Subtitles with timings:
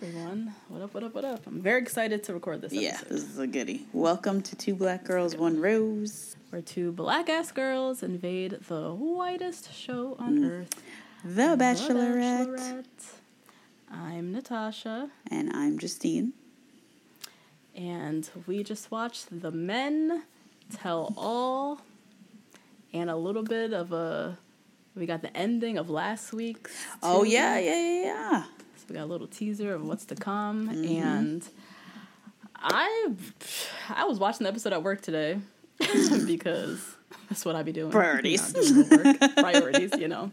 [0.00, 0.54] everyone.
[0.68, 1.46] What up, what up, what up?
[1.46, 3.08] I'm very excited to record this Yeah, episode.
[3.08, 3.86] this is a goodie.
[3.94, 6.36] Welcome to Two Black Girls, One Rose.
[6.50, 10.68] Where two black ass girls invade the whitest show on earth.
[11.24, 11.58] The The Mm.
[11.58, 12.46] Bachelorette.
[12.58, 12.84] Bachelorette.
[13.90, 16.32] I'm Natasha, And I'm Justine.
[17.74, 20.24] and we just watched the men
[20.74, 21.80] tell all
[22.92, 24.36] and a little bit of a.
[24.94, 26.74] We got the ending of last week's.
[27.02, 28.44] Oh, yeah, yeah, yeah, yeah.
[28.88, 30.84] We got a little teaser of what's to come, Mm-hmm.
[31.06, 31.48] and
[32.56, 33.08] I
[33.90, 35.38] I was watching the episode at work today
[36.26, 36.80] because
[37.28, 37.90] that's what I be doing.
[37.90, 38.52] Priorities.
[38.52, 39.16] Doing work.
[39.36, 40.30] Priorities, you know.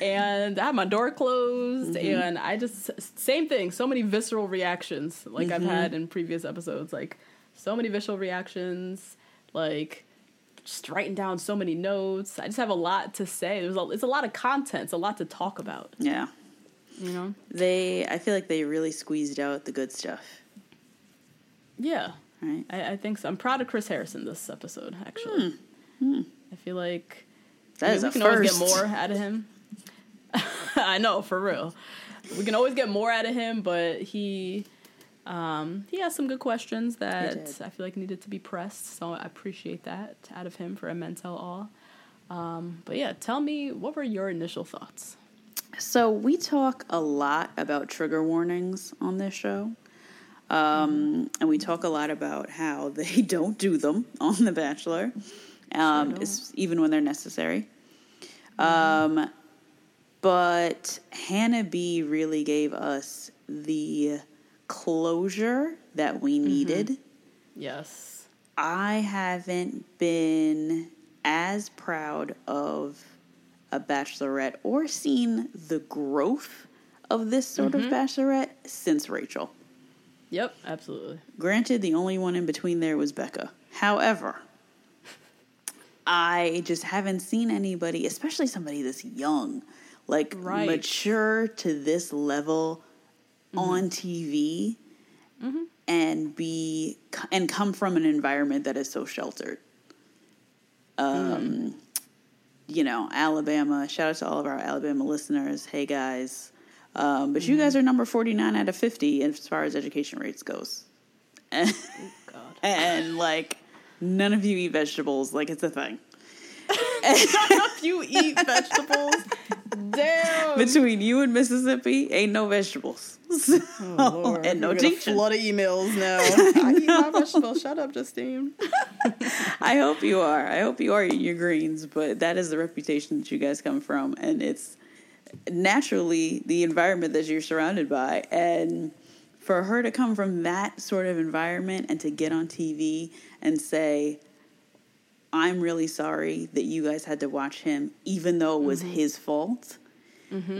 [0.00, 2.20] And I had my door closed, Mm-hmm.
[2.22, 3.70] and I just same thing.
[3.72, 5.70] So many visceral reactions, like I've Mm-hmm.
[5.70, 6.92] had in previous episodes.
[6.92, 7.18] Like
[7.54, 9.16] so many visceral reactions,
[9.52, 10.04] like
[10.64, 12.38] just writing down so many notes.
[12.38, 13.60] I just have a lot to say.
[13.60, 14.84] There's a, it's a lot of content.
[14.84, 15.94] It's a lot to talk about.
[15.98, 16.28] Yeah.
[16.98, 17.34] You know.
[17.50, 20.24] They, I feel like they really squeezed out the good stuff,
[21.78, 22.12] Yeah.
[22.42, 22.64] right?
[22.70, 23.28] I, I think so.
[23.28, 25.54] I'm proud of Chris Harrison this episode, actually.
[26.02, 27.26] I feel like
[27.78, 28.34] That I mean, is we can first.
[28.34, 29.46] always get more out of him.
[30.76, 31.74] I know, for real.
[32.36, 34.64] We can always get more out of him, but he
[35.26, 37.60] um, he has some good questions that.
[37.62, 38.96] I feel like needed to be pressed.
[38.98, 41.70] So I appreciate that out of him for a Men Tell All.
[42.30, 45.16] Um, but yeah, tell me what were your initial thoughts?
[45.76, 49.72] So we talk a lot about trigger warnings on this show.
[50.50, 55.12] Um, and we talk a lot about how they don't do them on The Bachelor,
[55.72, 56.16] um,
[56.54, 57.68] even when they're necessary.
[58.58, 59.30] Um,
[60.20, 64.20] but Hannah B really gave us the
[64.66, 66.98] closure that we needed.
[67.54, 68.28] Yes.
[68.56, 70.90] I haven't been
[71.24, 73.02] as proud of
[73.72, 76.66] a bachelorette or seen the growth
[77.10, 77.92] of this sort of mm-hmm.
[77.92, 79.50] bachelorette since Rachel.
[80.30, 81.20] Yep, absolutely.
[81.38, 83.50] Granted, the only one in between there was Becca.
[83.72, 84.40] However,
[86.06, 89.62] I just haven't seen anybody, especially somebody this young,
[90.06, 90.66] like Right.
[90.66, 92.82] mature to this level
[93.54, 93.58] mm-hmm.
[93.58, 94.76] on TV
[95.42, 95.64] mm-hmm.
[95.86, 96.98] and be
[97.32, 99.58] and come from an environment that is so sheltered.
[100.98, 101.04] Mm.
[101.04, 101.74] Um,
[102.68, 103.88] you know, Alabama.
[103.88, 105.66] Shout out to all of our Alabama listeners.
[105.66, 106.52] Hey guys,
[106.94, 110.18] um, but you guys are number forty nine out of fifty as far as education
[110.18, 110.84] rates goes,
[111.50, 111.64] God.
[112.62, 113.56] and like
[114.00, 115.32] none of you eat vegetables.
[115.32, 115.98] Like it's a thing.
[116.70, 119.14] if you eat vegetables,
[119.90, 120.58] damn.
[120.58, 123.18] Between you and Mississippi, ain't no vegetables.
[123.80, 126.18] Oh, Lord, and no we're gonna flood of emails now.
[126.64, 127.60] I eat my vegetables.
[127.60, 128.52] Shut up, Justine.
[129.60, 130.46] I hope you are.
[130.46, 133.60] I hope you are eating your greens, but that is the reputation that you guys
[133.60, 134.76] come from, and it's
[135.50, 138.24] naturally the environment that you're surrounded by.
[138.30, 138.92] And
[139.38, 143.10] for her to come from that sort of environment and to get on TV
[143.40, 144.20] and say,
[145.32, 149.16] I'm really sorry that you guys had to watch him, even though it was his
[149.18, 149.76] fault,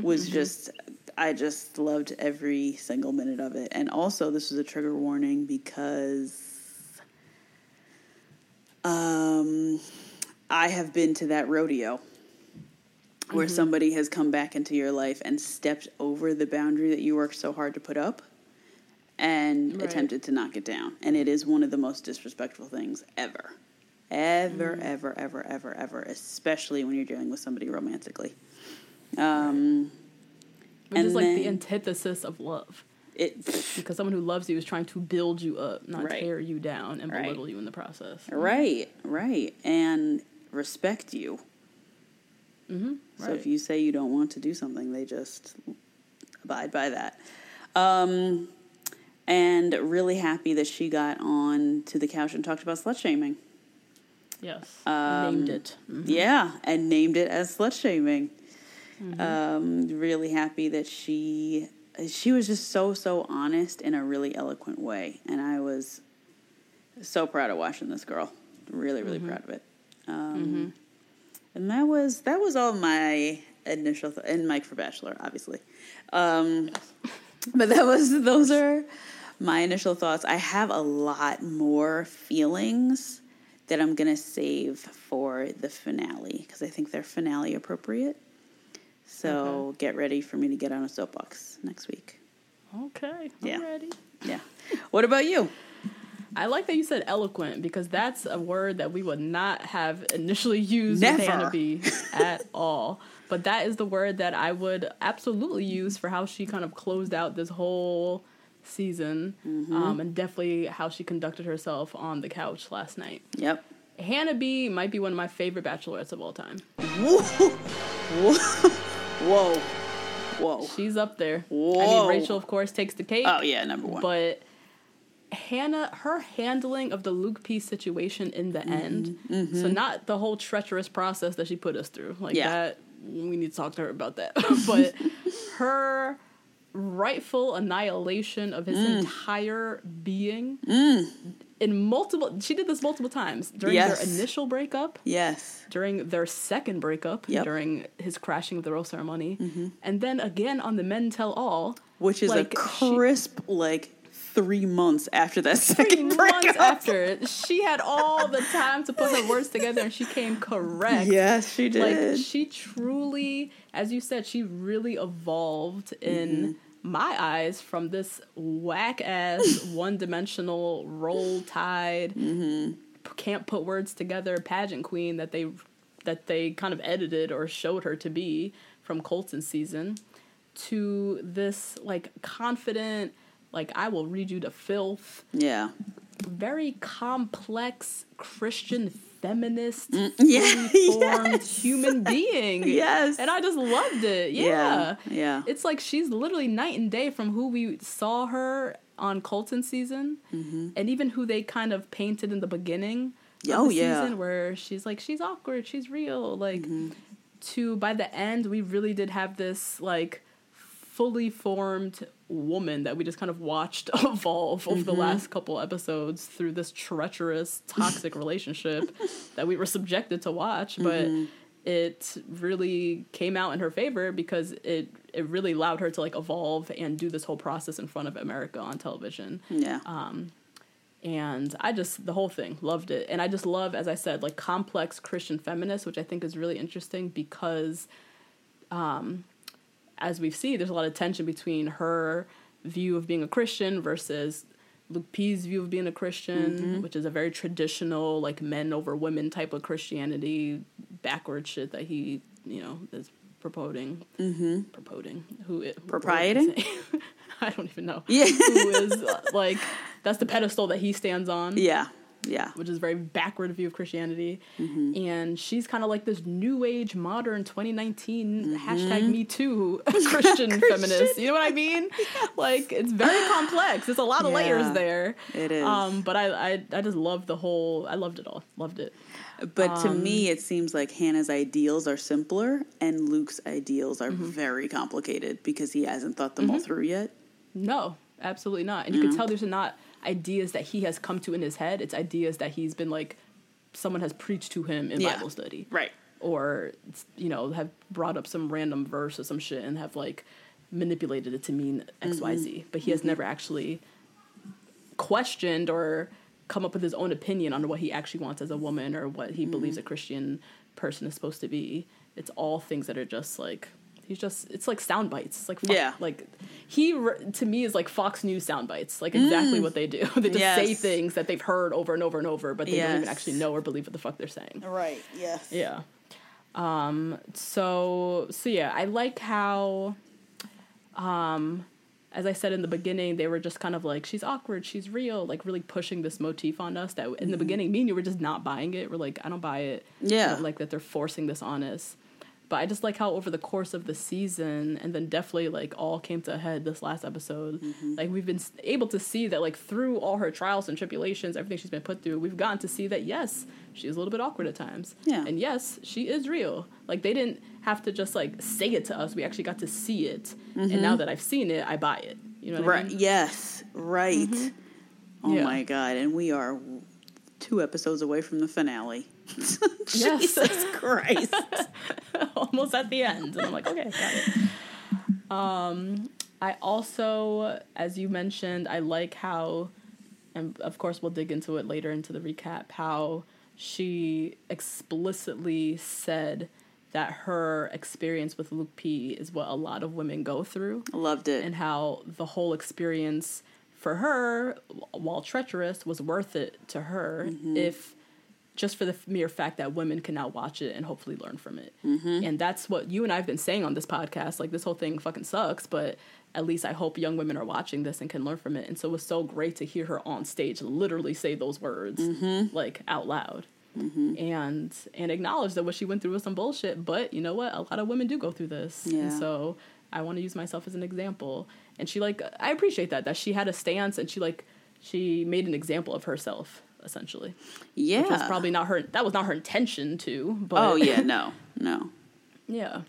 [0.03, 0.71] was just,
[1.17, 3.69] I just loved every single minute of it.
[3.73, 7.01] And also, this was a trigger warning because
[8.85, 9.81] um,
[10.51, 12.01] I have been to that rodeo
[13.31, 13.55] where Mm-hmm.
[13.55, 17.35] somebody has come back into your life and stepped over the boundary that you worked
[17.35, 18.23] so hard to put up
[19.19, 19.85] and Right.
[19.85, 20.97] attempted to knock it down.
[21.03, 23.51] And it is one of the most disrespectful things ever.
[24.11, 24.83] Ever, Mm.
[24.83, 28.35] ever, ever, ever, ever, especially when you're dealing with somebody romantically.
[29.19, 29.91] Um,
[30.89, 32.85] Which is like the antithesis of love.
[33.15, 33.45] it,
[33.77, 36.21] Because someone who loves you is trying to build you up, not Right.
[36.21, 37.23] tear you down and Right.
[37.25, 38.21] belittle you in the process.
[38.31, 40.23] right, right, and
[40.53, 41.39] respect you.
[42.71, 42.95] Mm-hmm.
[43.19, 45.57] So if you say you don't want to do something, they just
[46.45, 47.19] abide by that.
[47.75, 48.49] Um,
[49.27, 53.37] and really happy that she got on to the couch and talked about slut shaming.
[54.41, 55.77] Yes, Um, named it.
[55.91, 56.05] Mhm.
[56.07, 58.31] Yeah, and named it as slut shaming.
[59.19, 61.69] Um, really happy that she
[62.09, 66.01] she was just so so honest in a really eloquent way, and I was
[67.03, 68.33] so proud of watching this girl.
[68.71, 69.63] Really, really proud of it.
[70.09, 70.73] Um,
[71.55, 75.61] And that was that was all my initial th- and Mike for Bachelor, obviously.
[76.13, 76.71] Um,
[77.55, 78.85] but that was those are
[79.41, 80.25] my initial thoughts.
[80.25, 83.21] I have a lot more feelings
[83.69, 88.17] that I'm gonna save for the finale because I think they're finale appropriate.
[89.07, 92.21] So get ready for me to get on a soapbox next week.
[92.85, 93.59] Okay, I'm Yeah.
[93.63, 93.91] ready.
[94.25, 94.41] Yeah.
[94.91, 95.49] what about you?
[96.37, 100.05] I like that you said eloquent because that's a word that we would not have
[100.15, 101.17] initially used Never.
[101.19, 101.81] with Hannah B
[102.13, 103.01] at all.
[103.29, 106.75] But that is the word that I would absolutely use for how she kind of
[106.75, 108.25] closed out this whole
[108.69, 109.75] season, Mm-hmm.
[109.77, 113.23] um, and definitely how she conducted herself on the couch last night.
[113.37, 113.65] Yep.
[113.99, 116.59] Hannah B might be one of my favorite bachelorettes of all time.
[116.79, 117.21] Whoa.
[119.25, 119.55] Whoa.
[120.39, 120.67] Whoa.
[120.77, 121.45] She's up there.
[121.51, 123.25] I mean, Rachel, of course, takes the cake.
[123.27, 124.01] Oh yeah, number one.
[124.03, 124.43] But
[125.33, 128.69] Hannah, her handling of the Luke P situation in Mm-hmm.
[128.71, 132.49] the end, so not the whole treacherous process that she put us through, like Yeah.
[132.51, 132.79] that.
[133.05, 134.35] We need to talk to her about that.
[134.67, 134.95] but
[135.59, 136.19] her
[136.73, 138.99] rightful annihilation of his Mm.
[139.01, 140.59] entire being
[141.61, 142.39] in multiple.
[142.41, 143.99] She did this multiple times during Yes.
[143.99, 145.65] their initial breakup yes.
[145.71, 147.41] during their second breakup, Yep.
[147.41, 147.45] Mm-hmm.
[147.51, 149.39] during his crashing of the rose ceremony,
[149.83, 153.95] and then again on the Men Tell All, Which is like, a she- crisp like
[154.39, 156.57] three months after that three second months breakup.
[156.61, 161.07] after she had all the time to put her words together, and she came correct.
[161.11, 161.83] Yes, she did.
[162.15, 166.91] Like she truly, as you said, she really evolved in Mm-hmm.
[166.93, 172.73] my eyes from this whack ass, one dimensional, roll tide, Mm-hmm.
[173.17, 175.47] can't put words together pageant queen that they
[176.05, 178.53] that they kind of edited or showed her to be
[178.83, 179.97] from Colton season
[180.55, 183.13] to this like confident
[183.53, 185.71] like I will read you to filth yeah.
[186.27, 191.63] very complex Christian feminist, Mm, yeah, formed yes.
[191.63, 192.67] human being.
[192.69, 193.19] Yes.
[193.19, 194.33] And I just loved it.
[194.33, 194.45] Yeah.
[194.47, 195.43] Yeah, yeah.
[195.47, 200.19] It's like she's literally night and day from who we saw her on Colton season
[200.33, 200.69] Mm-hmm.
[200.77, 203.13] and even who they kind of painted in the beginning
[203.49, 204.01] of Oh, the yeah.
[204.03, 206.37] season where she's like, she's awkward, she's real.
[206.37, 206.91] Like, Mm-hmm.
[207.41, 210.23] to by the end, we really did have this, like,
[210.99, 211.97] fully formed
[212.29, 214.85] woman that we just kind of watched evolve over Mm-hmm.
[214.85, 218.83] the last couple episodes through this treacherous, toxic relationship
[219.37, 220.73] that we were subjected to watch.
[220.77, 221.25] But Mm-hmm.
[221.65, 224.85] it really came out in her favor because it
[225.19, 228.17] it really allowed her to like evolve and do this whole process in front of
[228.17, 229.31] America on television
[229.67, 229.81] Yeah.
[229.87, 230.17] Um,
[231.05, 234.17] and I just the whole thing loved it, and I just love, as I said,
[234.27, 237.87] like complex Christian feminists, which I think is really interesting because,
[238.73, 239.25] um,
[239.99, 242.27] as we see, there's a lot of tension between her
[242.65, 244.47] view of being a Christian versus
[244.91, 248.97] Luke P's view of being a Christian, which is a very traditional, like men over
[248.97, 250.63] women type of Christianity,
[251.03, 254.63] backward shit that he, you know, is promoting, mm-hmm.
[254.63, 256.55] promoting, who it, Proprieting?
[257.41, 258.03] I don't even know.
[258.09, 258.25] Yeah.
[258.25, 259.59] who is uh, like
[260.03, 261.87] that's the pedestal that he stands on yeah.
[262.27, 262.51] Yeah.
[262.57, 264.41] which is a very backward view of Christianity.
[264.59, 265.07] Mm-hmm.
[265.09, 268.69] And she's kind of like this new age, modern 2019 Mm-hmm.
[268.69, 271.19] hashtag Me Too Christian, feminist.
[271.19, 271.89] You know what I mean?
[272.37, 273.89] Like it's very complex.
[273.89, 275.17] It's a lot of Yeah, layers there.
[275.35, 275.65] it is.
[275.65, 277.87] Um, but I, I I just love the whole.
[277.89, 278.43] I loved it all.
[278.57, 278.93] Loved it.
[279.55, 284.23] But to Um, me, it seems like Hannah's ideals are simpler and Luke's ideals Mm-hmm.
[284.23, 287.11] are very complicated because he hasn't thought them all through yet.
[287.55, 288.87] No, absolutely not.
[288.87, 289.77] And you can tell there's not
[290.09, 291.81] ideas that he has come to in his head.
[291.81, 293.17] It's ideas that he's been like
[293.75, 295.15] someone has preached to him in Yeah.
[295.17, 295.67] Bible study.
[295.71, 295.93] Right.
[296.21, 296.73] or
[297.17, 300.25] you know have brought up some random verse or some shit and have like
[300.73, 302.69] manipulated it to mean xyz Mm-hmm.
[302.73, 303.81] but he has never actually
[304.97, 306.09] questioned or
[306.49, 309.07] come up with his own opinion on what he actually wants as a woman or
[309.09, 309.87] what he believes Mm-hmm.
[309.87, 310.41] a christian
[310.77, 311.87] person is supposed to be
[312.17, 313.69] it's all things that are just like
[314.09, 315.39] he's just it's like sound bites.
[315.39, 315.93] It's like Fo- Yeah.
[316.01, 316.27] like
[316.67, 316.93] he
[317.35, 319.01] to me is like Fox News sound bites.
[319.01, 320.05] Like exactly what they do.
[320.17, 320.77] they just say Mm.
[320.79, 323.53] Things that they've heard over and over and over, but they don't even actually know
[323.55, 324.65] or believe what the fuck they're saying.
[324.67, 325.03] Right.
[325.17, 325.49] Yes.
[325.53, 325.83] Yeah.
[326.55, 329.95] Um, so so yeah, I like how
[330.97, 331.67] um
[332.11, 334.89] as I said in the beginning, they were just kind of like, she's awkward, she's
[334.89, 337.39] real, like really pushing this motif on us that in the Mm-hmm.
[337.39, 338.91] beginning, me and you were just not buying it.
[338.91, 339.87] We're like, I don't buy it.
[340.01, 340.35] Yeah.
[340.37, 341.97] I like that they're forcing this on us.
[342.49, 345.75] But I just like how over the course of the season, and then definitely like
[345.77, 347.61] all came to a head this last episode.
[347.61, 347.95] Mm-hmm.
[347.97, 351.59] Like we've been able to see that like through all her trials and tribulations, everything
[351.59, 354.47] she's been put through, we've gotten to see that yes, she's a little bit awkward
[354.47, 354.95] at times.
[355.05, 355.27] Yeah.
[355.27, 356.67] And yes, she is real.
[356.87, 359.15] Like they didn't have to just like say it to us.
[359.15, 360.35] We actually got to see it.
[360.55, 362.17] And now that I've seen it, I buy it.
[362.41, 362.85] You know what I Mm-hmm.
[362.85, 362.87] Right.
[362.89, 362.99] mean?
[362.99, 363.63] Yes.
[363.75, 364.53] Right.
[365.23, 365.45] Oh Yeah.
[365.45, 365.97] my god!
[365.99, 366.59] And we are
[367.41, 369.07] two episodes away from the finale.
[369.87, 371.35] Jesus Christ!
[372.37, 373.37] almost at the end.
[373.37, 375.31] And I'm like, okay, got it.
[375.31, 379.71] Um, I also, as you mentioned, I like how,
[380.35, 383.25] and of course we'll dig into it later into the recap, how
[383.57, 386.49] she explicitly said
[386.93, 390.85] that her experience with Luke P is what a lot of women go through.
[390.93, 391.45] Loved it.
[391.45, 393.43] and how the whole experience
[393.77, 394.57] for her,
[394.93, 397.57] while treacherous, was worth it to her Mm-hmm.
[397.57, 397.95] if
[398.59, 401.59] just for the mere fact that women can now watch it and hopefully learn from
[401.59, 401.73] it.
[401.87, 402.25] Mm-hmm.
[402.25, 404.41] And that's what you and I have been saying on this podcast.
[404.41, 405.97] Like, this whole thing fucking sucks, but
[406.35, 408.69] at least I hope young women are watching this and can learn from it.
[408.69, 412.01] And so it was so great to hear her on stage literally say those words,
[412.03, 412.55] Mm-hmm.
[412.55, 413.47] like out loud.
[414.19, 417.55] And and acknowledge that what she went through was some bullshit, but you know what?
[417.55, 419.57] A lot of women do go through this, and so
[419.93, 421.49] I want to use myself as an example.
[421.79, 424.45] And she like I appreciate that that she had a stance and she like
[424.81, 427.35] she made an example of herself essentially.
[427.75, 428.03] yeah.
[428.03, 431.01] Which was probably not her that was not her intention to, but oh yeah.
[431.15, 431.33] No.
[431.59, 431.91] No.
[432.47, 432.83] yeah.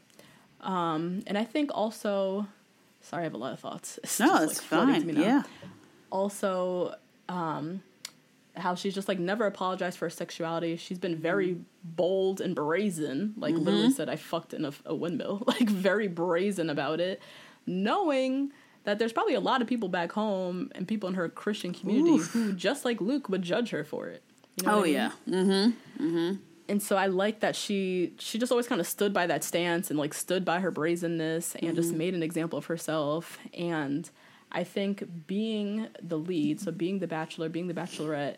[0.62, 2.48] Um and I think also
[3.02, 4.00] sorry I have a lot of thoughts.
[4.04, 5.06] It's No, just, it's like, fine.
[5.06, 5.22] me now.
[5.22, 5.44] Yeah.
[6.12, 6.96] Also
[7.28, 7.82] um
[8.56, 10.76] how she's just like never apologized for her sexuality.
[10.76, 13.64] She's been very bold and brazen, like Mm-hmm.
[13.64, 17.22] literally said I fucked in a, a windmill, like very brazen about it,
[17.66, 18.52] knowing
[18.84, 22.18] that there's probably a lot of people back home and people in her Christian community
[22.18, 24.24] who just like Luke would judge her for it.
[24.58, 24.94] You know Oh I mean?
[24.94, 25.12] yeah.
[25.28, 26.04] Mm-hmm.
[26.06, 26.36] Mm-hmm.
[26.68, 29.90] and so I like that she she just always kind of stood by that stance
[29.90, 31.98] and like stood by her brazenness and just mm-hmm.
[31.98, 33.38] made an example of herself.
[33.54, 34.10] And
[34.52, 38.38] I think being the lead, so being the bachelor, being the bachelorette,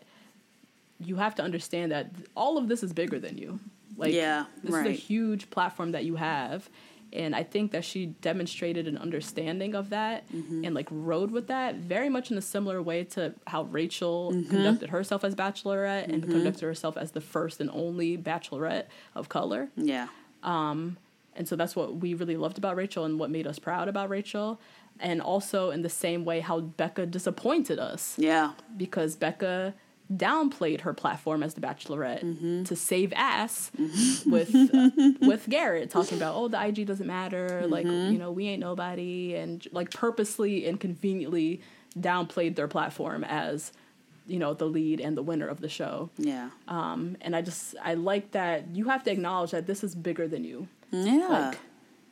[1.00, 3.58] you have to understand that all of this is bigger than you.
[3.96, 6.68] Like Yeah, this is a huge platform that you have.
[7.12, 10.64] And I think that she demonstrated an understanding of that Mm-hmm.
[10.64, 14.50] and like rode with that very much in a similar way to how Rachel Mm-hmm.
[14.50, 19.68] conducted herself as bachelorette and conducted herself as the first and only bachelorette of color.
[19.76, 20.08] Yeah.
[20.42, 20.96] um,
[21.36, 24.08] And so that's what we really loved about Rachel and what made us proud about
[24.10, 24.60] Rachel.
[25.00, 28.52] And also in the same way how Becca disappointed us Yeah.
[28.76, 29.74] because Becca
[30.10, 33.70] downplayed her platform as the Bachelorette to save ass
[34.26, 34.90] with uh,
[35.26, 37.64] with Garrett talking about oh the IG doesn't matter.
[37.66, 39.34] Like you know we ain't nobody.
[39.34, 41.60] And like purposely and conveniently
[41.98, 43.72] downplayed their platform as
[44.26, 46.10] you know the lead and the winner of the show.
[46.18, 46.50] Yeah.
[46.68, 48.74] um, and I just I like that.
[48.74, 50.68] You have to acknowledge that this is bigger than you.
[50.90, 51.26] Yeah.
[51.28, 51.58] like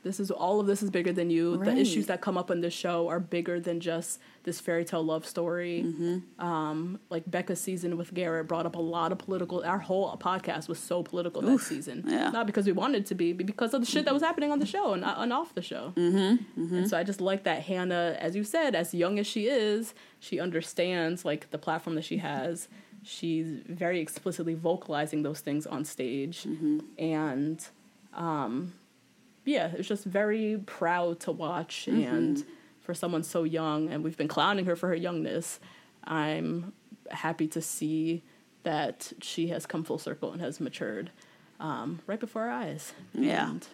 [0.02, 1.62] this is all of this is bigger than you.
[1.62, 5.04] The issues that come up in this show are bigger than just this fairy tale
[5.04, 5.84] love story.
[5.86, 6.44] Mm-hmm.
[6.44, 10.68] um, like becca's season with garrett brought up a lot of political our whole podcast
[10.68, 12.04] was so political that season.
[12.06, 12.30] Yeah.
[12.30, 14.58] not because we wanted to be but because of the shit that was happening on
[14.58, 15.92] the show and, and off the show.
[15.96, 16.74] Mm-hmm.
[16.74, 19.94] and so i just like that hannah as you said as young as she is
[20.18, 22.68] she understands like the platform that she has.
[23.02, 26.46] She's very explicitly vocalizing those things on stage.
[26.98, 27.64] And
[28.12, 28.74] um,
[29.44, 31.86] yeah, it's just very proud to watch.
[31.88, 32.44] And
[32.80, 35.58] for someone so young, and we've been clowning her for her youngness,
[36.04, 36.72] I'm
[37.10, 38.22] happy to see
[38.62, 41.10] that she has come full circle and has matured
[41.58, 42.92] um, right before our eyes.
[43.14, 43.50] Yeah.
[43.50, 43.66] And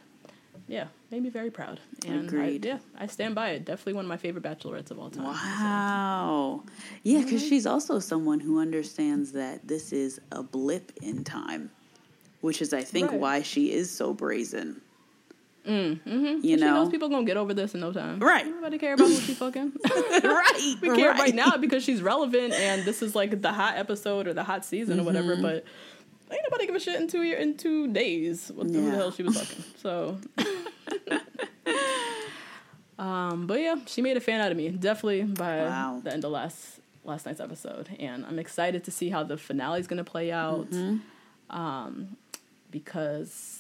[0.69, 1.81] yeah, made me very proud.
[2.07, 2.65] And Agreed.
[2.67, 3.65] I, yeah, I stand by it.
[3.65, 5.25] Definitely one of my favorite bachelorettes of all time.
[5.25, 6.63] Wow.
[7.03, 7.49] Yeah, because Mm-hmm.
[7.49, 11.71] she's also someone who understands that this is a blip in time,
[12.41, 13.21] which is, I think, Right.
[13.21, 14.81] why she is so brazen.
[15.67, 16.25] Mm, mm-hmm.
[16.25, 18.21] You she know, knows people gonna get over this in no time.
[18.21, 18.47] Right.
[18.47, 19.73] Everybody care about who she fucking.
[20.25, 20.75] right?
[20.81, 24.35] we care right now because she's relevant and this is like the hot episode or
[24.35, 25.33] the hot season or whatever.
[25.33, 25.43] Mm-hmm.
[25.43, 25.65] But
[26.31, 28.97] ain't nobody give a shit in two year in two days what the, who the
[28.97, 29.65] hell she was fucking.
[29.77, 30.19] So.
[32.99, 36.01] um, but yeah, she made a fan out of me definitely by Wow.
[36.03, 39.81] the end of last last night's episode, and I'm excited to see how the finale
[39.81, 40.71] is gonna play out.
[40.71, 41.57] Mm-hmm.
[41.57, 42.17] Um,
[42.73, 43.56] because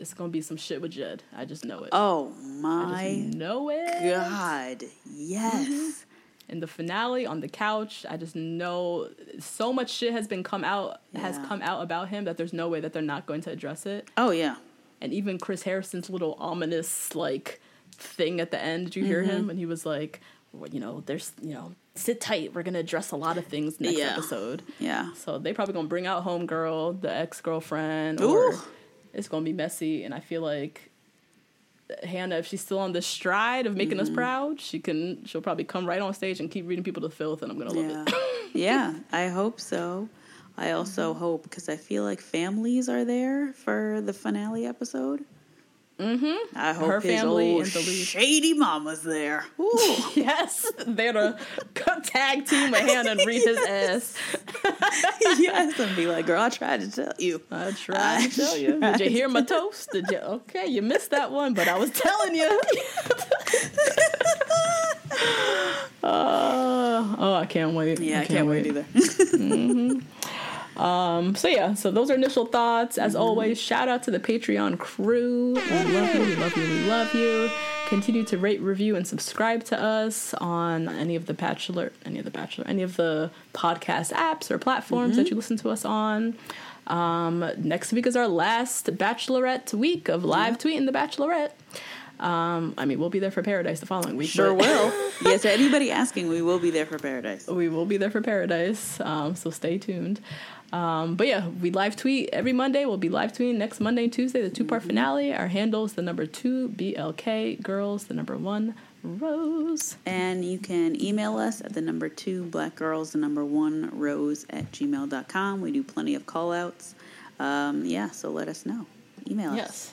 [0.00, 1.22] it's gonna be some shit with Jed.
[1.36, 1.90] I just know it.
[1.92, 2.30] Oh
[2.60, 2.84] my!
[3.00, 4.02] I just know it.
[4.02, 4.82] god.
[5.10, 6.06] Yes.
[6.48, 10.64] In the finale on the couch, I just know so much shit has been come
[10.64, 13.50] out has come out about him that there's no way that they're not going to
[13.50, 14.08] address it.
[14.16, 14.56] Oh yeah.
[15.00, 17.60] And even Chris Harrison's little ominous like
[17.92, 18.86] thing at the end.
[18.86, 19.30] Did you hear Mm-hmm.
[19.30, 19.50] him?
[19.50, 20.20] And he was like,
[20.52, 22.52] well, you know, there's you know, sit tight.
[22.52, 24.06] We're gonna address a lot of things next Yeah.
[24.14, 24.62] episode.
[24.80, 25.12] Yeah.
[25.14, 28.54] So they probably gonna bring out homegirl, the ex girlfriend, or
[29.12, 30.04] It's gonna be messy.
[30.04, 30.90] And I feel like
[32.04, 34.02] Hannah, if she's still on the stride of making Mm-hmm.
[34.02, 35.24] us proud, she can.
[35.24, 37.72] She'll probably come right on stage and keep reading people to filth, and I'm gonna
[37.72, 38.04] love Yeah.
[38.06, 38.50] it.
[38.54, 40.08] yeah, I hope so.
[40.56, 45.24] I also hope because I feel like families are there for the finale episode.
[46.00, 46.56] Mm-hmm.
[46.56, 49.44] I hope Her his family old and the shady mama's there.
[49.60, 49.98] Ooh.
[50.14, 51.38] yes, they're the
[52.04, 54.16] tag team with Hannah and read his ass.
[55.20, 57.42] yes, and be like, girl, I tried to tell you.
[57.50, 58.80] I tried I to tell you.
[58.80, 59.90] Did you hear my toast?
[59.92, 60.18] Did you?
[60.18, 62.60] Okay, you missed that one, but I was telling you.
[66.02, 68.00] Uh, oh, I can't wait.
[68.00, 68.86] Yeah, I can't, wait, either.
[70.80, 72.98] So yeah, so those are initial thoughts.
[72.98, 75.54] As always, shout out to the Patreon crew.
[75.54, 77.50] We love you, we love you, we love you.
[77.88, 82.24] Continue to rate, review, and subscribe to us on any of the Bachelor, any of
[82.24, 86.36] the Bachelor, any of the podcast apps or platforms that you listen to us on.
[86.86, 91.52] Um, next week is our last Bachelorette week of live tweeting the Bachelorette.
[92.20, 94.28] Um, I mean, we'll be there for Paradise the following week.
[94.28, 94.92] Sure will.
[95.22, 97.46] yes, to anybody asking, we will be there for paradise.
[97.46, 100.20] we will be there for paradise um, so stay tuned
[100.72, 102.84] um, but yeah we live tweet every monday.
[102.84, 105.34] We'll be live tweeting next monday and tuesday the two-part finale.
[105.34, 109.96] Our handles the number two blk girls the number one rose.
[110.06, 114.46] And you can email us at the number two black girls, the number one rose
[114.50, 115.60] at gmail.com.
[115.60, 116.94] We do plenty of call outs.
[117.38, 118.86] Um, yeah, so let us know.
[119.28, 119.56] Email us.
[119.56, 119.92] yes.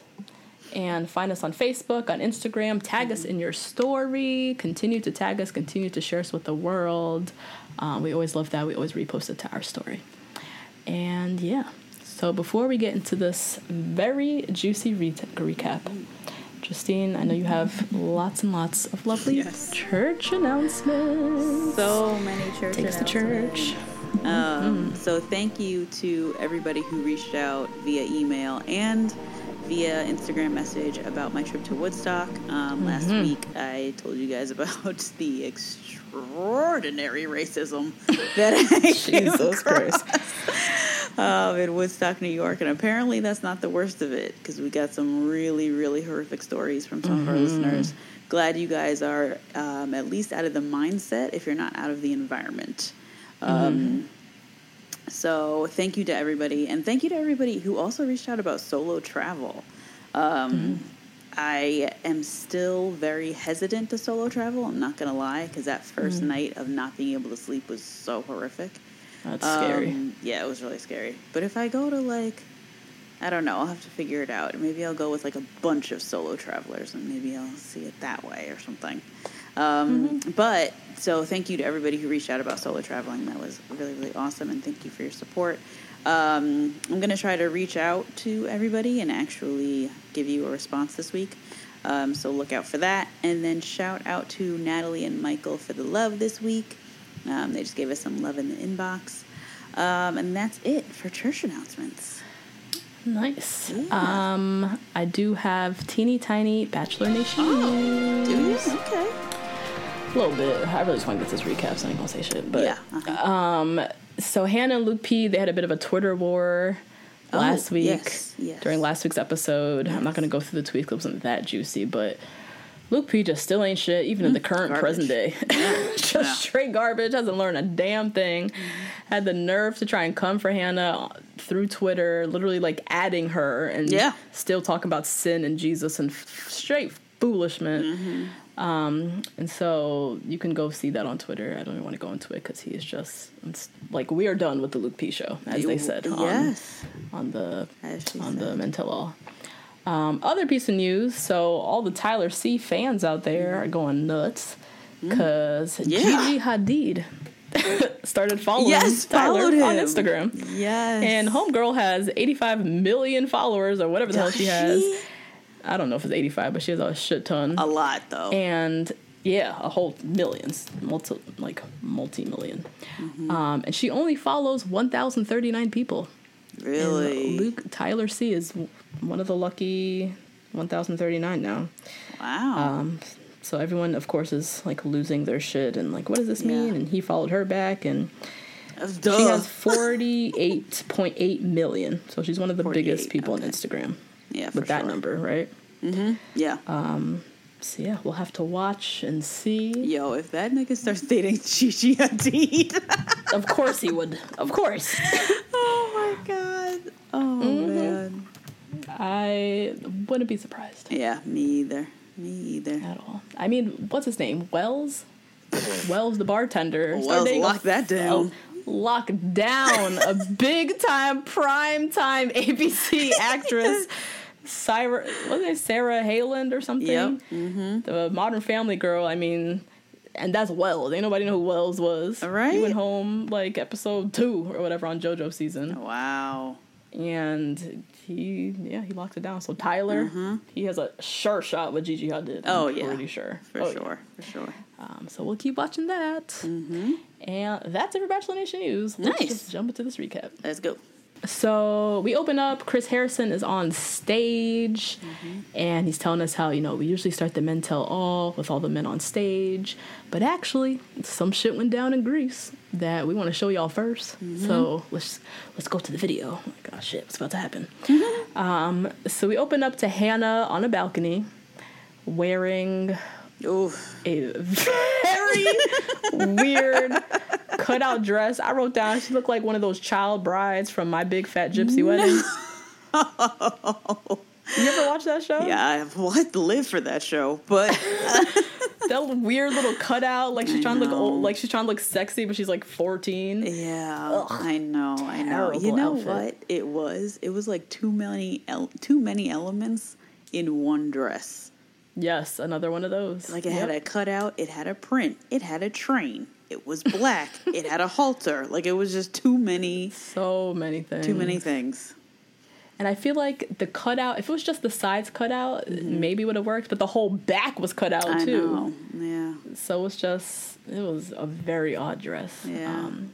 [0.76, 2.82] And find us on facebook on instagram.
[2.84, 4.56] Tag us in your story.
[4.60, 5.50] Continue to tag us.
[5.50, 7.32] Continue to share us with the world.
[7.80, 8.68] Um, we always love that.
[8.68, 10.02] We always repost it to our story
[10.88, 11.66] and yeah
[12.04, 15.82] so before we get into this very juicy re- recap
[16.62, 19.70] Justine, I know you have lots and lots of lovely Yes.
[19.72, 21.76] church announcements.
[21.78, 23.74] So many church Take us to church.
[24.24, 29.14] Um, so thank you to everybody who reached out via email and
[29.68, 32.28] via Instagram message about my trip to Woodstock.
[32.50, 35.44] Um, Last week, I told you guys about the
[36.20, 37.92] extraordinary racism
[38.36, 40.06] that I Jesus Christ.
[41.20, 44.70] um, in Woodstock, New York, and apparently that's not the worst of it because we
[44.70, 47.94] got some really, really horrific stories from some of our listeners.
[48.30, 51.90] Glad you guys are um, at least out of the mindset if you're not out
[51.90, 52.94] of the environment.
[53.42, 54.10] Um,
[55.10, 58.60] So thank you to everybody, and thank you to everybody who also reached out about
[58.60, 59.64] solo travel.
[60.14, 60.84] Um,
[61.38, 64.66] I am still very hesitant to solo travel.
[64.66, 67.84] I'm not gonna lie, because that 1st night of not being able to sleep was
[67.84, 68.72] so horrific.
[69.24, 69.90] That's scary.
[69.92, 71.16] Um, yeah, it was really scary.
[71.34, 72.42] But if I go to like,
[73.22, 74.58] I don't know, I'll have to figure it out.
[74.58, 78.00] Maybe I'll go with like a bunch of solo travelers, and maybe I'll see it
[78.00, 79.02] that way or something.
[79.56, 83.26] Um, But so thank you to everybody who reached out about solo traveling.
[83.26, 85.60] That was really really awesome, and thank you for your support.
[86.08, 90.96] Um, I'm gonna try to reach out to everybody and actually give you a response
[90.96, 91.38] this week.
[91.84, 93.10] Um, so look out for that.
[93.24, 96.78] And then shout out to Natalie and Michael for the love this week.
[97.28, 99.24] Um, they just gave us some love in the inbox.
[99.74, 102.22] Um, and that's it for church announcements.
[103.06, 103.70] Nice.
[103.70, 103.86] Yeah.
[103.92, 108.28] Um, I do have teeny tiny Bachelor Nation news.
[108.30, 108.80] Do you?
[108.80, 109.12] Okay.
[110.14, 110.68] A little bit.
[110.70, 112.50] I really just want to get this recap, so I ain't gonna say shit.
[112.50, 112.78] But yeah.
[112.94, 113.90] uh-huh.
[114.20, 116.78] So Hannah and Luke P, they had a bit of a Twitter war
[117.34, 118.62] Oh, last week yes, yes.
[118.64, 119.88] during last week's episode.
[119.88, 122.18] I'm not gonna go through the tweet it wasn't that juicy, but.
[122.90, 124.80] Luke P just still ain't shit, even in the current garbage.
[124.80, 125.36] present day.
[125.98, 126.34] just Yeah.
[126.36, 127.12] straight garbage.
[127.12, 128.50] Hasn't learned a damn thing.
[129.08, 133.68] Had the nerve to try and come for Hannah through Twitter, literally like adding her
[133.68, 134.14] and Yeah.
[134.32, 137.84] still talking about sin and Jesus and f- straight foolishness.
[137.84, 138.24] Mm-hmm.
[138.58, 141.56] Um, and so you can go see that on Twitter.
[141.60, 143.30] I don't even want to go into it because he is just
[143.92, 146.84] like we are done with the Luke P show, as they said on, Yes.
[147.14, 147.68] on the
[148.20, 148.58] on the said.
[148.58, 149.16] Men Tell All.
[149.86, 151.16] Um, other piece of news.
[151.16, 154.56] So all the Tyler C fans out there are going nuts
[155.02, 155.84] because Mm.
[155.88, 156.00] Yeah.
[156.00, 157.04] Gigi Hadid
[158.04, 159.76] started following Yes, Tyler on.
[159.76, 160.32] Instagram.
[160.56, 161.04] Yes.
[161.04, 164.82] And Homegirl has 85 million followers or whatever the hell Does she has.
[164.82, 165.00] she?
[165.68, 167.56] I don't know if it's 85, but she has a shit ton.
[167.58, 168.30] A lot, though.
[168.32, 168.92] and
[169.28, 172.66] yeah, a whole millions, multi like multi 1000000
[172.98, 173.30] Mm-hmm.
[173.30, 176.08] Um, and she only follows 1,039 people.
[176.62, 177.28] Really?
[177.28, 178.54] And Luke Tyler C is
[179.02, 180.16] one of the lucky
[180.54, 181.68] 1039 now.
[182.20, 182.58] Wow.
[182.58, 183.00] Um,
[183.44, 186.74] so everyone, of course, is like losing their shit and like, what does this mean?
[186.74, 188.10] And he followed her back, and
[188.76, 192.02] That's she has 48.8 million.
[192.10, 193.44] So she's one of the biggest people okay.
[193.44, 193.96] on Instagram
[194.32, 194.90] yeah, for with that sure.
[194.90, 195.50] number, right?
[195.84, 196.14] Mm-hmm.
[196.36, 196.58] Yeah.
[196.68, 197.24] Um,
[197.62, 199.72] so yeah, we'll have to watch and see.
[199.72, 204.18] Yo, if that nigga starts dating Gigi Hadid, Of course he would.
[204.38, 204.96] Of course.
[205.54, 206.94] oh my god.
[207.14, 207.76] Oh Mm-hmm.
[207.76, 208.28] man.
[208.90, 209.76] I
[210.08, 211.88] wouldn't be surprised Yeah, me either.
[212.18, 212.74] Me either.
[212.84, 213.22] at all.
[213.38, 214.48] I mean, what's his name?
[214.52, 215.06] Wells?
[215.88, 216.94] Wells the bartender.
[216.94, 218.32] Wells, Started dating a- lock that down.
[218.68, 223.88] Lock down a big time prime time ABC actress.
[224.44, 226.88] Sarah, was it Sarah Hyland or something?
[226.88, 227.10] Yep.
[227.32, 227.80] Mm-hmm.
[227.82, 229.06] The Modern Family girl.
[229.06, 229.62] I mean,
[230.16, 230.94] and that's Wells.
[230.94, 232.22] Ain't nobody know who Wells was.
[232.24, 232.54] All right.
[232.54, 236.58] He went home like episode two or whatever on JoJo season, Wow.
[236.98, 239.40] And he yeah he locked it down.
[239.42, 242.42] So Tyler, he has a sure shot with Gigi Hadid.
[242.42, 242.50] Mm-hmm.
[242.50, 242.86] Oh I'm yeah.
[242.88, 243.74] pretty sure For Oh, yeah.
[243.74, 244.00] sure.
[244.16, 244.54] For sure.
[244.80, 246.28] Um, so we'll keep watching that.
[246.28, 246.94] Mm-hmm.
[247.28, 248.98] And that's it for Bachelor Nation news.
[249.00, 249.30] Let's Nice.
[249.30, 250.32] just jump into this recap.
[250.44, 250.78] Let's go.
[251.26, 252.66] So we open up.
[252.66, 254.98] Chris Harrison is on stage,
[255.56, 258.50] and he's telling us how you know we usually start the men tell all with
[258.50, 259.78] all the men on stage,
[260.12, 264.46] but actually some shit went down in Greece that we want to show y'all 1st
[264.48, 265.20] So let's
[265.56, 266.40] let's go to the video.
[266.40, 267.68] Oh my gosh, shit, what's about to happen?
[268.36, 271.26] um, so we open up to Hannah on a balcony,
[272.06, 272.98] wearing
[273.46, 273.96] Oof.
[274.06, 275.46] a very
[276.14, 276.92] weird
[277.50, 278.40] cutout dress.
[278.40, 281.52] I wrote down she looked like one of those child brides from My Big Fat
[281.52, 282.22] Gypsy Wedding.
[284.58, 285.46] you ever watch that show?
[285.46, 285.78] Yeah, I
[286.34, 287.70] to live for that show, but
[288.90, 291.68] That weird little cutout, like she's I trying to look old, like she's trying to
[291.68, 293.44] look sexy, but she's like 14.
[293.46, 295.52] yeah, I know, I know.
[295.52, 296.06] You know outfit.
[296.08, 296.36] what?
[296.48, 297.20] It was.
[297.22, 299.98] It was like too many, el- too many elements
[300.32, 301.52] in one dress.
[302.00, 303.30] Yes, another one of those.
[303.32, 303.60] Like it Yep.
[303.60, 307.66] had a cutout, it had a print, it had a train, it was black, it
[307.66, 308.46] had a halter.
[308.46, 311.06] Like it was just too many, so many things.
[311.06, 311.96] too many things.
[312.80, 316.24] And I feel like the cutout, if it was just the sides cut out, maybe
[316.26, 318.20] would have worked, but the whole back was cut out Mm-hmm.
[318.20, 318.48] I too.
[318.54, 318.74] know.
[318.94, 319.34] Yeah.
[319.56, 322.46] So it's just it was a very odd dress.
[322.48, 322.70] Yeah.
[322.72, 323.12] Um,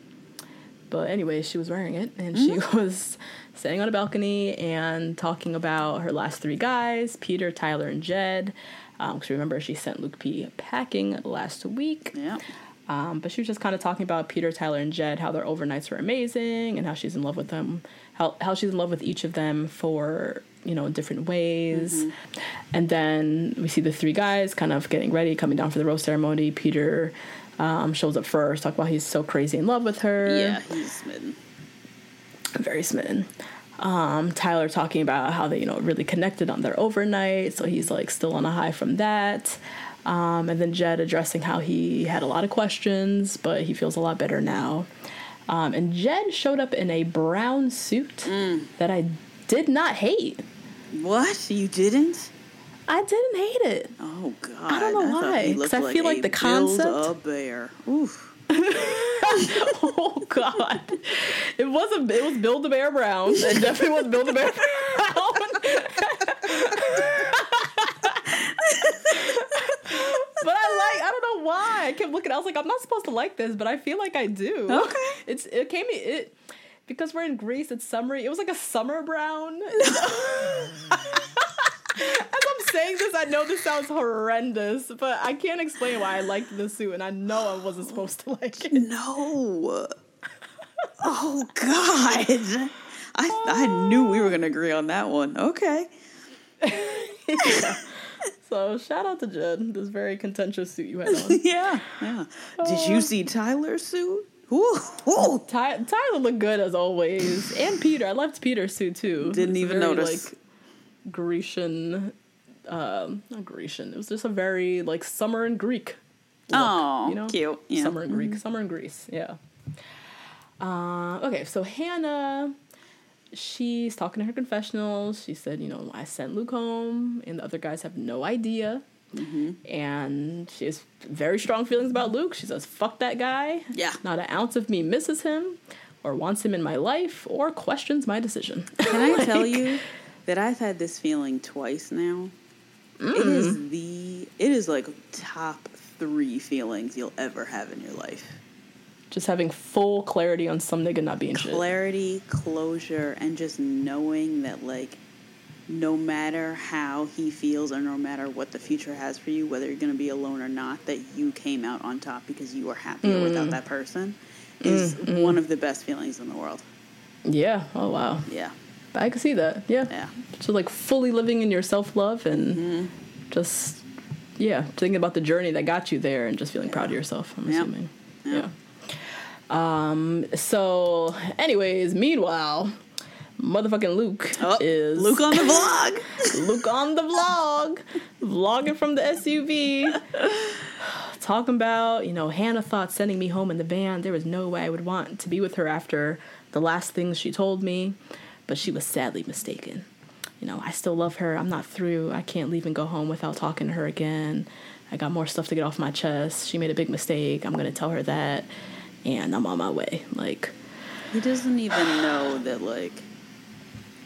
[0.89, 2.59] but anyway, she was wearing it and Mm-hmm.
[2.71, 3.17] she was
[3.63, 8.51] standing on a balcony and talking about her last three guys, Peter, Tyler, and Jed.
[8.97, 12.11] Because remember, she sent Luke P packing last week.
[12.13, 12.39] Yeah.
[12.89, 15.45] Um, but she was just kind of talking about Peter, Tyler, and Jed, how their
[15.45, 17.83] overnights were amazing, and how she's in love with them,
[18.15, 22.05] how how she's in love with each of them for you know different ways.
[22.73, 25.85] And then we see the three guys kind of getting ready, coming down for the
[25.85, 26.51] rose ceremony.
[26.51, 27.13] Peter
[27.59, 30.91] um, shows up first, talk about he's so crazy in love with her, Yeah, he's
[30.91, 31.35] smitten.
[32.59, 33.25] very smitten.
[33.83, 37.91] Um, Tyler talking about how they, you know, really connected on their overnight, so he's
[37.91, 39.57] like still on a high from that.
[40.05, 43.95] Um, and then Jed addressing how he had a lot of questions, but he feels
[43.95, 44.85] a lot better now.
[45.49, 48.25] Um, and Jed showed up in a brown suit
[48.79, 49.05] that I
[49.47, 50.39] did not hate.
[51.01, 51.49] What?
[51.49, 52.29] You didn't?
[52.87, 53.91] I didn't hate it.
[53.99, 54.55] Oh God!
[54.73, 57.69] I don't know thought why, Because I feel like a the concept- Build-A-Bear.
[57.87, 58.32] Oof.
[59.83, 60.81] Oh God!
[61.57, 62.11] It wasn't.
[62.11, 63.31] It was Build a Bear Brown.
[63.33, 64.57] It definitely was Build a Bear Brown.
[70.43, 71.01] but I like.
[71.01, 71.81] I don't know why.
[71.85, 72.31] I kept looking.
[72.31, 74.67] I was like, I'm not supposed to like this, but I feel like I do.
[74.69, 74.95] Okay.
[75.25, 75.45] It's.
[75.47, 75.85] It came.
[75.89, 76.35] It
[76.85, 77.71] because we're in Greece.
[77.71, 78.25] It's summery.
[78.25, 79.59] It was like a summer brown.
[81.95, 86.21] As I'm saying this, I know this sounds horrendous, but I can't explain why I
[86.21, 88.73] liked the suit, and I know I wasn't supposed to like it.
[88.73, 89.87] No.
[91.03, 92.69] Oh God.
[93.15, 95.37] I I knew we were gonna agree on that one.
[95.37, 95.85] Okay.
[98.49, 101.39] So shout out to Jed, this very contentious suit you had on.
[101.43, 101.79] Yeah.
[101.99, 102.25] Yeah.
[102.63, 104.27] Did you uh, see Tyler's suit?
[104.51, 104.77] Ooh.
[105.07, 105.43] Ooh.
[105.47, 108.05] Ty- Tyler looked good as always, and Peter.
[108.05, 109.31] I loved Peter's suit too.
[109.33, 110.31] Didn't It's even very, notice.
[110.31, 110.39] Like
[111.11, 112.13] Grecian,
[112.67, 113.93] um, not Grecian.
[113.93, 115.95] It was just a very like summer in Greek.
[116.49, 117.59] look, Oh, you know, cute.
[117.67, 117.77] Yeah.
[117.77, 117.85] Mm-hmm.
[117.85, 119.07] Summer in Greek, summer in Greece.
[119.11, 119.35] Yeah.
[120.61, 122.53] Uh, okay, so Hannah,
[123.33, 125.13] she's talking to her confessional.
[125.13, 128.81] She said, you know, I sent Luke home, and the other guys have no idea.
[129.13, 129.51] Mm-hmm.
[129.69, 132.33] And she has very strong feelings about Luke.
[132.33, 133.63] She says, fuck that guy.
[133.71, 133.93] Yeah.
[134.03, 135.57] Not an ounce of me misses him,
[136.03, 138.65] or wants him in my life, or questions my decision.
[138.77, 139.79] Can I tell you
[140.25, 142.29] that I've had this feeling twice now?
[142.99, 143.25] It Mm.
[143.25, 145.67] is the it is like top
[145.99, 148.25] three feelings you'll ever have in your life.
[149.09, 151.53] Just having full clarity on some nigga not being shit.
[151.53, 154.97] clarity, closure, and just knowing that like
[155.67, 159.65] no matter how he feels or no matter what the future has for you, whether
[159.65, 162.75] you're gonna be alone or not, that you came out on top because you were
[162.75, 163.23] happier Mm.
[163.23, 164.15] without that person
[164.61, 166.61] is one of the best feelings in the world.
[167.23, 167.63] Yeah.
[167.75, 168.21] Oh wow.
[168.31, 168.49] Yeah.
[168.95, 169.63] I can see that.
[169.67, 169.85] Yeah.
[169.89, 170.07] Yeah.
[170.39, 172.85] So like fully living in your self love and Mm-hmm.
[173.31, 173.79] just
[174.37, 177.33] yeah, thinking about the journey that got you there and just feeling proud of yourself.
[177.37, 177.61] I'm Yep.
[177.61, 177.89] assuming.
[178.25, 178.49] Yep.
[178.89, 178.89] Yeah.
[179.49, 180.25] Um.
[180.35, 182.71] So, anyways, meanwhile,
[183.41, 185.99] motherfucking Luke Oh, is Luke on the vlog.
[186.47, 187.79] Luke on the vlog,
[188.21, 190.01] vlogging from the SUV,
[191.21, 194.47] talking about, you know, Hannah thought sending me home in the van, there was no
[194.49, 196.19] way I would want to be with her after
[196.53, 197.93] the last things she told me,
[198.47, 199.85] but she was sadly mistaken.
[200.39, 201.37] You know, I still love her.
[201.37, 202.11] I'm not through.
[202.11, 204.45] I can't leave and go home without talking to her again.
[204.91, 206.49] I got more stuff to get off my chest.
[206.49, 207.45] She made a big mistake.
[207.45, 208.43] I'm going to tell her that.
[209.05, 210.03] And I'm on my way.
[210.13, 210.49] Like,
[211.13, 212.91] he doesn't even know that like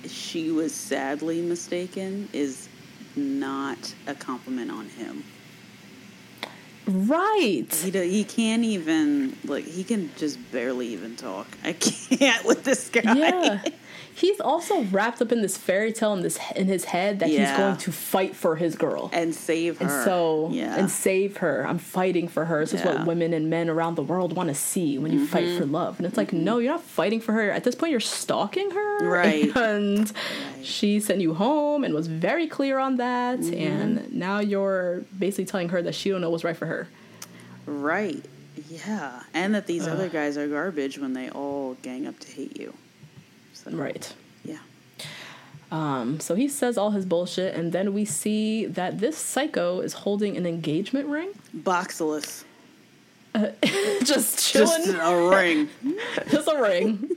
[0.06, 2.68] she was sadly mistaken is
[3.16, 5.24] not a compliment on him.
[6.86, 7.74] right.
[7.74, 11.48] He do, he can't even like he can just barely even talk.
[11.64, 13.14] I can't with this guy.
[13.14, 13.64] Yeah.
[14.14, 17.52] He's also wrapped up in this fairy tale in this in his head that he's
[17.52, 19.10] going to fight for his girl.
[19.14, 19.86] and save her.
[19.86, 21.66] And so yeah, and save her.
[21.68, 22.62] I'm fighting for her.
[22.62, 22.88] This is Yeah.
[22.88, 22.98] Mm-hmm.
[23.00, 25.98] what women and men around the world want to see when you fight for love.
[26.00, 27.52] And it's like, no, you're not fighting for her.
[27.52, 29.08] At this point you're stalking her.
[29.10, 29.52] Right.
[29.56, 30.12] And
[30.64, 33.40] she sent you home and was very clear on that.
[33.40, 33.54] Mm-hmm.
[33.54, 36.88] And now you're basically telling her that she don't know what's right for her.
[37.66, 38.24] right.
[38.70, 42.58] Yeah, and that these other guys are garbage when they all gang up to hate
[42.60, 42.74] you.
[43.76, 44.14] Right.
[44.44, 44.58] Yeah.
[45.72, 49.94] Um, so he says all his bullshit, and then we see that this psycho is
[49.94, 52.44] holding an engagement ring, Boxless.
[54.04, 55.70] just chilling, Just a ring.
[56.32, 57.08] just a ring.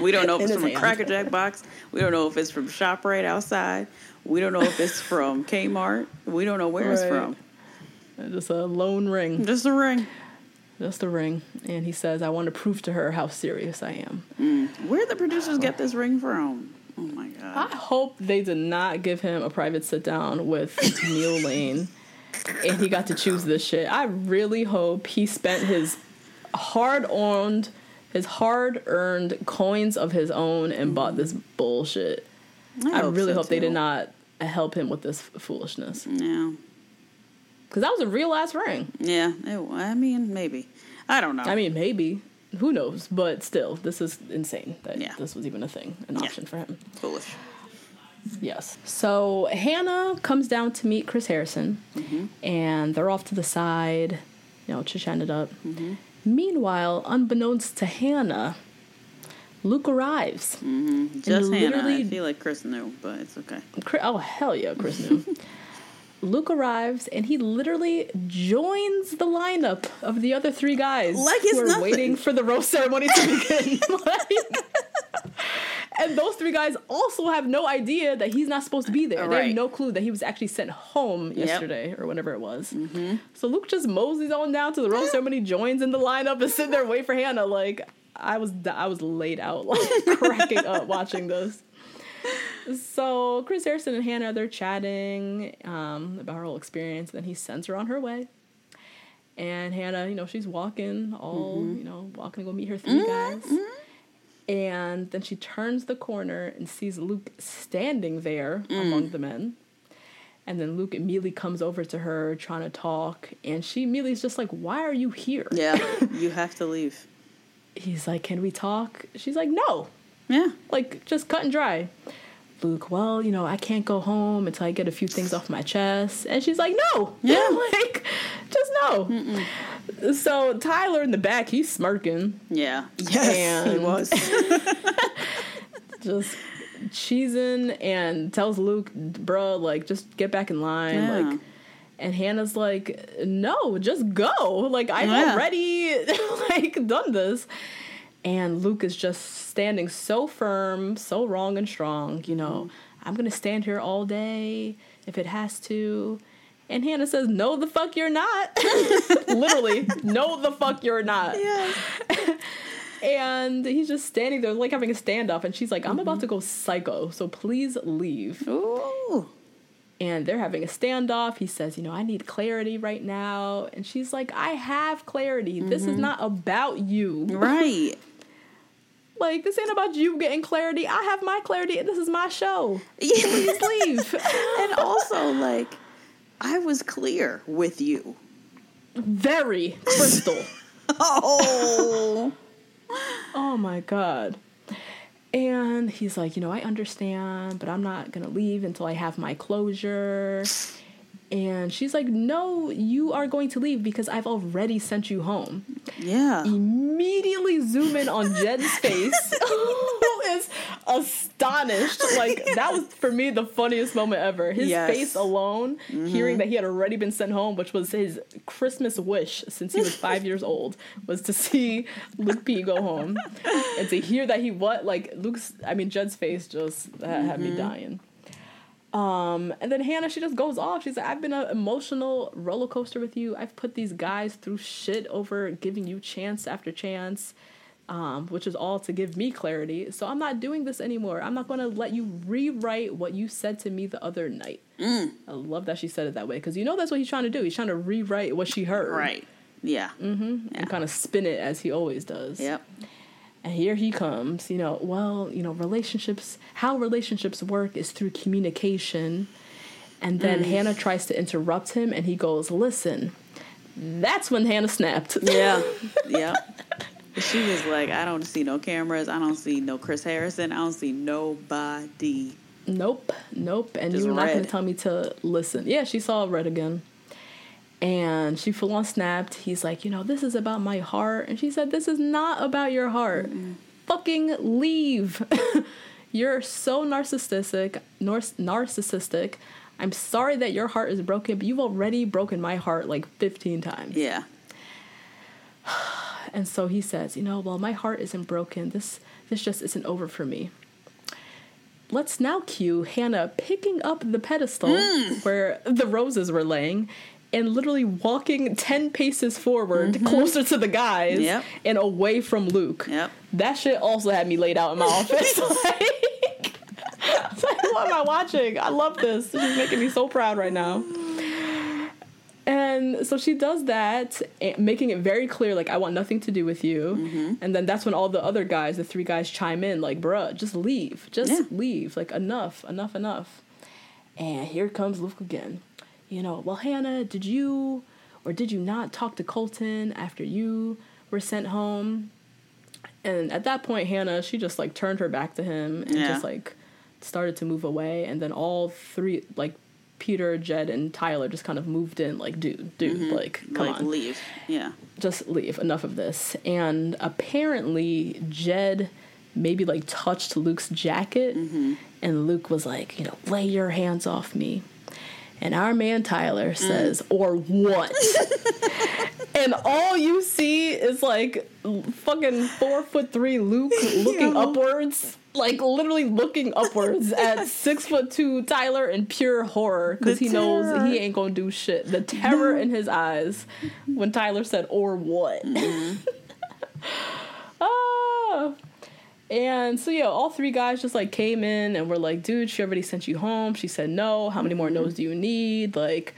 [0.00, 0.78] We don't know if it's from a hand.
[0.78, 1.62] Cracker Jack box.
[1.90, 3.86] We don't know if it's from ShopRite outside.
[4.24, 6.06] We don't know if it's from Kmart.
[6.24, 7.10] We don't know where it's Right.
[7.10, 7.36] from.
[8.32, 10.06] just a lone ring, Just a ring.
[10.82, 11.42] Just the ring.
[11.66, 14.88] And he says, "I want to prove to her how serious I am." Mm.
[14.88, 16.74] Where did the producers get this ring from?
[16.98, 17.56] Oh my god.
[17.72, 21.88] I hope they did not give him a private sit down with Neil Lane,
[22.66, 23.90] and he got to choose this shit.
[23.90, 25.96] I really hope he spent his
[26.54, 27.70] hard earned,
[28.12, 32.26] his hard earned coins of his own and bought this bullshit.
[32.84, 36.52] I, hope really so, hope they did not help him with this foolishness Yeah.
[37.68, 38.90] because that was a real ass ring.
[38.98, 39.32] Yeah.
[39.46, 40.68] It- I mean, maybe.
[41.12, 41.42] I don't know.
[41.44, 42.22] I mean, maybe.
[42.58, 43.06] Who knows?
[43.10, 45.14] But still, this is insane that Yeah.
[45.18, 46.22] this was even a thing, an Yeah.
[46.26, 46.78] option for him.
[46.96, 47.28] foolish.
[48.40, 48.78] Yes.
[48.84, 52.26] So Hannah comes down to meet Chris Harrison, Mm-hmm.
[52.44, 54.18] and they're off to the side,
[54.66, 55.50] you know, chit-chatting it up.
[55.66, 55.94] Mm-hmm.
[56.24, 58.54] Meanwhile, unbeknownst to Hannah,
[59.64, 60.58] Luke arrives.
[61.20, 61.82] Just Hannah.
[61.88, 63.60] I feel like Chris knew, but it's okay.
[64.02, 65.24] Oh hell yeah, Chris knew.
[66.22, 71.60] Luke arrives and he literally joins the lineup of the other three guys Like who
[71.60, 71.82] are nothing.
[71.82, 73.80] waiting for the rose ceremony to begin.
[74.06, 74.64] Like-
[76.00, 79.28] and those three guys also have no idea that he's not supposed to be there.
[79.28, 82.72] They have no clue that he was actually sent home yesterday or whatever it was.
[82.72, 83.16] Mm-hmm.
[83.34, 86.50] So Luke just moseys on down to the rose ceremony, joins in the lineup, and
[86.50, 87.44] sit there and wait for Hannah.
[87.46, 89.80] Like I was, I was laid out, like
[90.18, 91.62] cracking up watching this.
[92.76, 97.10] So Chris Harrison and Hannah they're chatting um, about her whole experience.
[97.10, 98.28] Then he sends her on her way,
[99.36, 101.78] and Hannah, you know, she's walking all, mm-hmm.
[101.78, 103.06] you know, walking to go meet her 3 mm-hmm.
[103.06, 103.58] guys.
[104.48, 108.82] And then she turns the corner and sees Luke standing there mm.
[108.82, 109.54] among the men.
[110.46, 114.20] And then Luke immediately comes over to her trying to talk, and she immediately is
[114.20, 115.78] just like, "Why are you here?" Yeah.
[116.12, 117.06] you have to leave.
[117.76, 119.86] He's like, "Can we talk?" She's like, "No."
[120.28, 120.48] Yeah.
[120.72, 121.88] like just cut and dry.
[122.62, 125.50] Luke, well, you know, I can't go home until I get a few things off
[125.50, 126.26] my chest.
[126.28, 127.14] And she's like, no.
[127.22, 127.48] Yeah.
[127.72, 128.04] like,
[128.50, 130.12] just no.
[130.14, 132.86] So Tyler in the back, he's smirking, Yeah.
[132.98, 133.72] Yes.
[133.72, 134.10] he was.
[136.00, 136.36] just
[136.88, 140.94] cheesing, and tells Luke, bro, like, just get back in line.
[140.96, 141.18] Yeah.
[141.18, 141.40] Like,
[141.98, 144.56] and Hannah's like, no, just go.
[144.70, 145.32] Like, I've Yeah.
[145.34, 145.94] already,
[146.50, 147.46] like, done this.
[148.24, 152.22] And Luke is just standing so firm, so wrong and strong.
[152.26, 153.08] You know, mm-hmm.
[153.08, 156.20] I'm gonna stand here all day if it has to.
[156.68, 158.56] And Hannah says, "No, the fuck you're not."
[159.28, 161.36] Literally, no, the fuck you're not.
[161.36, 161.76] yes.
[163.02, 165.42] And he's just standing there, like having a standoff.
[165.42, 166.20] And she's like, "I'm about mm-hmm.
[166.20, 169.28] to go psycho, so please leave." Ooh.
[170.00, 171.38] and they're having a standoff.
[171.38, 173.68] He says, You know, I need clarity right now.
[173.72, 175.60] And she's like, I have clarity.
[175.60, 176.00] This is mm-hmm.
[176.00, 177.26] not about you.
[177.30, 177.94] Right.
[179.20, 180.86] Like, this ain't about you getting clarity.
[180.86, 182.80] I have my clarity, and this is my show.
[182.98, 184.14] Please leave.
[184.60, 185.68] and also, like,
[186.40, 188.16] I was clear with you.
[188.94, 190.36] Very crystal.
[191.00, 192.32] Oh.
[193.34, 194.36] Oh my god.
[195.32, 199.16] And he's like, you know, I understand, but I'm not gonna leave until I have
[199.16, 200.44] my closure.
[201.32, 205.64] And she's like, no, you are going to leave because I've already sent you home.
[205.98, 206.44] yeah.
[206.44, 210.48] Immediately zoom in on Jed's face, who is
[210.86, 212.02] astonished.
[212.12, 214.52] Like, that was for me the funniest moment ever.
[214.52, 214.90] His Yes.
[214.90, 216.38] face alone, hearing mm-hmm.
[216.38, 219.94] that he had already been sent home, which was his Christmas wish since he was
[219.94, 221.86] five years old, was to see
[222.18, 223.16] Luke P go home.
[223.78, 224.84] And to hear that he what?
[224.84, 227.56] Like, Luke's, I mean, Jed's face just had me mm-hmm.
[227.56, 228.00] dying.
[228.92, 230.82] Um, and then Hannah, she just goes off.
[230.82, 233.34] She's like, I've been an emotional roller coaster with you.
[233.36, 237.32] I've put these guys through shit over giving you chance after chance,
[237.88, 239.90] um, which is all to give me clarity.
[239.90, 241.22] So I'm not doing this anymore.
[241.22, 244.60] I'm not going to let you rewrite what you said to me the other night.
[245.26, 247.22] I love that she said it that way because you know that's what he's trying
[247.24, 247.42] to do.
[247.42, 248.92] He's trying to rewrite what she heard.
[248.92, 249.26] Right.
[249.62, 249.90] Yeah.
[250.54, 252.40] And kind of spin it as he always does.
[252.40, 252.62] Yep.
[253.44, 258.10] And here he comes, you know, well, you know, relationships, how relationships work is through
[258.10, 259.26] communication.
[260.00, 260.46] And then mm.
[260.46, 263.12] Hannah tries to interrupt him and he goes, listen.
[263.76, 265.16] That's when Hannah snapped.
[265.22, 265.62] Yeah.
[266.06, 266.36] yeah
[267.16, 269.08] She was like, I don't see no cameras.
[269.08, 270.52] I don't see no Chris Harrison.
[270.52, 272.32] I don't see nobody.
[272.66, 273.76] nope, nope.
[273.78, 275.66] And Just you're not going to tell me to listen.
[275.66, 276.82] Yeah, she saw red again.
[277.82, 279.34] And she full on snapped.
[279.34, 281.28] He's like, you know, this is about my heart.
[281.28, 283.30] And she said, this is not about your heart.
[283.86, 285.20] Fucking leave.
[286.12, 289.34] You're so narcissistic, nar- narcissistic.
[289.80, 293.60] I'm sorry that your heart is broken, but you've already broken my heart like 15
[293.60, 293.96] times.
[293.96, 294.22] Yeah.
[296.34, 298.70] And so he says, you know, well, my heart isn't broken.
[298.70, 300.50] This this just isn't over for me.
[301.90, 305.22] Let's now cue Hannah picking up the pedestal mm.
[305.26, 306.88] where the roses were laying
[307.32, 311.44] and literally walking 10 paces forward closer to the guys Yep.
[311.64, 312.86] and away from Luke.
[312.88, 313.10] Yep.
[313.34, 315.38] That shit also had me laid out in my office.
[315.64, 316.58] like,
[317.42, 318.58] like, what am I watching?
[318.58, 319.28] I love this.
[319.28, 320.84] This is making me so proud right now.
[322.44, 326.32] And so she does that, eh, making it very clear, like, I want nothing to
[326.32, 326.96] do with you.
[326.98, 327.34] Mm-hmm.
[327.40, 330.34] And then that's when all the other guys, the three guys, chime in, like, bruh,
[330.34, 331.08] just leave.
[331.12, 331.42] Just Yeah.
[331.52, 331.96] leave.
[331.96, 333.42] Like, enough, enough, enough.
[334.16, 335.60] And here comes Luke again.
[336.12, 337.84] You know, well, Hannah, did you
[338.24, 340.76] or did you not talk to Colton after you
[341.10, 342.10] were sent home?
[343.02, 346.08] And at that point, Hannah, she just like turned her back to him and Yeah.
[346.08, 346.54] just like
[347.00, 348.04] started to move away.
[348.04, 349.54] And then all three, like
[349.98, 353.14] Peter, Jed, and Tyler, just kind of moved in, like, dude, dude, mm-hmm.
[353.16, 354.18] like, come like on leave.
[354.48, 354.72] Yeah.
[354.98, 358.90] just leave enough of this and apparently jed
[359.34, 361.74] maybe like touched luke's jacket mm-hmm.
[362.02, 364.62] and luke was like you know lay your hands off me
[365.42, 367.92] and our man tyler says or what
[369.34, 371.50] and all you see is like
[371.92, 378.42] fucking four foot three luke looking upwards like literally looking upwards at six foot two
[378.42, 381.90] Tyler in pure horror because he knows he ain't gonna do shit.
[381.90, 383.46] The terror in his eyes
[383.86, 385.42] when Tyler said, or what?
[387.60, 388.52] ah.
[389.32, 392.62] And so, yeah, all three guys just like came in and were like, dude, she
[392.62, 393.54] already sent you home.
[393.54, 394.28] She said no.
[394.28, 395.74] How many more no's do you need?
[395.74, 396.14] Like,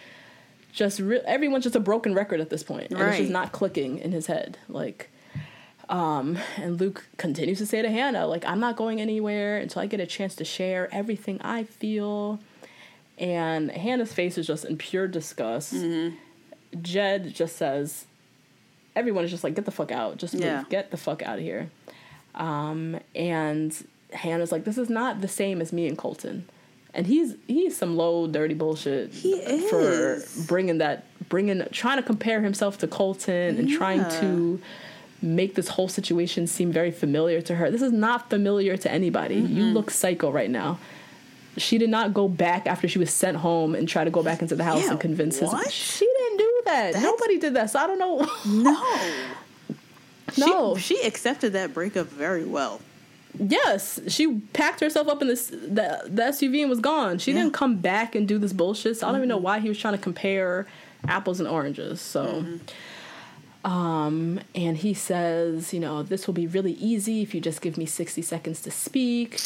[0.73, 2.91] just re- everyone's just a broken record at this point.
[2.91, 4.59] And it's just not clicking in his head.
[4.69, 5.11] Like,
[5.89, 9.87] um, and Luke continues to say to Hannah, like, I'm not going anywhere until I
[9.87, 12.41] get a chance to share everything I feel.
[13.17, 15.73] And Hannah's face is just in pure disgust.
[16.83, 18.07] Jed just says,
[18.97, 20.17] everyone is just like, get the fuck out.
[20.17, 20.43] Just move.
[20.43, 20.65] Yeah.
[20.69, 21.71] Get the fuck out of here.
[22.35, 23.75] Um, and
[24.13, 26.49] Hannah's like, this is not the same as me and Colton.
[26.93, 30.47] And he's he's some low dirty bullshit He for is.
[30.47, 34.61] bringing that bringing trying to compare himself to Colton and trying to
[35.21, 37.69] make this whole situation seem very familiar to her.
[37.71, 39.37] This is not familiar to anybody.
[39.37, 40.79] You look psycho right now.
[41.57, 44.43] She did not go back after she was sent home and try to go back
[44.43, 45.65] into the house Yeah, and convince what?
[45.65, 45.73] his.
[45.73, 46.93] She didn't do that.
[46.95, 47.71] That's- Nobody did that.
[47.71, 48.29] So I don't know.
[48.47, 48.77] No.
[50.39, 50.77] No.
[50.77, 52.81] She, she accepted that breakup very well.
[53.39, 57.19] Yes, she packed herself up in this the, the SUV and was gone.
[57.19, 57.39] She Yeah.
[57.43, 58.97] didn't come back and do this bullshit.
[58.99, 60.67] So I don't even know why he was trying to compare
[61.09, 62.01] apples and oranges.
[62.01, 62.45] So
[63.65, 67.77] um and he says, you know, this will be really easy if you just give
[67.79, 69.41] me 60 seconds to speak.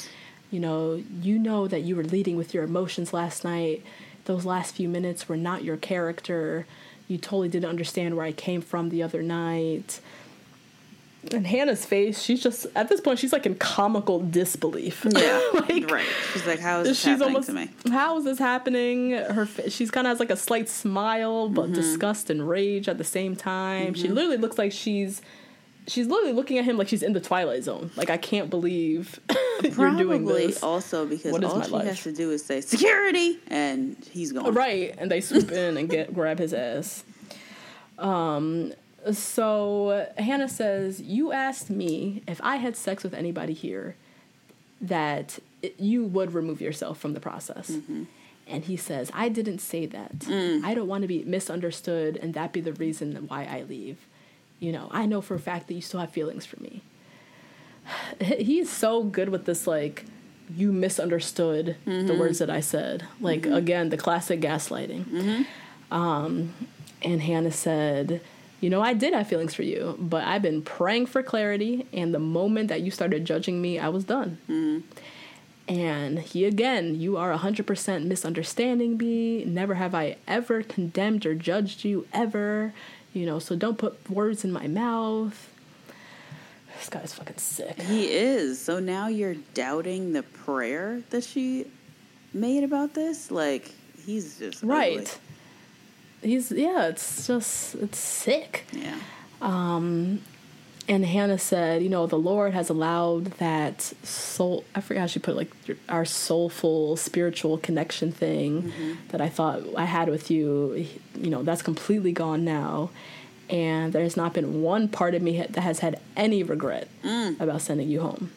[0.51, 3.83] You know, you know that you were leading with your emotions last night.
[4.25, 6.67] those last few minutes were not your character.
[7.07, 10.01] You totally didn't understand where I came from the other night.
[11.33, 15.05] And Hannah's face, she's just at this point, she's like in comical disbelief.
[15.09, 16.07] Yeah, like, right.
[16.33, 19.47] She's like, "How is this she's happening almost to me?" how is this happening her
[19.69, 21.75] she's kind of has like a slight smile but Mm-hmm.
[21.75, 25.21] disgust and rage at the same time she literally looks like she's
[25.89, 29.19] she's literally looking at him like she's in the twilight zone like i can't believe
[29.77, 31.87] you're doing this also because What is all she life?
[31.87, 34.53] has to do is say security, and he's gone.
[34.55, 37.05] right and they swoop in and get grab his ass
[37.99, 38.73] um
[39.13, 43.95] so hannah says you asked me if i had sex with anybody here
[44.81, 47.71] that it, you would remove yourself from the process.
[47.71, 48.05] Mm-hmm.
[48.47, 50.21] And he says i didn't say that.
[50.21, 50.65] Mm.
[50.65, 53.99] I don't want to be misunderstood and that be the reason why i leave.
[54.61, 56.83] You know i know for a fact that you still have feelings for me.
[58.21, 60.05] He's so good with this like
[60.55, 62.19] you misunderstood the mm-hmm.
[62.19, 63.07] words that i said.
[63.21, 63.55] Like mm-hmm.
[63.55, 65.47] again the classic gaslighting.
[65.91, 66.55] Um,
[67.03, 68.21] and hannah said
[68.61, 72.15] you know i did have feelings for you but i've been praying for clarity and
[72.15, 74.83] the moment that you started judging me i was done mm.
[75.69, 79.45] and he again, you are 100% misunderstanding me.
[79.45, 82.73] Never have I ever condemned or judged you, ever.
[83.13, 85.51] You know, so don't put words in my mouth.
[86.79, 87.81] This guy's fucking sick.
[87.83, 88.61] He is.
[88.61, 91.67] So now you're doubting the prayer that she
[92.33, 93.31] made about this?
[93.31, 93.73] Like,
[94.07, 95.07] he's just ugly.
[96.23, 98.65] He's, yeah, it's just, it's sick.
[98.73, 98.97] Yeah.
[99.41, 100.21] Um,
[100.89, 105.19] And Hannah said, you know, the Lord has allowed that soul, I forget how she
[105.19, 105.53] put it, like
[105.89, 108.73] our soulful spiritual connection thing
[109.11, 112.89] that I thought I had with you, you know, that's completely gone now.
[113.51, 116.89] And there's not been one part of me that has had any regret
[117.39, 118.31] about sending you home.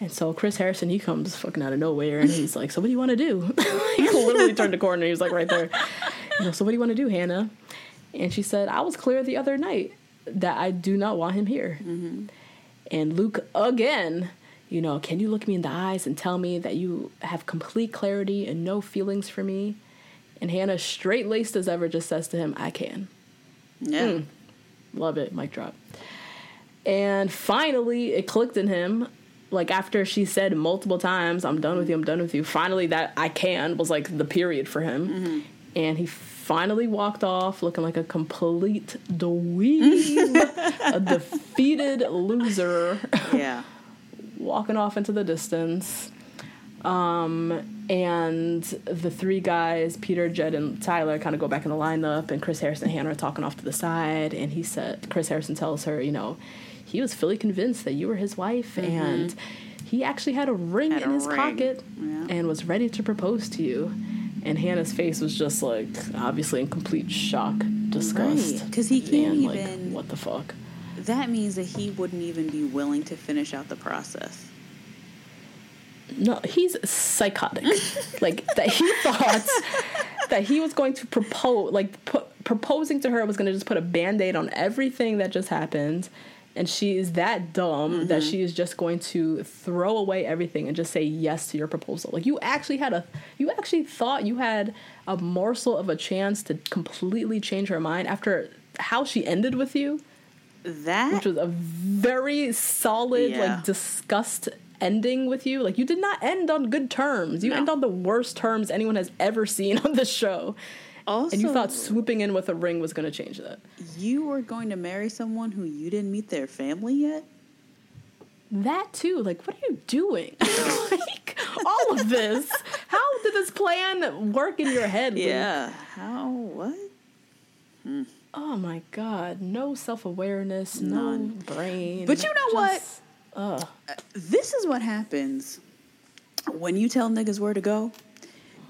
[0.00, 2.86] And so Chris Harrison, he comes fucking out of nowhere and he's like, So what
[2.88, 3.54] do you want to do?
[3.96, 5.04] he literally turned the corner.
[5.04, 5.70] He was like right there.
[6.44, 7.50] Know, so what do you want to do, Hannah?
[8.14, 9.94] And she said, I was clear the other night
[10.26, 11.78] that I do not want him here.
[11.80, 12.26] Mm-hmm.
[12.90, 14.30] And Luke again,
[14.68, 17.46] you know, can you look me in the eyes and tell me that you have
[17.46, 19.76] complete clarity and no feelings for me?
[20.40, 23.08] And Hannah, straight laced as ever, just says to him, I can.
[23.80, 24.06] Yeah.
[24.06, 24.24] Mm.
[24.94, 25.34] Love it.
[25.34, 25.74] Mic drop.
[26.86, 29.08] And finally, it clicked in him.
[29.50, 31.94] Like after she said multiple times, "I'm done with you.
[31.96, 35.38] I'm done with you." Finally, that "I can" was like the period for him, mm-hmm.
[35.74, 36.06] and he
[36.50, 40.34] finally walked off looking like a complete dweeb,
[40.94, 42.98] a defeated loser,
[43.32, 43.62] Yeah.
[44.36, 46.10] walking off into the distance.
[46.84, 51.76] Um, and the three guys, Peter, Jed, and Tyler, kind of go back in the
[51.76, 54.34] lineup, and Chris Harrison and Hannah are talking off to the side.
[54.34, 56.36] And he said, Chris Harrison tells her, you know,
[56.84, 59.32] he was fully convinced that you were his wife, and
[59.84, 61.36] he actually had a ring Had in a his ring.
[61.36, 62.26] pocket Yeah.
[62.28, 63.94] and was ready to propose to you.
[64.44, 67.54] And Hannah's face was just like, obviously in complete shock,
[67.90, 68.62] disgust.
[68.62, 70.54] Right, 'cause he can't and, like, even- what the fuck?
[70.98, 74.46] That means that he wouldn't even be willing to finish out the process.
[76.16, 77.64] No, he's psychotic.
[78.20, 79.46] like that he thought
[80.28, 83.66] that he was going to propose, like pu- proposing to her was going to just
[83.66, 86.08] put a band-aid on everything that just happened.
[86.56, 88.30] And she is that dumb that mm-hmm.
[88.30, 92.10] she is just going to throw away everything and just say yes to your proposal.
[92.12, 93.04] Like you actually had a,
[93.38, 94.74] you actually thought you had
[95.06, 99.76] a morsel of a chance to completely change her mind after how she ended with
[99.76, 100.00] you
[100.64, 103.56] That which was a very solid, Yeah.
[103.56, 104.48] like disgust
[104.80, 105.62] ending with you.
[105.62, 107.44] Like you did not end on good terms.
[107.44, 107.56] You No.
[107.56, 110.56] end on the worst terms anyone has ever seen on this show.
[111.06, 113.60] Also and you thought swooping in with a ring was going to change that.
[113.96, 117.24] you were going to marry someone who you didn't meet their family yet.
[118.50, 119.22] That too.
[119.22, 120.36] Like, what are you doing?
[120.90, 122.50] like all of this.
[122.88, 125.14] How did this plan work in your head?
[125.14, 125.24] Luke?
[125.24, 125.70] Yeah.
[125.94, 126.28] How?
[126.30, 126.74] What?
[127.84, 128.02] Hmm.
[128.34, 129.40] Oh my god.
[129.40, 130.80] No self awareness.
[130.80, 132.06] No brain.
[132.06, 132.82] But you know what?
[133.36, 133.68] Ugh.
[133.88, 135.60] Uh, this is what happens
[136.52, 137.92] when you tell niggas where to go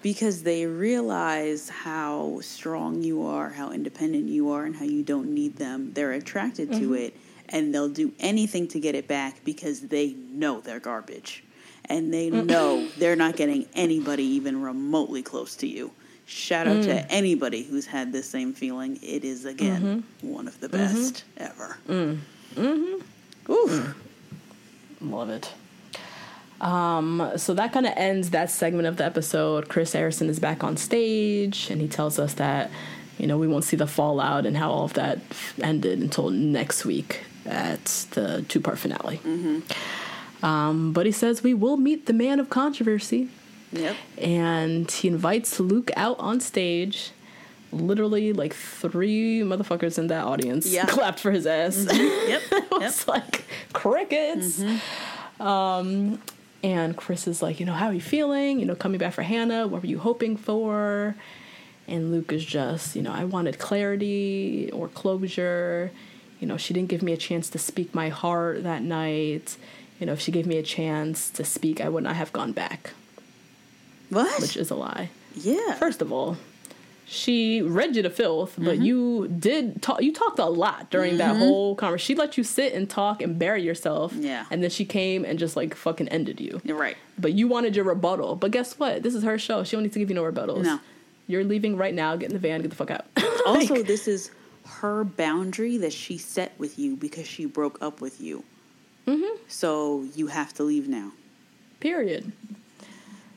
[0.03, 5.35] because they realize how strong you are, how independent you are, and how you don't
[5.35, 5.93] need them.
[5.93, 6.95] They're attracted to mm-hmm.
[6.95, 7.17] it
[7.51, 11.45] and they'll do anything to get it back because they know they're garbage
[11.87, 12.47] and they mm.
[12.47, 15.91] know they're not getting anybody even remotely close to you.
[16.27, 17.07] Shout out to mm.
[17.11, 19.01] anybody who's had this same feeling.
[19.03, 20.33] It is, again, mm-hmm.
[20.33, 20.77] one of the mm-hmm.
[20.77, 21.77] best ever.
[21.89, 22.21] Mm.
[23.49, 23.97] Oof.
[25.01, 25.53] Love it.
[26.61, 29.69] Um, so that kind of ends that segment of the episode.
[29.69, 32.71] Chris Harrison is back on stage, and he tells us that
[33.19, 35.19] you know we won't see the fallout and how all of that
[35.63, 39.21] ended until next week at the two-part finale.
[40.43, 43.29] Um, but he says we will meet the man of controversy,
[43.73, 43.97] Yep.
[44.19, 47.13] And he invites Luke out on stage.
[47.73, 50.87] Literally, like three motherfuckers in that audience Yeah.
[50.89, 51.77] clapped for his ass.
[51.87, 51.97] Yep.
[51.97, 52.71] it yep.
[52.73, 54.61] was like crickets.
[55.39, 56.21] Um,
[56.63, 58.61] and Chris is like, you know, how are you feeling?
[58.61, 59.67] You know, coming back for Hannah.
[59.67, 61.15] What were you hoping for?
[61.89, 65.91] And Luke is just, you know, I wanted clarity or closure.
[66.39, 69.57] You know, she didn't give me a chance to speak my heart that night.
[69.99, 72.53] You know, if she gave me a chance to speak, I would not have gone
[72.53, 72.93] back,
[74.09, 74.41] What?
[74.41, 75.11] which is a lie.
[75.35, 75.75] yeah.
[75.75, 76.37] First of all,
[77.13, 80.01] she read you to filth, but you did talk.
[80.01, 82.15] You talked a lot during that whole conversation.
[82.15, 84.13] She let you sit and talk and bury yourself.
[84.15, 84.47] Yeah.
[84.49, 86.61] and then she came and just like fucking ended you.
[86.63, 86.97] You're right.
[87.19, 88.37] But you wanted your rebuttal.
[88.37, 89.03] But guess what?
[89.03, 89.65] This is her show.
[89.65, 90.63] She don't need to give you no rebuttals.
[90.63, 90.79] No.
[91.27, 92.15] You're leaving right now.
[92.15, 92.63] Get in the van.
[92.63, 93.07] Get the fuck out.
[93.47, 94.31] Also, this is
[94.67, 98.45] her boundary that she set with you because she broke up with you.
[99.09, 99.37] Mm-hmm.
[99.49, 101.11] So you have to leave now.
[101.81, 102.31] Period.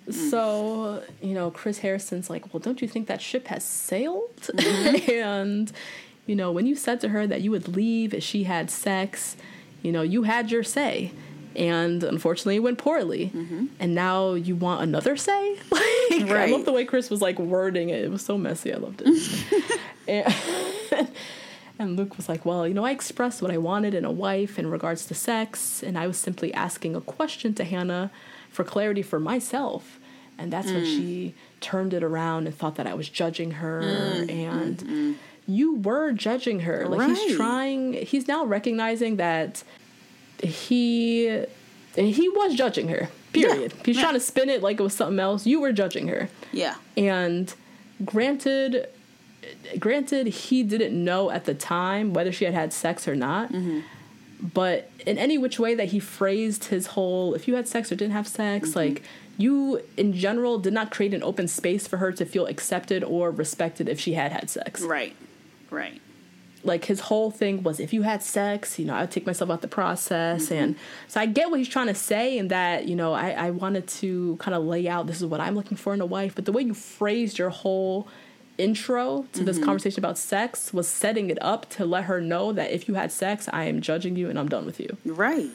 [0.08, 0.30] Mm.
[0.30, 4.36] So, you know, Chris Harrison's like, well, don't you think that ship has sailed?
[4.42, 5.12] Mm-hmm.
[5.24, 5.72] and,
[6.26, 9.36] you know, when you said to her that you would leave if she had sex,
[9.82, 11.12] you know, you had your say.
[11.56, 13.32] And unfortunately, it went poorly.
[13.34, 13.68] Mm-hmm.
[13.80, 15.58] And now you want another say?
[16.14, 18.04] Like, I love the way Chris was like wording it.
[18.04, 18.72] It was so messy.
[18.72, 19.80] I loved it.
[20.08, 21.08] and,
[21.80, 24.60] and Luke was like, Well, you know, I expressed what I wanted in a wife
[24.60, 28.12] in regards to sex, and I was simply asking a question to Hannah
[28.54, 30.00] for clarity for myself.
[30.38, 30.86] And that's when mm.
[30.86, 33.82] she turned it around and thought that I was judging her.
[33.82, 36.88] Mm, mm, and you were judging her.
[36.88, 37.18] Like, Right.
[37.18, 39.64] he's trying, he's now recognizing that
[40.42, 41.46] he
[41.96, 43.10] he was judging her.
[43.34, 43.74] Period.
[43.86, 45.46] He's trying to spin it like it was something else.
[45.46, 46.30] You were judging her.
[46.52, 46.76] Yeah.
[46.98, 47.54] And
[48.04, 48.88] granted,
[49.80, 53.52] granted, he didn't know at the time whether she had had sex or not.
[53.52, 53.82] Mm-hmm.
[54.44, 57.96] But in any which way that he phrased his whole, if you had sex or
[57.96, 58.80] didn't have sex, mm-hmm.
[58.80, 59.04] like
[59.38, 63.32] you in general did not create an open space for her to feel accepted or
[63.32, 64.82] respected if she had had sex.
[64.82, 65.16] Right.
[65.72, 66.02] Right.
[66.66, 69.62] Like his whole thing was, if you had sex, you know, I'd take myself out
[69.62, 70.46] the process.
[70.46, 70.54] Mm-hmm.
[70.54, 70.76] And
[71.08, 73.88] so I get what he's trying to say, and that, you know, I, I wanted
[73.88, 76.36] to kind of lay out this is what I'm looking for in a wife.
[76.36, 78.08] But the way you phrased your whole
[78.58, 79.66] intro to this mm-hmm.
[79.66, 83.12] conversation about sex was setting it up to let her know that if you had
[83.12, 84.98] sex, I am judging you and I'm done with you.
[85.06, 85.52] Right.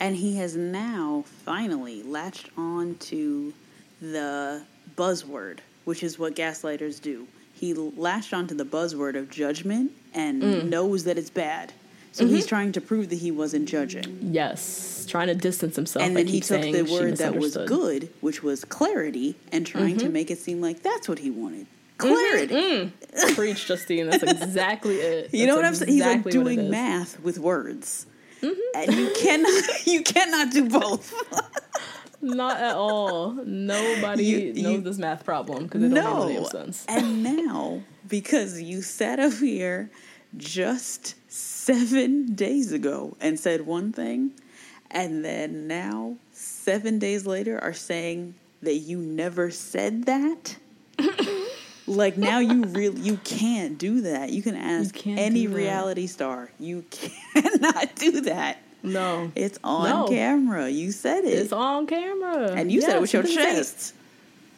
[0.00, 3.54] And he has now finally latched on to
[4.00, 4.62] the
[4.96, 7.26] buzzword, which is what gaslighters do.
[7.52, 10.68] He latched onto the buzzword of judgment and mm.
[10.68, 11.72] knows that it's bad.
[12.12, 12.34] So mm-hmm.
[12.34, 14.18] he's trying to prove that he wasn't judging.
[14.22, 16.06] Yes, trying to distance himself.
[16.06, 20.04] and then he took the word that was good, which was clarity, and trying to
[20.04, 20.12] mm-hmm.
[20.12, 21.66] make it seem like that's what he wanted.
[22.08, 22.54] Clarity.
[22.54, 23.34] Mm-hmm, mm.
[23.36, 24.08] Preach, Justine.
[24.08, 25.30] That's exactly it.
[25.34, 25.92] You know what I'm That's saying?
[25.92, 28.06] He's like exactly what it doing math with words.
[28.40, 28.60] Mm-hmm.
[28.76, 31.12] And you cannot you cannot do both.
[32.20, 33.32] Not at all.
[33.44, 36.84] Nobody You- knows you- this math problem because it don't make any sense.
[36.88, 39.90] And now, because you sat up here
[40.36, 44.32] just seven days ago and said one thing,
[44.90, 50.56] and then now, seven days later, are saying that you never said that.
[51.86, 54.30] Like now you really you can't do that.
[54.30, 56.50] You can ask can't any reality star.
[56.58, 58.58] You cannot do that.
[58.82, 60.08] No, It's on No.
[60.08, 60.68] camera.
[60.68, 61.28] You said it.
[61.32, 63.40] it's on camera, and you said it with your this is it.
[63.40, 63.94] chest.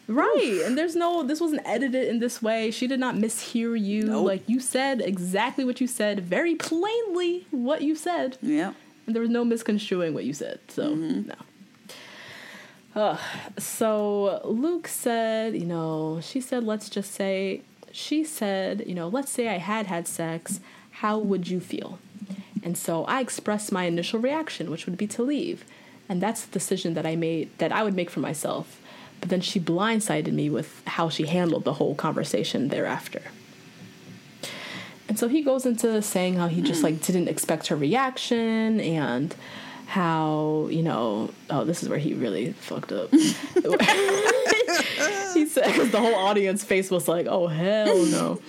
[0.09, 0.63] right?
[0.65, 2.73] And there's no, this wasn't edited in this way.
[2.73, 4.05] She did not mishear you.
[4.05, 4.27] Nope.
[4.27, 8.37] Like you said exactly what you said, very plainly what you said.
[8.43, 8.73] Yeah.
[9.07, 10.59] And there was no misconstruing what you said.
[10.69, 11.29] So Mm-hmm.
[11.29, 11.35] no.
[13.59, 19.31] So Luke said, you know, she said, let's just say, she said, you know, let's
[19.31, 20.61] say I had had sex.
[20.91, 21.99] How would you feel?
[22.63, 25.65] And so I expressed my initial reaction, which would be to leave.
[26.09, 28.81] And that's the decision that I made, that I would make for myself.
[29.21, 33.23] But then she blindsided me with how she handled the whole conversation thereafter.
[35.09, 39.35] And so he goes into saying how he just like didn't expect her reaction and
[39.87, 43.11] how, you know, oh, this is where he really fucked up.
[43.13, 43.25] he
[45.47, 48.41] said because the whole audience face was like, oh, hell no.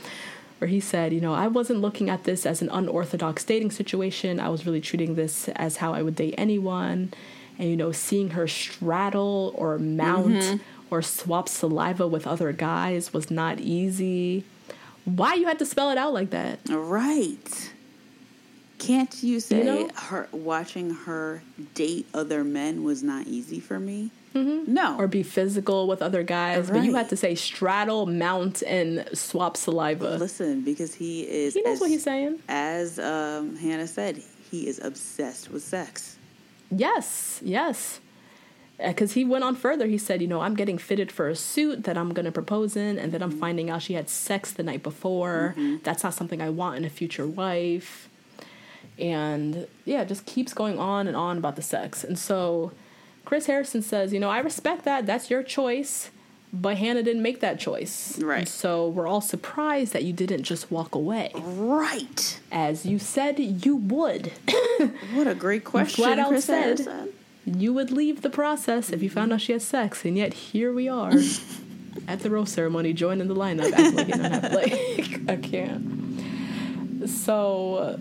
[0.58, 4.40] Where he said, you know, I wasn't looking at this as an unorthodox dating situation.
[4.40, 7.14] I was really treating this as how I would date anyone.
[7.60, 10.58] And, you know, seeing her straddle or mount mm-hmm.
[10.90, 14.44] or swap saliva with other guys was not easy.
[15.06, 16.60] Why you had to spell it out like that?
[16.68, 17.74] Right.
[18.80, 19.90] Can't you say know?
[19.96, 21.42] her watching her
[21.74, 24.12] date other men was not easy for me?
[24.36, 24.72] Mm-hmm.
[24.72, 24.98] No.
[25.00, 27.00] Or be physical with other guys, but you Right.
[27.00, 30.18] had to say straddle, mount, and swap saliva.
[30.18, 31.56] Listen, because he is.
[31.56, 32.40] He knows as, what he's saying.
[32.48, 34.22] As um, Hannah said,
[34.52, 36.18] he is obsessed with sex.
[36.70, 38.00] Yes, yes.
[38.78, 39.88] because he went on further.
[39.88, 43.00] He said, you know, I'm getting fitted for a suit that I'm gonna propose in,
[43.00, 45.56] and then I'm finding out she had sex the night before.
[45.84, 48.07] That's not something I want in a future wife.
[49.00, 52.04] And yeah, just keeps going on and on about the sex.
[52.04, 52.72] And so
[53.26, 55.06] Chris Harrison says, you know, I respect that.
[55.06, 56.10] That's your choice.
[56.54, 58.18] But Hannah didn't make that choice.
[58.20, 58.40] Right.
[58.40, 62.40] And so we're all surprised that you didn't just walk away, Right.
[62.54, 64.32] as you said you would.
[65.14, 66.80] What a great question, flat out Chris said.
[66.80, 67.10] Harrison.
[67.46, 70.72] you would leave the process if you found out she had sex, and yet here
[70.72, 71.12] we are
[72.08, 74.72] at the rose ceremony, joining the lineup, acting like you don't have like
[75.30, 77.10] I can't.
[77.10, 78.00] So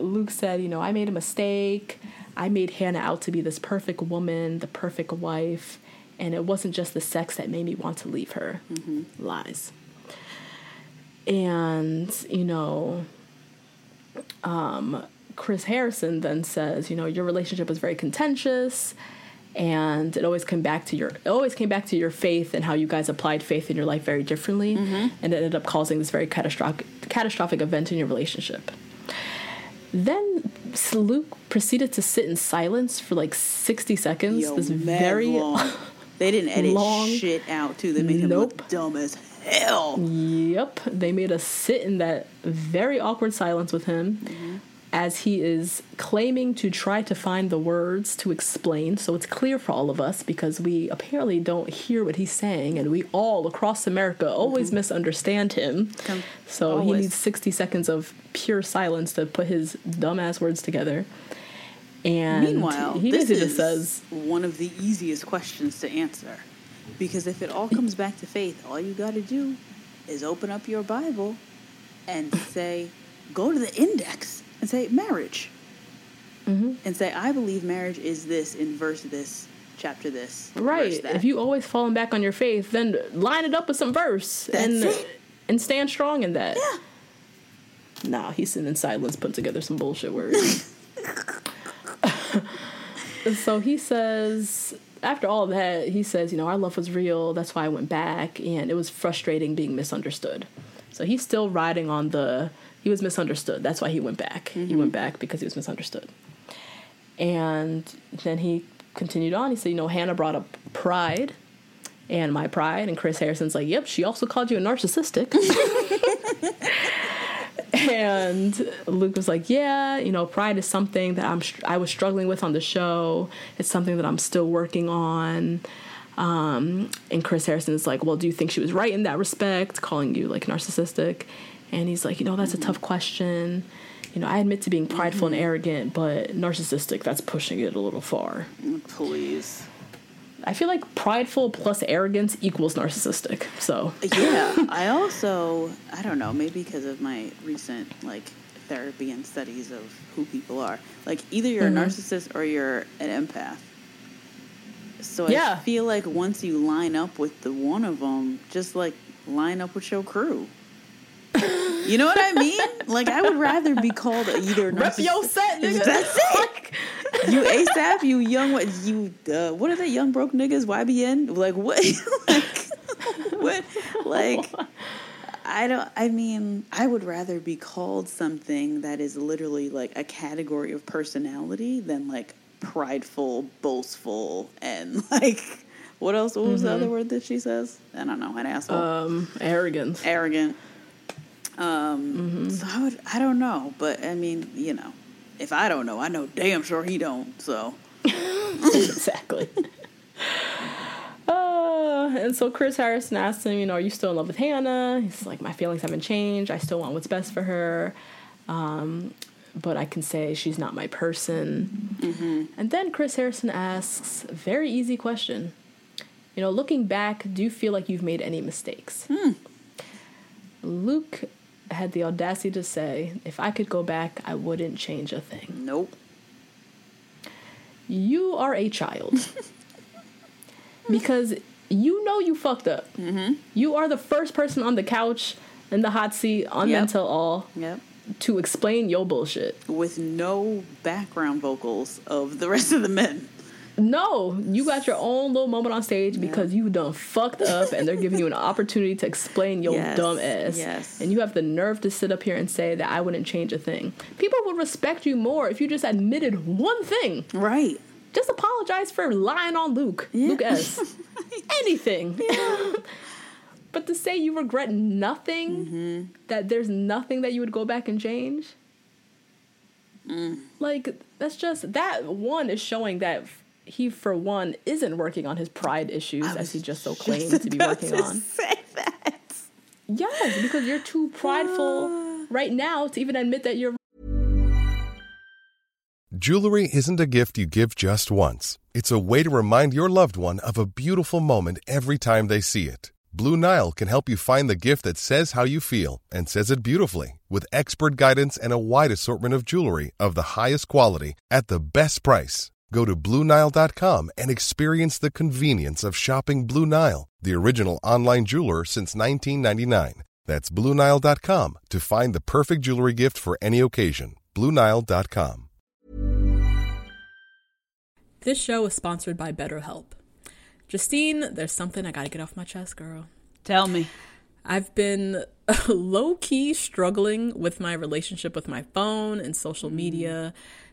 [0.00, 2.00] Luke said, you know, I made a mistake.
[2.36, 5.78] I made Hannah out to be this perfect woman, the perfect wife,
[6.18, 8.60] and it wasn't just the sex that made me want to leave her.
[8.72, 9.24] Mm-hmm.
[9.24, 9.72] Lies.
[11.26, 13.04] And you know,
[14.42, 15.04] um,
[15.36, 18.94] Chris Harrison then says, you know, your relationship was very contentious
[19.56, 22.64] and it always came back to your it always came back to your faith and
[22.64, 25.08] how you guys applied faith in your life very differently mm-hmm.
[25.22, 28.70] and it ended up causing this very catastrophic catastrophic event in your relationship.
[29.92, 30.50] Then
[30.92, 34.42] Luke proceeded to sit in silence for like 60 seconds.
[34.42, 35.70] Yo, this very long.
[36.18, 37.92] They didn't edit long- shit out too.
[37.92, 38.52] They made him Nope.
[38.58, 39.14] look dumb as
[39.44, 39.98] hell.
[39.98, 44.56] Yep, they made us sit in that very awkward silence with him mm-hmm.
[44.92, 48.96] As he is claiming to try to find the words to explain.
[48.96, 52.78] So it's clear for all of us because we apparently don't hear what he's saying,
[52.78, 54.76] and we all across America always mm-hmm.
[54.76, 55.92] misunderstand him.
[56.04, 61.04] Com- so he needs 60 seconds of pure silence to put his dumbass words together.
[62.04, 66.38] And Meanwhile, he this is says, one of the easiest questions to answer.
[66.98, 69.54] Because if it all comes back to faith, all you got to do
[70.08, 71.36] is open up your Bible
[72.08, 72.88] and say,
[73.32, 75.50] go to the index and say marriage.
[76.46, 76.74] Mm-hmm.
[76.84, 79.46] And say, I believe marriage is this in verse this,
[79.76, 80.50] chapter this.
[80.56, 81.02] Right.
[81.02, 83.92] that." If you always falling back on your faith, then line it up with some
[83.92, 85.08] verse That's and it.
[85.48, 86.56] and stand strong in that.
[86.56, 88.10] Yeah.
[88.10, 90.74] Nah, he's sitting in silence, putting together some bullshit words.
[93.36, 97.34] so he says, after all that, he says, you know, our love was real.
[97.34, 100.46] That's why I went back, and it was frustrating being misunderstood.
[100.92, 102.50] So he's still riding on the
[102.82, 103.62] he was misunderstood.
[103.62, 104.50] That's why he went back.
[104.50, 106.08] He went back because he was misunderstood.
[107.18, 107.84] And
[108.24, 108.64] then he
[108.94, 109.50] continued on.
[109.50, 111.34] He said, you know, Hannah brought up pride
[112.08, 112.88] and my pride.
[112.88, 115.34] And Chris Harrison's like, yep, she also called you a narcissistic.
[117.72, 122.28] and Luke was like, yeah, you know, pride is something that I'm I was struggling
[122.28, 123.28] with on the show.
[123.58, 125.60] It's something that I'm still working on.
[126.16, 129.16] Um, and Chris Harrison is like, well, do you think she was right in that
[129.18, 131.22] respect, calling you like narcissistic?
[131.72, 133.64] And he's like, you know, that's a tough question.
[134.14, 137.80] You know, I admit to being prideful and arrogant, but narcissistic, that's pushing it a
[137.80, 138.46] little far.
[138.88, 139.64] Please.
[140.42, 143.44] I feel like prideful plus arrogance equals narcissistic.
[143.60, 148.22] So, yeah i also i don't know maybe because of my recent like
[148.66, 149.82] therapy and studies of
[150.16, 151.76] who people are like either you're Mm-hmm.
[151.76, 153.58] a narcissist or you're an empath
[155.00, 155.56] so Yeah.
[155.58, 158.94] i feel like once you line up with the one of them just like
[159.26, 160.46] line up with your crew
[161.86, 165.60] you know what i mean like i would rather be called either rep your set,
[165.62, 165.84] nigga.
[165.84, 167.32] That's it.
[167.32, 171.54] you ASAP, you young what you uh, what are they young broke niggas YBN like
[171.54, 171.84] what
[172.28, 172.68] like
[173.32, 173.64] what
[174.04, 174.52] like
[175.44, 180.04] I don't I mean I would rather be called something that is literally like a
[180.04, 185.42] category of personality than like prideful, boastful and like
[185.98, 187.78] what else what was the other word that she says?
[187.94, 188.78] I don't know, an asshole.
[188.78, 190.04] um, arrogance.
[190.04, 190.56] Arrogant.
[191.60, 194.92] Um so I would I don't know, but I mean, you know,
[195.38, 197.40] if I don't know, I know damn sure he don't.
[197.40, 199.48] So exactly.
[201.28, 204.36] Uh, and so Chris Harrison asks him, you know, are you still in love with
[204.36, 205.00] Hannah?
[205.00, 206.50] He's like, my feelings haven't changed.
[206.50, 207.94] I still want what's best for her.
[208.48, 209.14] Um,
[209.54, 212.48] but I can say she's not my person.
[212.56, 215.52] And then Chris Harrison asks, very easy question.
[216.34, 219.06] You know, looking back, do you feel like you've made any mistakes?
[220.62, 221.24] Luke
[221.70, 225.46] had the audacity to say, if I could go back, I wouldn't change a thing.
[225.64, 225.92] nope.
[227.88, 229.14] you are a child
[230.88, 231.34] because
[231.68, 232.92] you know you fucked up.
[232.96, 233.34] Mm-hmm.
[233.54, 235.36] You are the first person on the couch
[235.70, 236.78] in the hot seat on Yep.
[236.80, 237.80] Men Tell All Yep.
[238.20, 239.56] to explain your bullshit.
[239.68, 243.28] With no background vocals of the rest of the men.
[243.80, 247.86] No, you got your own little moment on stage because you done fucked up and
[247.86, 250.58] they're giving you an opportunity to explain your Yes, dumb ass.
[250.58, 251.00] yes.
[251.00, 253.52] And you have the nerve to sit up here and say that I wouldn't change
[253.52, 253.92] a thing.
[254.18, 257.24] People would respect you more if you just admitted one thing.
[257.34, 257.80] Right.
[258.12, 260.08] just apologize for lying on Luke.
[260.12, 260.96] Luke S.
[261.60, 262.18] Anything.
[263.72, 266.02] but to say you regret nothing, Mm-hmm.
[266.28, 268.54] that there's nothing that you would go back and change,
[270.08, 270.40] Mm.
[270.58, 273.24] like that's just that one is showing that
[273.64, 277.50] he, for one, isn't working on his pride issues as he just so claimed to
[277.50, 278.16] be working to on.
[278.16, 279.20] Say that.
[279.86, 282.26] Yes, because you're too prideful ah.
[282.30, 283.74] right now to even admit that you're
[286.16, 288.58] Jewelry isn't a gift you give just once.
[288.74, 292.40] It's a way to remind your loved one of a beautiful moment every time they
[292.40, 292.90] see it.
[293.12, 296.50] Blue Nile can help you find the gift that says how you feel and says
[296.50, 301.14] it beautifully with expert guidance and a wide assortment of jewelry of the highest quality
[301.30, 302.50] at the best price.
[302.72, 308.64] Go to BlueNile.com and experience the convenience of shopping Blue Nile, the original online jeweler
[308.64, 310.02] since 1999.
[310.26, 314.14] That's BlueNile.com to find the perfect jewelry gift for any occasion.
[314.34, 315.48] BlueNile.com.
[318.20, 319.86] This show is sponsored by BetterHelp.
[320.68, 323.06] Justine, there's something I gotta get off my chest, girl.
[323.44, 323.88] Tell me.
[324.44, 325.24] I've been
[325.68, 329.74] low key struggling with my relationship with my phone and social mm.
[329.74, 330.34] media.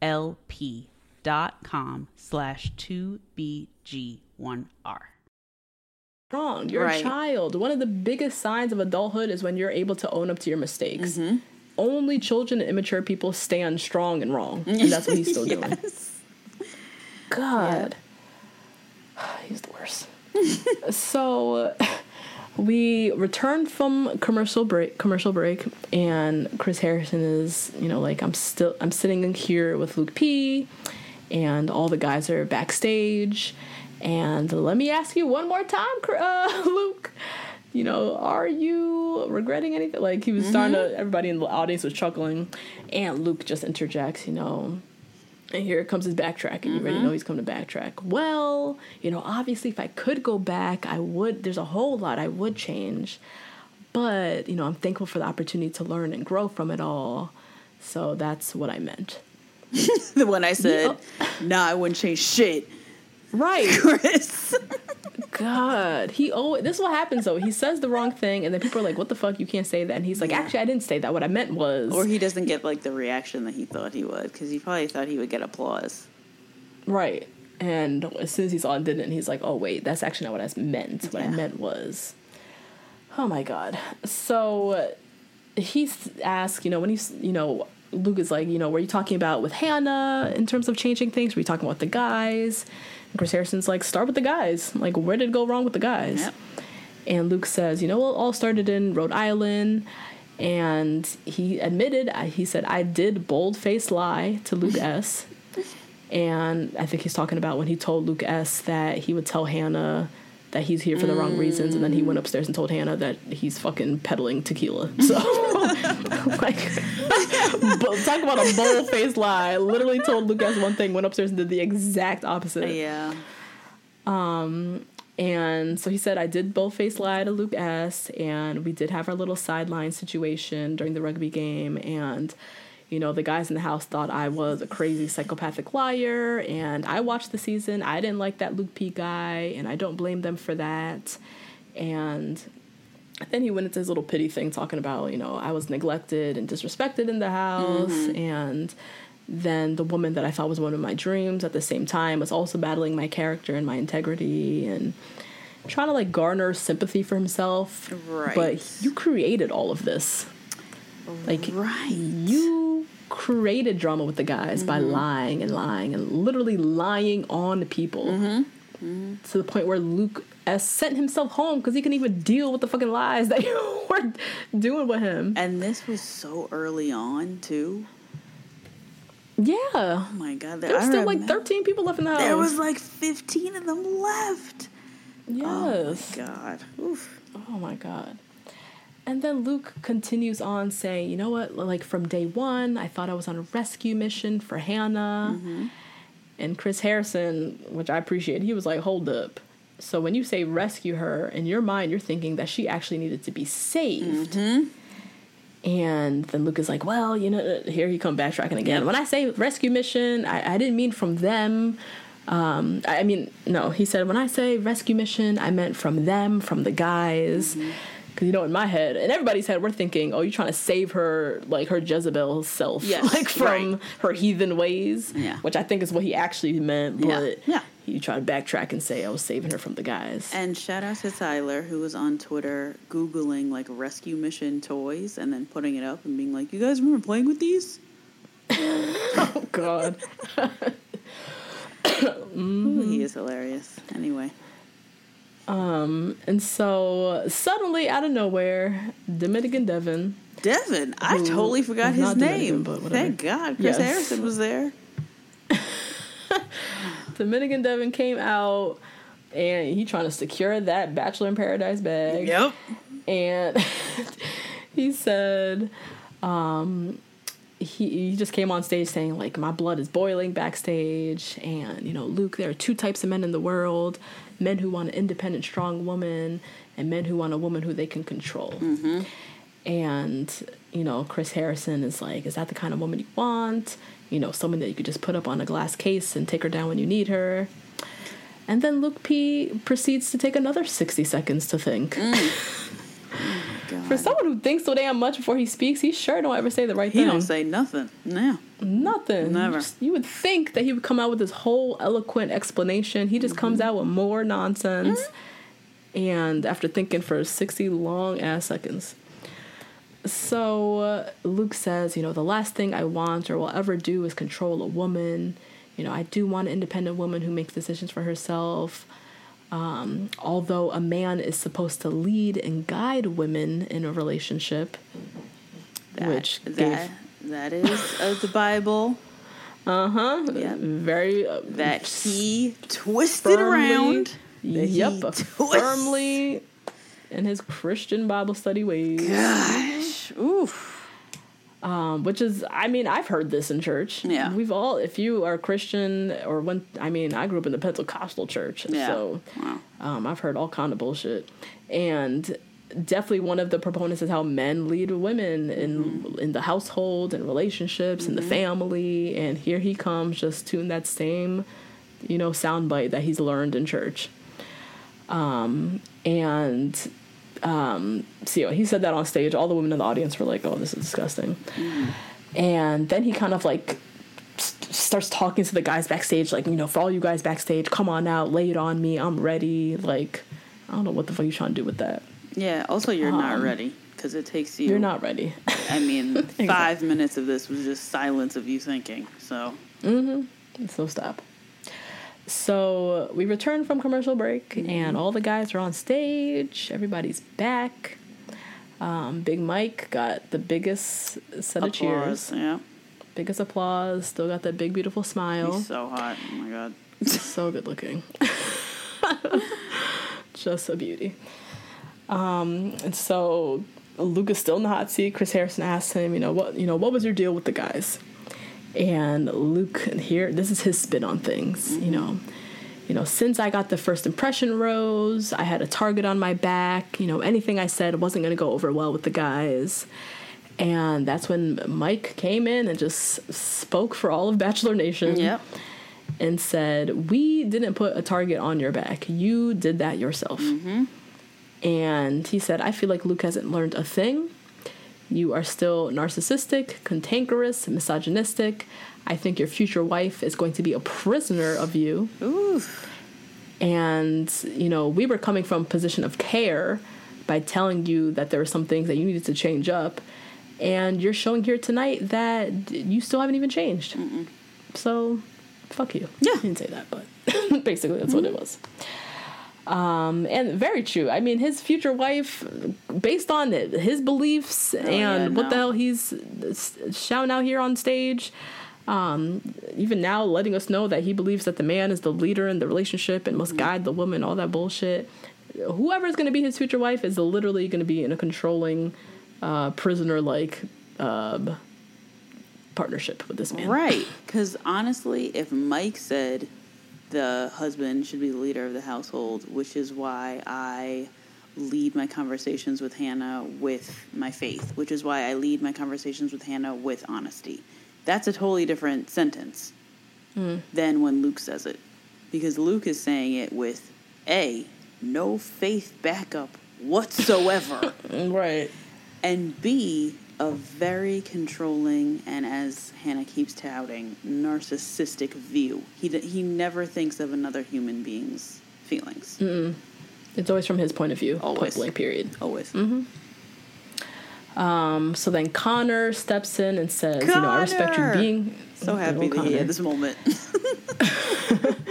[0.00, 4.66] dot com slash 2BG1R.
[6.32, 6.68] Wrong.
[6.68, 7.00] You're Right.
[7.00, 7.54] a child.
[7.54, 10.50] One of the biggest signs of adulthood is when you're able to own up to
[10.50, 11.12] your mistakes.
[11.12, 11.36] Mm-hmm.
[11.78, 14.64] Only children and immature people stand strong and wrong.
[14.66, 15.76] And that's what he's still doing.
[17.30, 17.94] God.
[19.48, 20.08] He's the worst.
[20.90, 21.74] so
[22.56, 28.34] we returned from commercial break commercial break and Chris Harrison is, you know, like I'm
[28.34, 30.66] still I'm sitting in here with Luke P
[31.30, 33.54] and all the guys are backstage
[34.00, 37.12] and let me ask you one more time, uh, Luke.
[37.72, 40.00] You know, are you regretting anything?
[40.00, 42.48] Like he was starting to everybody in the audience was chuckling
[42.90, 44.80] and Luke just interjects, you know,
[45.52, 47.06] and here comes his backtrack, and you already mm-hmm.
[47.06, 48.02] know he's coming to backtrack.
[48.02, 51.42] Well, you know, obviously, if I could go back, I would.
[51.42, 53.18] There's a whole lot I would change,
[53.92, 57.32] but you know, I'm thankful for the opportunity to learn and grow from it all.
[57.80, 59.20] So that's what I meant.
[60.14, 60.96] The one I said,
[61.42, 62.68] nah, I wouldn't change shit.
[63.38, 64.54] Right, Chris.
[65.30, 67.36] God, he oh, this is what happens though.
[67.36, 69.38] He says the wrong thing, and then people are like, "What the fuck?
[69.38, 71.12] You can't say that." And he's like, "Actually, I didn't say that.
[71.12, 74.04] What I meant was." or he doesn't get like the reaction that he thought he
[74.04, 76.06] would because he probably thought he would get applause.
[76.86, 77.28] Right.
[77.60, 80.32] And as soon as he saw it didn't, he's like, oh, wait, that's actually not
[80.32, 81.04] what I meant.
[81.06, 82.14] What I meant was.
[83.18, 83.78] Oh my God.
[84.04, 84.94] So
[85.56, 88.86] he's asked, you know, when he's, you know, Luke is like, you know, were you
[88.86, 91.34] talking about with Hannah in terms of changing things?
[91.34, 92.66] Were you talking about the guys?
[93.16, 94.74] Chris Harrison's like, start with the guys.
[94.74, 96.20] Like, where did it go wrong with the guys?
[96.20, 96.34] Yep.
[97.06, 99.86] And Luke says, you know, it all started in Rhode Island.
[100.38, 105.26] And he admitted, uh, he said, I did bold faced lie to Luke S.
[106.10, 109.46] And I think he's talking about when he told Luke S that he would tell
[109.46, 110.08] Hannah
[110.56, 112.96] that he's here for the wrong reasons, and then he went upstairs and told Hannah
[112.96, 114.90] that he's fucking peddling tequila.
[115.02, 115.14] So,
[116.40, 116.56] like,
[117.78, 119.58] but talk about a bold faced lie.
[119.58, 122.74] Literally told Luke S one thing, went upstairs and did the exact opposite.
[122.74, 123.12] Yeah.
[124.06, 124.86] Um,
[125.18, 128.10] And so he said, I did both face lie to Luke S.
[128.10, 131.78] And we did have our little sideline situation during the rugby game.
[131.78, 132.34] And
[132.88, 136.86] you know, the guys in the house thought I was a crazy psychopathic liar, and
[136.86, 137.82] I watched the season.
[137.82, 141.18] I didn't like that Luke P guy, and I don't blame them for that.
[141.74, 142.40] And
[143.30, 146.38] then he went into his little pity thing talking about, you know, I was neglected
[146.38, 148.16] and disrespected in the house, mm-hmm.
[148.16, 148.74] and
[149.28, 152.20] then the woman that I thought was one of my dreams at the same time
[152.20, 154.92] was also battling my character and my integrity and
[155.66, 157.92] trying to like garner sympathy for himself.
[158.08, 158.36] Right.
[158.36, 160.26] But you created all of this.
[161.26, 161.90] Like Right.
[161.90, 164.90] you created drama with the guys by mm-hmm.
[164.90, 169.14] lying and lying and literally lying on people mm-hmm.
[169.22, 172.60] to the point where Luke S sent himself home because he couldn't even deal with
[172.60, 174.12] the fucking lies that you were
[174.58, 175.34] doing with him.
[175.36, 177.86] And this was so early on too.
[179.38, 182.20] Yeah, Oh my god, there was I still like thirteen people left in the house.
[182.20, 184.68] There was like fifteen of them left.
[185.28, 186.16] yes.
[186.16, 186.60] Oh my god.
[186.80, 187.20] Oof.
[187.48, 188.18] Oh my god.
[189.06, 193.08] And then Luke continues on saying, you know what, like from day one, I thought
[193.08, 195.36] I was on a rescue mission for Hannah.
[195.38, 195.66] Mm-hmm.
[196.38, 199.38] And Chris Harrison, which I appreciate, he was like, hold up.
[199.78, 203.22] So when you say rescue her, in your mind, you're thinking that she actually needed
[203.24, 204.32] to be saved.
[204.32, 204.68] Mm-hmm.
[205.68, 208.86] And then Luke is like, well, you know, uh, here he come backtracking again.
[208.86, 211.78] When I say rescue mission, I, I didn't mean from them.
[212.28, 216.04] Um, I I mean, no, he said, when I say rescue mission, I meant from
[216.06, 217.54] them, from the guys.
[217.54, 217.70] Mm-hmm.
[218.16, 220.54] Because, you know, in my head, and everybody's head, we're thinking, oh, you're trying to
[220.54, 223.80] save her, like her Jezebel self, Yes, like from right.
[223.98, 225.36] her heathen ways, Yeah.
[225.40, 226.98] which I think is what he actually meant.
[227.02, 227.60] But yeah.
[227.84, 230.30] he tried to backtrack and say I was saving her from the guys.
[230.32, 235.30] And shout out to Tyler, who was on Twitter Googling like rescue mission toys and
[235.30, 237.80] then putting it up and being like, You guys remember playing with these?
[238.50, 239.96] oh, God.
[242.34, 243.78] Ooh, he is hilarious.
[243.94, 244.30] Anyway.
[245.48, 252.62] And so suddenly, out of nowhere, Dominican Devon Devin, I totally forgot his Dominican, name.
[252.62, 252.80] but.
[252.82, 253.78] Thank God Chris Yes.
[253.78, 254.72] Harrison was there.
[257.16, 258.78] Dominican Devin came out
[259.34, 262.28] and he trying to secure that Bachelor in Paradise bag.
[262.28, 262.52] Yep.
[263.08, 263.56] And
[264.74, 265.70] he said,
[266.22, 266.98] um,
[267.58, 271.94] he, he just came on stage saying like my blood is boiling backstage and you
[271.94, 273.98] know luke there are two types of men in the world
[274.38, 276.40] men who want an independent strong woman
[276.76, 278.52] and men who want a woman who they can control.
[278.60, 279.02] Mm-hmm.
[279.64, 283.76] And you know chris harrison is like is that the kind of woman you want?
[284.10, 286.42] You know someone that you could just put up on a glass case and take
[286.42, 287.48] her down when you need her.
[288.48, 292.72] And then luke p proceeds to take another 60 seconds to think mm.
[293.68, 293.84] God.
[293.86, 296.66] for someone who thinks so damn much before he speaks he sure don't ever say
[296.66, 297.88] the right he thing He don't say nothing.
[298.04, 298.38] No.
[298.60, 299.32] Nothing.
[299.32, 299.58] Never.
[299.58, 303.08] Just- you would think that he would come out with this whole eloquent explanation.
[303.08, 305.00] He just comes out with more nonsense.
[305.94, 308.94] And after thinking for 60 long ass seconds.
[310.04, 314.04] So uh, Luke says, you know, the last thing I want or will ever do
[314.04, 315.36] is control a woman.
[315.76, 318.86] You know, I do want an independent woman who makes decisions for herself.
[319.52, 324.76] Um, although a man is supposed to lead and guide women in a relationship,
[325.94, 328.96] That, which that, gave that is uh, the Bible
[329.66, 330.26] Uh huh.
[330.32, 330.58] Yep.
[330.58, 334.14] Very uh, that he twisted firmly- around.
[334.42, 335.04] Yep.
[335.04, 335.10] uh.
[335.12, 336.42] Firmly
[337.10, 339.08] in his Christian Bible study ways.
[339.08, 340.12] Gosh.
[341.66, 344.04] Um, which is, I mean, I've heard this in church.
[344.04, 344.32] Yeah.
[344.32, 347.58] We've all, if you are Christian or when, I mean, I grew up in the
[347.58, 348.66] Pentecostal church.
[348.68, 348.86] Yeah.
[348.86, 349.58] So Wow.
[349.80, 351.28] um, I've heard all kind of bullshit.
[351.68, 352.36] And
[352.84, 356.18] definitely one of the proponents is how men lead women in Mm-hmm.
[356.20, 359.16] in the household and relationships and the family.
[359.16, 361.44] And here he comes just to that same,
[362.06, 364.08] you know, soundbite that he's learned in church.
[365.08, 366.90] Um, and
[367.46, 369.34] um, so he said that on stage.
[369.34, 371.36] All the women in the audience were like, "Oh, this is disgusting."
[372.34, 373.76] And then he kind of like
[374.36, 377.70] s- starts talking to the guys backstage, like, you know, for all you guys backstage,
[377.70, 379.76] come on out, lay it on me, I'm ready.
[379.76, 380.22] Like,
[380.68, 382.02] I don't know what the fuck you trying to do with that.
[382.34, 382.66] Yeah.
[382.68, 384.66] Also, you're not ready because it takes you.
[384.66, 385.32] Um, You're not ready.
[385.70, 389.06] I mean, five minutes of this was just silence of you thinking.
[389.18, 390.66] So Mm-hmm.
[390.66, 391.22] so stop.
[392.26, 396.70] So we return from commercial break, and all the guys are on stage.
[396.72, 397.98] Everybody's back.
[398.80, 402.30] Um, Big Mike got the biggest set of cheers.
[402.34, 402.58] Yeah.
[403.14, 404.06] biggest applause.
[404.06, 405.54] Still got that big, beautiful smile.
[405.54, 406.16] He's so hot.
[406.30, 406.74] Oh my god.
[407.06, 408.02] so good looking.
[410.34, 411.14] Just a beauty.
[412.08, 413.64] Um, and so
[413.98, 415.14] Luke is still in the hot seat.
[415.14, 417.52] Chris Harrison asks him, you know, what you know, what was your deal with the
[417.52, 417.98] guys?
[418.76, 421.90] And Luke here, this is his spin on things, you mm-hmm.
[421.92, 422.20] know.
[422.88, 426.34] You know, since I got the first impression rose, I had a target on my
[426.34, 427.00] back.
[427.00, 429.86] You know, anything I said wasn't going to go over well with the guys.
[430.58, 435.18] And that's when Mike came in and just spoke for all of Bachelor Nation.
[435.18, 435.40] Yep.
[436.20, 439.08] And said, We didn't put a target on your back.
[439.08, 440.40] You did that yourself.
[440.40, 440.84] Mm-hmm.
[441.64, 444.30] And he said, I feel like Luke hasn't learned a thing.
[445.10, 448.66] You are still narcissistic, cantankerous, misogynistic.
[449.06, 452.08] I think your future wife is going to be a prisoner of you.
[452.20, 452.90] Oof.
[453.60, 456.80] And, you know, we were coming from a position of care
[457.26, 460.00] by telling you that there were some things that you needed to change up.
[460.60, 463.96] And you're showing here tonight that you still haven't even changed.
[464.74, 465.20] So,
[465.70, 466.08] fuck you.
[466.20, 466.32] Yeah.
[466.32, 467.04] I didn't say that, but
[467.64, 468.40] basically that's what it mm-hmm.
[468.40, 468.58] was.
[469.66, 471.10] Um, and very true.
[471.10, 472.44] I mean, his future wife,
[473.00, 476.14] based on it, his beliefs and yeah, what the hell he's
[476.92, 478.32] shouting out here on stage,
[478.86, 479.40] um,
[479.76, 482.60] even now letting us know that he believes that the man is the leader in
[482.60, 485.10] the relationship and must guide the woman, all that bullshit.
[485.54, 488.16] Whoever is going to be his future wife is literally going to be in a
[488.16, 488.94] controlling,
[489.42, 490.62] uh, prisoner like
[491.00, 491.56] uh,
[492.74, 493.68] partnership with this man.
[493.68, 494.06] Right.
[494.26, 496.46] Because honestly, if Mike said
[497.16, 501.08] the husband should be the leader of the household, which is why I
[501.56, 506.30] lead my conversations with Hannah with my faith, which is why I lead my conversations
[506.30, 507.62] with Hannah with honesty.
[508.04, 509.72] That's a totally different sentence
[510.34, 510.56] hmm.
[510.74, 511.80] than when Luke says it.
[512.30, 513.90] Because Luke is saying it with
[514.28, 514.66] A,
[515.00, 516.50] no faith backup
[516.80, 517.94] whatsoever.
[518.10, 518.70] Right.
[519.22, 525.82] and B, a very controlling and, as Hannah keeps touting, narcissistic view.
[526.00, 529.40] He d- he never thinks of another human being's feelings.
[530.36, 531.36] It's always from his point of view.
[531.38, 531.74] Point Always.
[531.76, 531.94] blank.
[531.94, 532.30] Period.
[532.42, 532.74] Always.
[534.56, 538.96] Um, so then Connor steps in and says, "You know, I respect you being." So
[538.96, 539.50] happy he Connor.
[539.56, 540.16] had this moment.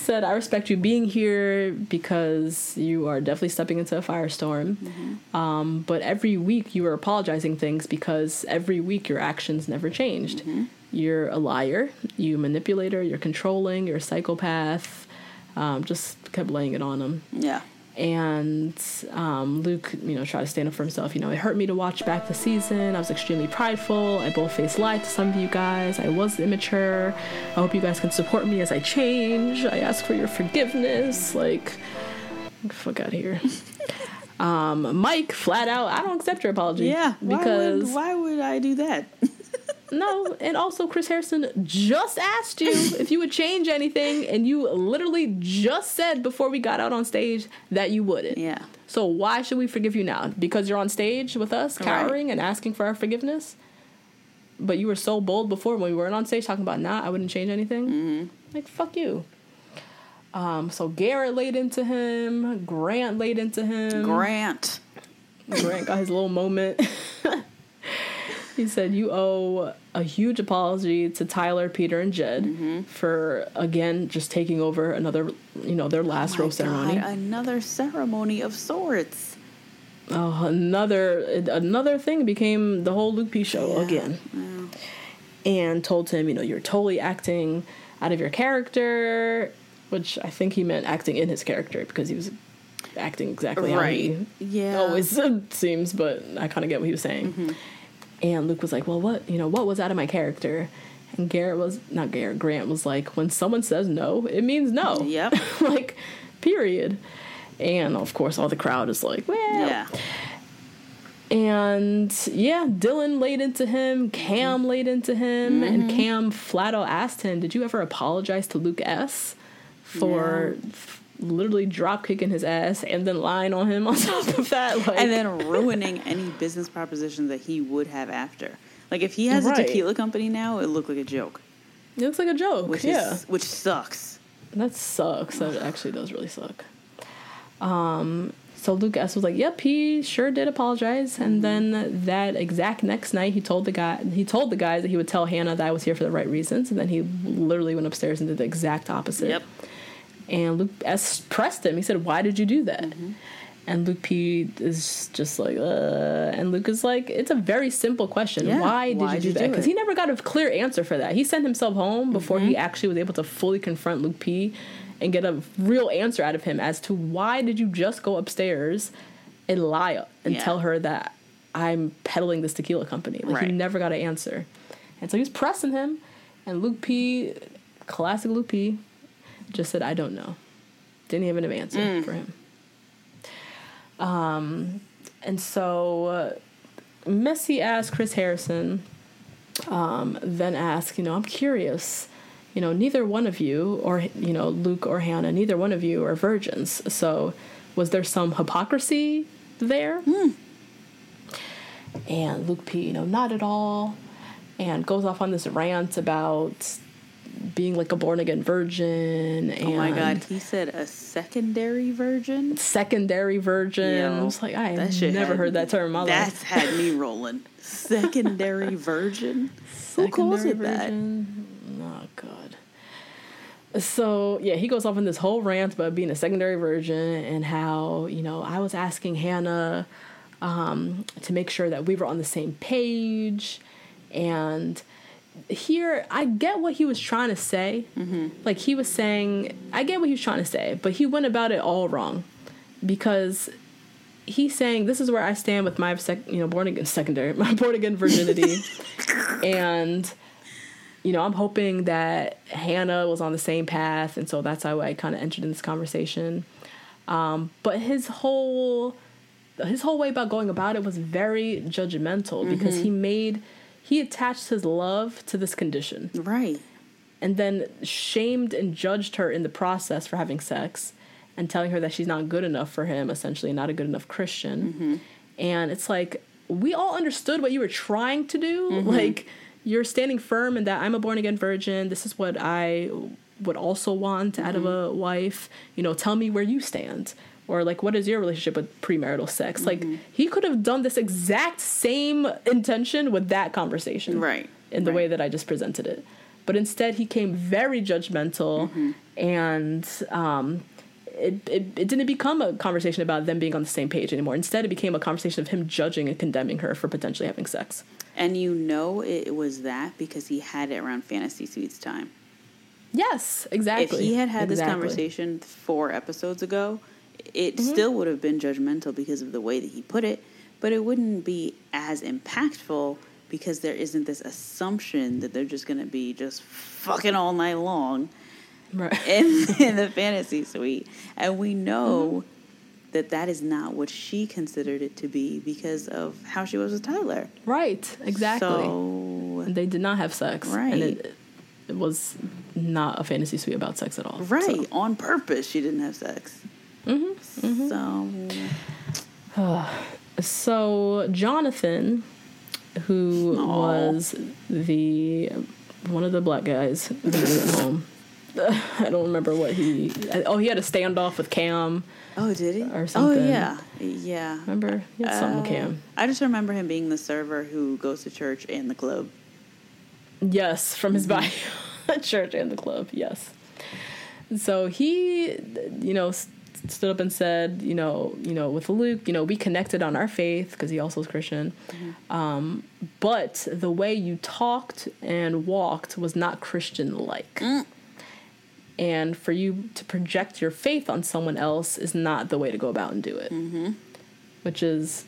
[0.00, 4.76] Said, "I respect you being here because you are definitely stepping into a firestorm.
[5.34, 10.42] Um, but every week you are apologizing things because every week your actions never changed.
[10.92, 15.06] You're a liar, you manipulator, you're controlling, you're a psychopath.
[15.54, 17.60] Um, just kept laying it on him." yeah.
[18.00, 21.14] And um, Luke, you know, tried to stand up for himself.
[21.14, 22.96] You know, it hurt me to watch back the season.
[22.96, 24.20] I was extremely prideful.
[24.20, 26.00] I both faced lies to some of you guys.
[26.00, 27.14] I was immature.
[27.50, 29.66] I hope you guys can support me as I change.
[29.66, 31.34] I ask for your forgiveness.
[31.34, 31.78] Like,
[32.70, 33.38] fuck out of here.
[34.40, 36.86] um, Mike, flat out, I don't accept your apology.
[36.86, 37.16] Yeah.
[37.20, 39.08] because why would, why would I do that?
[39.92, 44.68] no, and also Chris Harrison just asked you if you would change anything, and you
[44.68, 48.38] literally just said before we got out on stage that you wouldn't.
[48.38, 48.62] yeah.
[48.86, 50.32] So why should we forgive you now?
[50.36, 53.54] Because you're on stage with us, cowering and asking for our forgiveness.
[54.58, 57.08] But you were so bold before when we weren't on stage talking about nah, I
[57.08, 57.86] wouldn't change anything.
[57.86, 58.26] Mm-hmm.
[58.52, 59.24] Like fuck you.
[60.34, 62.64] Um, so Garrett laid into him.
[62.64, 64.02] Grant laid into him.
[64.02, 64.80] Grant.
[65.48, 66.80] Grant got his little moment.
[68.60, 72.82] he said, You owe a huge apology to Tyler, Peter, and Jed Mm-hmm.
[72.82, 75.30] for, again, just taking over another,
[75.62, 76.96] you know, their last My rose ceremony.
[76.96, 79.36] Another ceremony of sorts.
[80.10, 83.82] Oh, another another thing became the whole Luke P show Yeah.
[83.86, 84.70] again.
[85.46, 87.62] And told him, you know, you're totally acting
[88.02, 89.52] out of your character,
[89.88, 92.30] which I think he meant acting in his character because he was
[92.96, 94.78] acting exactly how he Yeah.
[94.78, 95.18] always
[95.50, 97.54] seems, but I kind of get what he was saying.
[98.22, 100.68] And Luke was like, "Well, what you know, what was out of my character?"
[101.16, 102.38] And Garrett was not Garrett.
[102.38, 105.34] Grant was like, "When someone says no, it means no." Yep.
[105.60, 105.96] like,
[106.40, 106.98] period.
[107.58, 109.86] And of course, all the crowd is like, "Well." Yeah.
[111.30, 115.96] And yeah, Dylan laid into him, Cam laid into him, and mm-hmm.
[115.96, 119.36] Cam flat out asked him, "Did you ever apologize to Luke S
[119.84, 124.48] for f- literally drop kicking his ass and then lying on him on top of
[124.50, 128.56] that?" Like, and then ruining any business proposition that he would have after.
[128.90, 129.60] Like if he has Right.
[129.60, 131.40] a tequila company now, it looked like a joke,
[131.96, 132.68] it looks like a joke.
[132.68, 134.18] which yeah, is which sucks.
[134.52, 135.38] that sucks.
[135.38, 136.64] That actually does really suck.
[137.60, 138.32] Um.
[138.56, 143.14] So Luke S was like, "Yep, he sure did apologize." And then that exact next
[143.14, 145.66] night, he told the guy, he told the guys that he would tell Hannah that
[145.66, 146.70] I was here for the right reasons.
[146.70, 149.28] And then he literally went upstairs and did the exact opposite.
[149.30, 149.42] Yep.
[150.30, 151.76] And Luke S pressed him.
[151.76, 152.92] He said, "Why did you do that?"
[153.66, 158.08] And Luke P is just like, uh, and Luke is like, it's a very simple
[158.08, 158.46] question.
[158.46, 159.50] Yeah, Why did why'd you do you that?
[159.50, 161.14] Because he never got a clear answer for that.
[161.14, 162.56] He sent himself home before he Mm-hmm.
[162.60, 164.54] actually was able to fully confront Luke P
[165.00, 168.16] and get a real answer out of him as to why did you just go
[168.16, 168.90] upstairs
[169.46, 170.42] and lie and Yeah.
[170.42, 171.12] tell her that
[171.54, 173.20] I'm peddling this tequila company.
[173.22, 174.46] Like he never got an answer.
[175.00, 175.98] And so he was pressing him,
[176.46, 177.34] and Luke P,
[177.86, 178.78] classic Luke P,
[179.50, 180.36] just said, I don't know.
[181.08, 182.04] Didn't even have an answer Mm.
[182.04, 182.32] for him.
[183.98, 184.80] Um,
[185.22, 186.32] and so uh,
[187.08, 188.82] messy ass Chris Harrison
[189.68, 192.08] um, then asked, you know, I'm curious.
[192.54, 195.84] You know, neither one of you, or you know, Luke or Hannah, neither one of
[195.84, 196.82] you are virgins.
[196.92, 197.32] So,
[197.76, 199.26] was there some hypocrisy
[199.60, 200.02] there?
[202.08, 203.94] And Luke P, you know, not at all,
[204.58, 206.78] and goes off on this rant about
[207.54, 209.50] being like a born again virgin.
[209.50, 212.56] And Oh my god, he said a secondary virgin.
[212.56, 213.98] secondary virgin.
[213.98, 216.50] Yo, I was like, I have never heard that term in my That's life.
[216.50, 217.42] That's had me rolling.
[217.60, 219.50] Secondary virgin.
[219.96, 221.82] Who calls it Secondary that?
[221.82, 222.56] Oh god.
[223.80, 227.44] So yeah, he goes off in this whole rant about being a secondary virgin and
[227.44, 229.86] how you know I was asking Hannah
[230.42, 233.60] um, to make sure that we were on the same page,
[234.10, 234.82] and
[235.48, 237.86] here I get what he was trying to say.
[238.44, 241.26] Like he was saying, I get what he was trying to say, but he went
[241.26, 242.24] about it all wrong
[242.84, 243.50] because
[244.26, 247.32] he's saying this is where I stand with my sec- you know born again secondary
[247.46, 248.62] my born again virginity,
[249.44, 250.12] and
[251.02, 254.80] you know I'm hoping that Hannah was on the same path, and so that's how
[254.80, 256.44] I kind of entered in this conversation.
[257.08, 258.96] Um, but his whole
[259.58, 263.42] his whole way about going about it was very judgmental because he made
[263.90, 266.60] he attached his love to this condition Right.
[267.20, 270.92] and then shamed and judged her in the process for having sex
[271.36, 274.06] and telling her that she's not good enough for him, essentially, not a good enough
[274.06, 274.72] Christian.
[274.72, 274.96] Mm-hmm.
[275.40, 278.70] And it's like, we all understood what you were trying to do.
[278.70, 278.88] Mm-hmm.
[278.88, 279.26] Like,
[279.64, 281.88] you're standing firm in that I'm a born again virgin.
[281.88, 282.90] This is what I
[283.40, 284.92] would also want out of mm-hmm.
[284.92, 285.50] a wife.
[285.74, 287.14] You know, tell me where you stand.
[287.50, 289.66] Or, like, what is your relationship with premarital sex?
[289.66, 294.48] Like, he could have done this exact same intention with that conversation Right.
[294.70, 294.96] in the Right.
[294.96, 296.04] way that I just presented it.
[296.46, 298.90] But instead, he came very judgmental, Mm-hmm.
[299.16, 300.62] and um,
[301.18, 304.36] it, it it didn't become a conversation about them being on the same page anymore.
[304.36, 307.82] Instead, it became a conversation of him judging and condemning her for potentially having sex.
[308.16, 312.10] And you know it was that because he had it around Fantasy Suites time.
[312.92, 313.98] Yes, exactly.
[313.98, 316.80] If he had had this conversation four episodes ago,
[317.34, 317.70] it Mm-hmm.
[317.72, 320.22] still would have been judgmental because of the way that he put it,
[320.60, 322.96] but it wouldn't be as impactful
[323.28, 327.54] because there isn't this assumption that they're just going to be just fucking all night
[327.54, 328.08] long
[328.74, 328.92] right.
[329.08, 329.26] in,
[329.58, 330.86] in the fantasy suite.
[331.16, 332.90] And we know Mm-hmm.
[332.92, 336.72] that that is not what she considered it to be because of how she was
[336.72, 337.28] with Tyler.
[337.46, 338.48] right, exactly.
[338.48, 340.72] So, they did not have sex, Right.
[340.72, 341.14] And it,
[341.68, 342.16] it was
[342.56, 344.18] not a fantasy suite about sex at all.
[344.22, 346.40] right, So- on purpose, she didn't have sex.
[346.86, 347.46] Mm-hmm.
[347.46, 347.68] mm-hmm.
[349.34, 349.66] So,
[350.20, 352.02] So Jonathan,
[352.86, 354.14] who was
[354.48, 355.30] the
[355.88, 357.86] one of the black guys who was at home.
[358.78, 359.92] I don't remember what he.
[360.26, 361.82] Oh, he had a standoff with Cam.
[362.16, 362.62] oh, did he?
[362.62, 363.18] Or something.
[363.18, 363.28] Oh, something.
[363.28, 364.40] yeah, yeah.
[364.42, 364.84] Remember?
[364.96, 365.82] He had something with uh, Cam.
[365.96, 369.08] I just remember him being the server who goes to church and the club.
[370.20, 371.86] Yes, from his mm-hmm.
[371.86, 372.88] bio, church and the club.
[372.92, 373.30] Yes.
[374.36, 375.32] So he,
[375.80, 376.12] you know,
[376.68, 379.96] stood up and said, you know, you know, with Luke, you know, we connected on
[379.96, 381.52] our faith because he also is Christian.
[381.68, 382.12] Mm-hmm.
[382.12, 382.64] Um,
[383.00, 387.34] but the way you talked and walked was not Christian like.
[387.40, 387.66] Mm.
[388.78, 392.56] And for you to project your faith on someone else is not the way to
[392.58, 393.30] go about and do it.
[393.30, 393.72] Mm-hmm.
[394.42, 395.04] Which is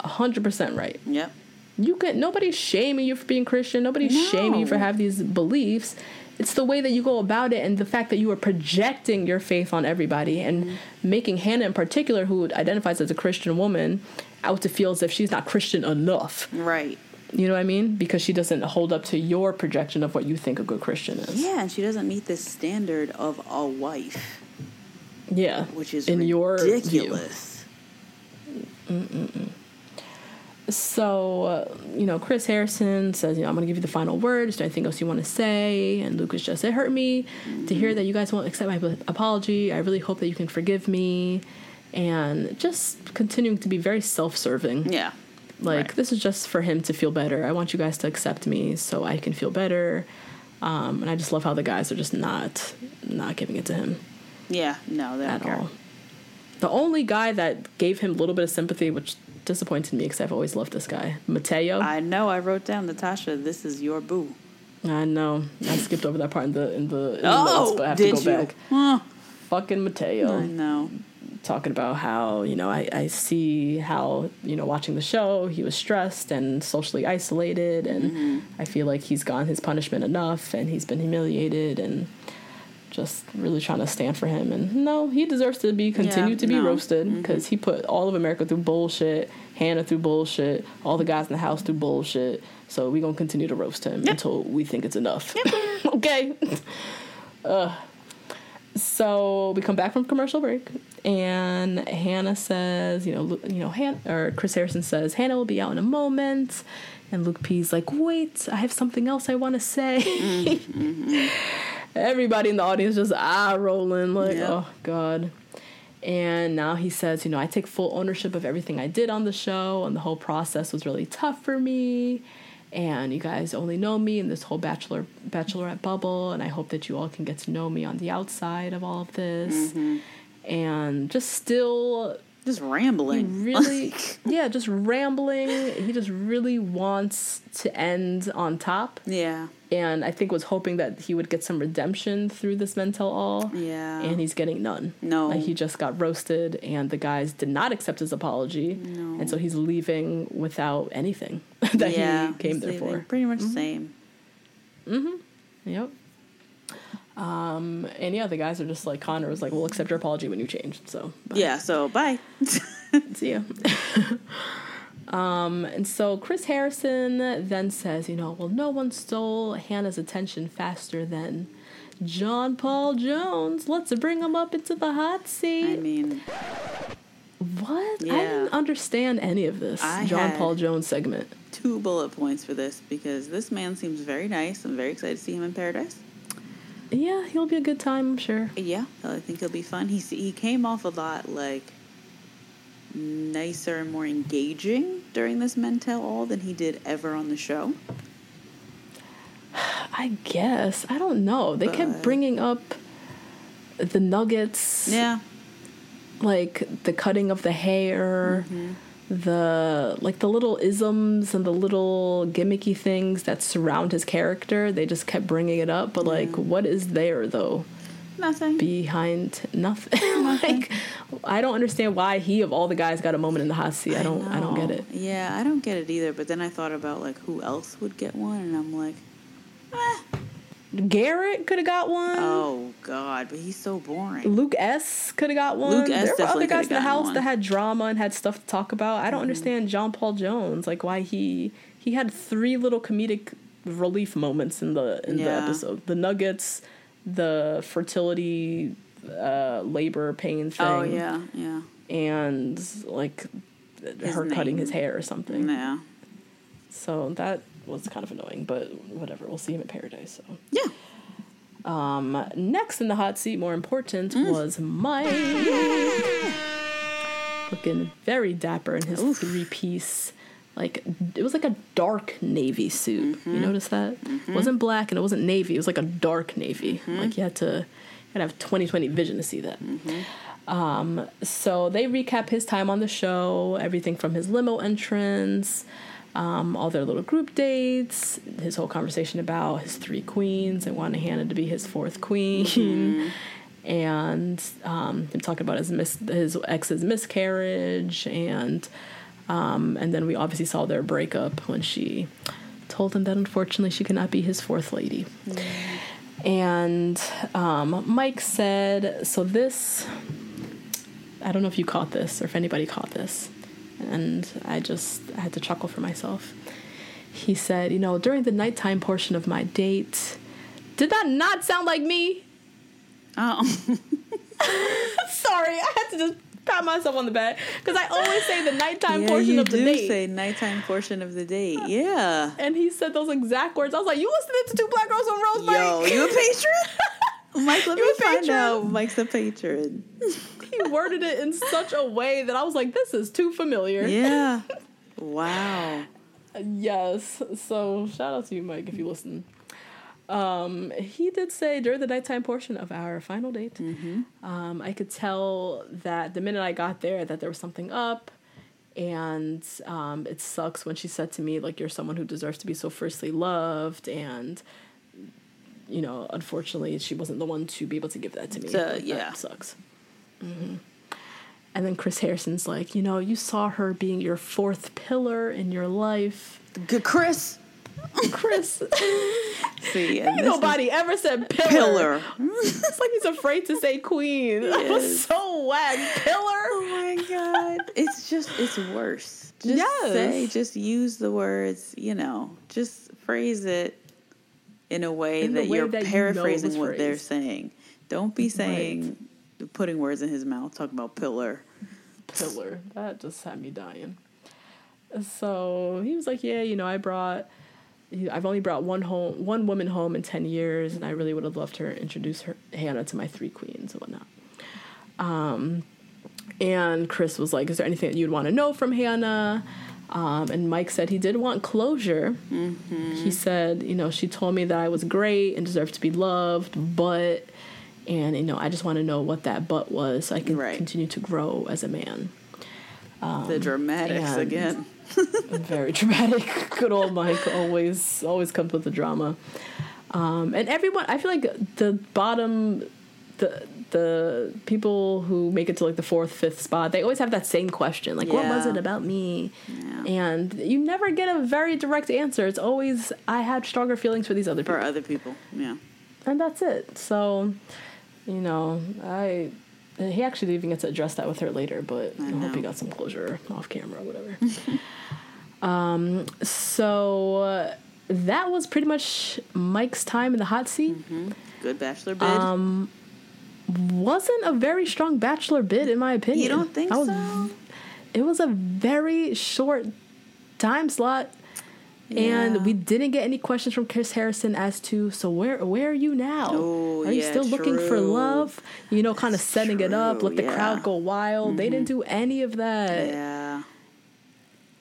[0.00, 1.32] 100% right Yep.
[1.78, 3.82] you can nobody's shaming you for being Christian.
[3.82, 4.80] Nobody's shaming you for No.
[4.80, 5.96] having these beliefs.
[6.40, 9.26] It's the way that you go about it and the fact that you are projecting
[9.26, 14.00] your faith on everybody and making Hannah in particular, who identifies as a Christian woman,
[14.42, 16.48] out to feel as if she's not Christian enough.
[16.50, 16.98] Right.
[17.34, 17.96] You know what I mean?
[17.96, 21.18] Because she doesn't hold up to your projection of what you think a good Christian
[21.18, 21.42] is.
[21.42, 24.40] Yeah, and she doesn't meet this standard of a wife,
[25.30, 25.66] Yeah.
[25.66, 26.72] which is in your view.
[26.72, 27.64] ridiculous.
[30.76, 33.88] So, uh, you know, Chris Harrison says, you know, I'm going to give you the
[33.88, 34.56] final words.
[34.56, 36.00] Do anything else you want to say?
[36.00, 37.26] And Lucas just, it hurt me
[37.66, 39.72] to hear that you guys won't accept my apology.
[39.72, 41.40] I really hope that you can forgive me.
[41.92, 44.92] And just continuing to be very self serving.
[44.92, 45.12] Yeah.
[45.60, 45.96] Like, right.
[45.96, 47.44] this is just for him to feel better.
[47.44, 50.06] I want you guys to accept me so I can feel better.
[50.62, 53.74] Um, and I just love how the guys are just not not giving it to
[53.74, 53.96] him
[54.48, 54.76] Yeah.
[54.86, 55.56] No, they don't at care.
[55.56, 55.70] all.
[56.60, 60.20] The only guy that gave him a little bit of sympathy, which disappointed me because
[60.20, 61.80] I've always loved this guy, Mateo.
[61.80, 62.28] I, know.
[62.28, 63.36] I wrote down Natasha.
[63.36, 64.34] This is your boo.
[64.84, 67.72] I know I skipped over that part in the in the, in the Oh, notes,
[67.76, 68.36] but I have did to go you?
[68.38, 68.54] back.
[68.70, 68.98] Huh.
[69.50, 70.90] Fucking Mateo I know.
[71.42, 75.62] talking about how you know I, I see how you know watching the show he
[75.62, 78.38] was stressed and socially isolated and Mm-hmm.
[78.62, 82.06] I feel like he's gotten his punishment enough and he's been humiliated and
[82.90, 84.52] just really trying to stand for him.
[84.52, 86.64] And no, he deserves to be continued to be no.
[86.64, 91.26] roasted because he put all of America through bullshit, Hannah through bullshit, all the guys
[91.26, 92.42] in the house through bullshit.
[92.68, 95.34] So we're gonna continue to roast him until we think it's enough.
[95.86, 96.34] okay.
[97.44, 97.74] uh,
[98.74, 100.68] so we come back from commercial break,
[101.04, 105.60] and Hannah says, you know, you know, Han- or Chris Harrison says Hannah will be
[105.60, 106.62] out in a moment,
[107.10, 110.60] and Luke P's like, wait, I have something else I want to say.
[111.94, 114.48] Everybody in the audience just eye rolling, like, Yep.
[114.50, 115.30] oh god.
[116.02, 119.24] And now he says, you know, I take full ownership of everything I did on
[119.24, 122.22] the show, and the whole process was really tough for me.
[122.72, 126.68] And you guys only know me in this whole bachelor bachelorette bubble, and I hope
[126.70, 129.72] that you all can get to know me on the outside of all of this.
[129.72, 129.96] Mm-hmm.
[130.50, 133.44] And just still Just rambling.
[133.44, 133.92] really
[134.24, 135.48] yeah, just rambling.
[135.84, 139.00] He just really wants to end on top.
[139.04, 139.48] yeah.
[139.72, 143.08] And I think was hoping that he would get some redemption through this Men Tell
[143.08, 143.50] All.
[143.54, 144.00] Yeah.
[144.00, 144.94] And he's getting none.
[145.00, 145.28] No.
[145.28, 148.74] Like he just got roasted and the guys did not accept his apology.
[148.74, 149.20] No.
[149.20, 151.40] And so he's leaving without anything
[151.74, 152.28] that yeah.
[152.28, 152.86] he came there for.
[152.86, 153.04] Mm-hmm.
[153.04, 153.94] Pretty much the same.
[154.86, 155.68] Mm-hmm.
[155.70, 155.90] Yep.
[157.16, 160.28] Um, and yeah, the guys are just like Connor was like, "We'll accept your apology
[160.28, 161.36] when you change." So bye.
[161.36, 161.58] Yeah.
[161.58, 162.18] So bye.
[163.14, 163.40] See ya.
[165.10, 167.18] um, and so Chris Harrison
[167.48, 171.48] then says, you know, well, no one stole Hannah's attention faster than
[172.04, 173.68] John Paul Jones.
[173.68, 175.74] Let's bring him up into the hot seat.
[175.74, 176.20] I mean,
[177.58, 178.02] what?
[178.02, 181.32] I didn't understand any of this I John Paul Jones segment.
[181.50, 184.64] two bullet points for this because this man seems very nice.
[184.64, 185.96] I'm very excited to see him in paradise.
[186.92, 188.50] Yeah, he'll be a good time, I'm sure.
[188.56, 189.88] Yeah, I think he'll be fun.
[189.88, 191.72] He he came off a lot like
[192.94, 197.36] nicer and more engaging during this Men Tell All than he did ever on the
[197.36, 197.74] show.
[199.54, 200.86] I guess.
[200.88, 201.56] I don't know.
[201.56, 202.62] They kept bringing up
[203.76, 204.88] the nuggets.
[204.88, 205.20] Yeah,
[206.20, 208.72] like the cutting of the hair, mm-hmm.
[209.08, 214.70] the like the little isms and the little gimmicky things that surround his character.
[214.70, 217.64] They just kept bringing it up, but like, what is there though
[218.20, 218.58] nothing.
[218.58, 220.00] behind nothing?
[220.24, 220.70] like,
[221.24, 223.74] I don't understand why he of all the guys got a moment in the hot
[223.74, 223.96] seat.
[223.96, 224.22] I don't.
[224.28, 224.84] I, don't get it.
[224.92, 226.12] Yeah, I don't get it either.
[226.12, 228.94] But then I thought about like who else would get one, and I'm like,
[229.72, 230.16] eh.
[230.88, 232.16] Garrett could have got one.
[232.18, 234.22] oh god, but he's so boring.
[234.28, 235.72] Luke S could have got one.
[235.72, 237.14] Luke S there were other guys in the house one.
[237.14, 238.98] that had drama and had stuff to talk about.
[239.04, 239.22] I don't Mm-hmm.
[239.22, 243.32] understand John Paul Jones, like why he he had three little comedic
[243.64, 245.84] relief moments in the in the episode.
[245.86, 246.62] The nuggets,
[247.06, 248.76] the fertility
[249.08, 250.66] uh labor pain thing.
[250.66, 253.26] Oh yeah, yeah, And like
[254.04, 255.48] her cutting his hair or something.
[255.48, 255.78] yeah,
[256.70, 259.26] So that was kind of annoying, but whatever.
[259.26, 260.20] We'll see him at paradise.
[260.26, 260.70] So yeah.
[261.64, 264.32] um, next in the hot seat, more important, Mm.
[264.32, 265.06] was Mike.
[267.50, 270.12] Looking very dapper in his three piece.
[270.60, 270.84] Like,
[271.14, 273.18] it was like a dark navy suit.
[273.18, 273.34] Mm-hmm.
[273.34, 273.96] You notice that?
[274.28, 275.54] It wasn't black and it wasn't navy.
[275.54, 276.80] It was like a dark navy.
[276.80, 276.98] Mm-hmm.
[276.98, 279.58] Like, you had to, you had to have 2020 vision to see that.
[280.46, 285.64] Um, so they recap his time on the show, everything from his limo entrance,
[286.14, 291.00] um, all their little group dates, his whole conversation about his three queens and wanting
[291.00, 293.12] Hannah to be his fourth queen,
[293.64, 298.68] and um, him talking about his mis- his ex's miscarriage, and
[299.30, 302.08] um, and then we obviously saw their breakup when she
[302.66, 305.06] told him that unfortunately she could not be his fourth lady.
[306.24, 307.00] And
[307.32, 309.86] um, Mike said, so this,
[311.22, 313.30] I don't know if you caught this or if anybody caught this.
[313.78, 316.34] And I just I had to chuckle for myself.
[317.12, 320.18] He said, you know, during the nighttime portion of my date,
[320.76, 322.24] did that not sound like me?
[323.16, 323.44] Oh,
[325.08, 328.52] Sorry, I had to just pat myself on the back because I always say the
[328.52, 329.88] nighttime yeah, portion of the do date.
[329.88, 331.60] say nighttime portion of the date.
[331.66, 332.32] Yeah.
[332.38, 333.74] and he said those exact words.
[333.74, 336.08] I was like, "You listening to Two Black Girls One Rose, Mike?" Yo, you a
[336.08, 336.86] patron?
[337.46, 338.36] Mike, let You me a find patron?
[338.38, 338.70] out.
[338.70, 339.84] Mike's a patron.
[340.50, 343.86] he worded it in such a way that I was like, "This is too familiar."
[343.86, 344.40] Yeah.
[344.98, 345.84] Wow.
[346.44, 347.22] Yes.
[347.36, 349.24] So shout out to you, Mike, if you listen.
[350.10, 353.60] Um, he did say during the nighttime portion of our final date,
[354.22, 358.10] um, I could tell that the minute I got there that there was something up.
[358.76, 362.46] And um, it sucks when she said to me, like, you're someone who deserves to
[362.46, 363.88] be so firstly loved.
[363.88, 364.40] And,
[365.68, 368.48] you know, unfortunately, she wasn't the one to be able to give that to me.
[368.48, 368.96] So, yeah.
[368.96, 369.56] That sucks.
[370.20, 370.54] hmm
[371.54, 375.50] And then Chris Harrison's like, you know, you saw her being your fourth pillar in
[375.52, 376.40] your life.
[376.66, 377.38] Good Chris.
[378.12, 378.62] Chris.
[379.72, 381.50] See, Ain't nobody ever said pillar.
[381.50, 382.02] pillar.
[382.18, 384.42] It's like he's afraid to say queen.
[384.50, 385.76] That was so whack.
[386.04, 386.16] Pillar.
[386.22, 387.70] Oh my god.
[387.76, 389.32] It's just it's worse.
[389.40, 389.92] Just Yes.
[389.92, 393.76] say just use the words, you know, just phrase it
[394.70, 397.50] in a way In that way you're that you know paraphrasing what they're saying.
[397.88, 398.96] Don't be saying
[399.52, 401.40] putting words in his mouth, talking about pillar.
[402.06, 402.60] pillar.
[402.74, 403.96] That just had me dying.
[405.18, 407.28] So he was like, "Yeah, you know, I brought.
[408.10, 411.24] I've only brought one home, one woman home in ten years, and I really would
[411.24, 414.06] have loved to introduce her Hannah to my three queens and whatnot."
[414.98, 415.62] Um,
[416.40, 419.44] and Chris was like, "Is there anything that you'd want to know from Hannah?"
[419.90, 422.14] Um, and Mike said he did want closure.
[423.02, 425.90] He said, you know, she told me that I was great and deserved to be
[425.90, 427.24] loved, but,
[427.88, 430.36] and you know, I just want to know what that but was so I can
[430.36, 430.56] Right.
[430.56, 432.10] continue to grow as a man.
[433.00, 434.66] the dramatics and- again.
[434.94, 436.28] Very dramatic.
[436.58, 439.16] Good old Mike always always comes with the drama.
[439.92, 442.64] Um, and everyone, I feel like the bottom,
[443.18, 447.10] the the people who make it to like the fourth, fifth spot, they always have
[447.12, 449.84] that same question, like, "What was it about me?" Yeah.
[449.86, 452.26] And you never get a very direct answer.
[452.26, 455.14] It's always, "I had stronger feelings for these other people," For other people.
[455.32, 455.56] Yeah.
[456.06, 456.78] and that's it.
[456.78, 457.34] So,
[458.06, 459.30] you know, I.
[459.78, 462.58] He actually even gets to address that with her later, but I, hope he got
[462.58, 464.18] some closure off camera or whatever.
[465.42, 467.54] um, so uh,
[467.88, 470.76] that was pretty much Mike's time in the hot seat.
[471.42, 472.02] Good bachelor bid.
[472.08, 472.70] Um,
[473.48, 476.22] Wasn't a very strong bachelor bid, in my opinion.
[476.22, 477.30] you don't think was- so?
[477.92, 479.66] It was a very short
[480.38, 481.10] time slot.
[481.88, 482.22] Yeah.
[482.22, 485.74] And we didn't get any questions from Chris Harrison as to so where where are
[485.74, 486.28] you now?
[486.30, 488.40] Oh, are you yeah, still looking for love?
[488.70, 490.28] You know, kind of setting it up, let the yeah.
[490.28, 490.36] Mm-hmm.
[490.36, 491.36] crowd go wild.
[491.36, 492.86] They didn't do any of that.
[492.86, 493.42] Yeah.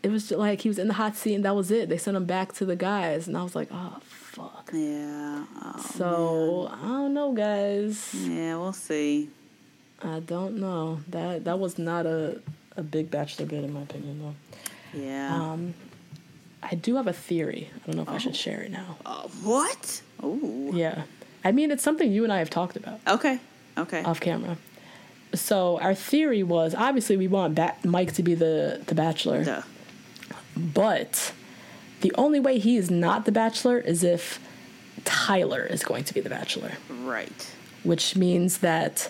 [0.02, 1.90] It was just like he was in the hot seat and that was it.
[1.90, 4.70] They sent him back to the guys, and I was like, oh fuck.
[4.74, 5.44] Yeah.
[5.62, 8.14] Oh, So I don't know, guys.
[8.14, 9.30] yeah, we'll see.
[10.02, 11.02] I don't know.
[11.10, 12.40] That that was not a
[12.78, 14.36] a big bachelor bid in my opinion, though.
[14.98, 15.36] Yeah.
[15.36, 15.74] Um,
[16.64, 17.70] I do have a theory.
[17.76, 18.98] I don't know if I should share it now.
[19.06, 20.02] Uh, what?
[20.24, 20.72] Oh.
[20.74, 21.04] Yeah.
[21.44, 23.40] I mean, it's something you and I have talked about Okay.
[23.78, 24.04] Okay.
[24.04, 24.58] off camera.
[25.34, 29.62] So our theory was obviously we want ba- Mike to be the the bachelor, Duh.
[30.74, 31.34] But
[32.02, 34.40] the only way he is not the bachelor is if
[35.06, 37.52] Tyler is going to be the bachelor, Right.
[37.84, 39.10] which means that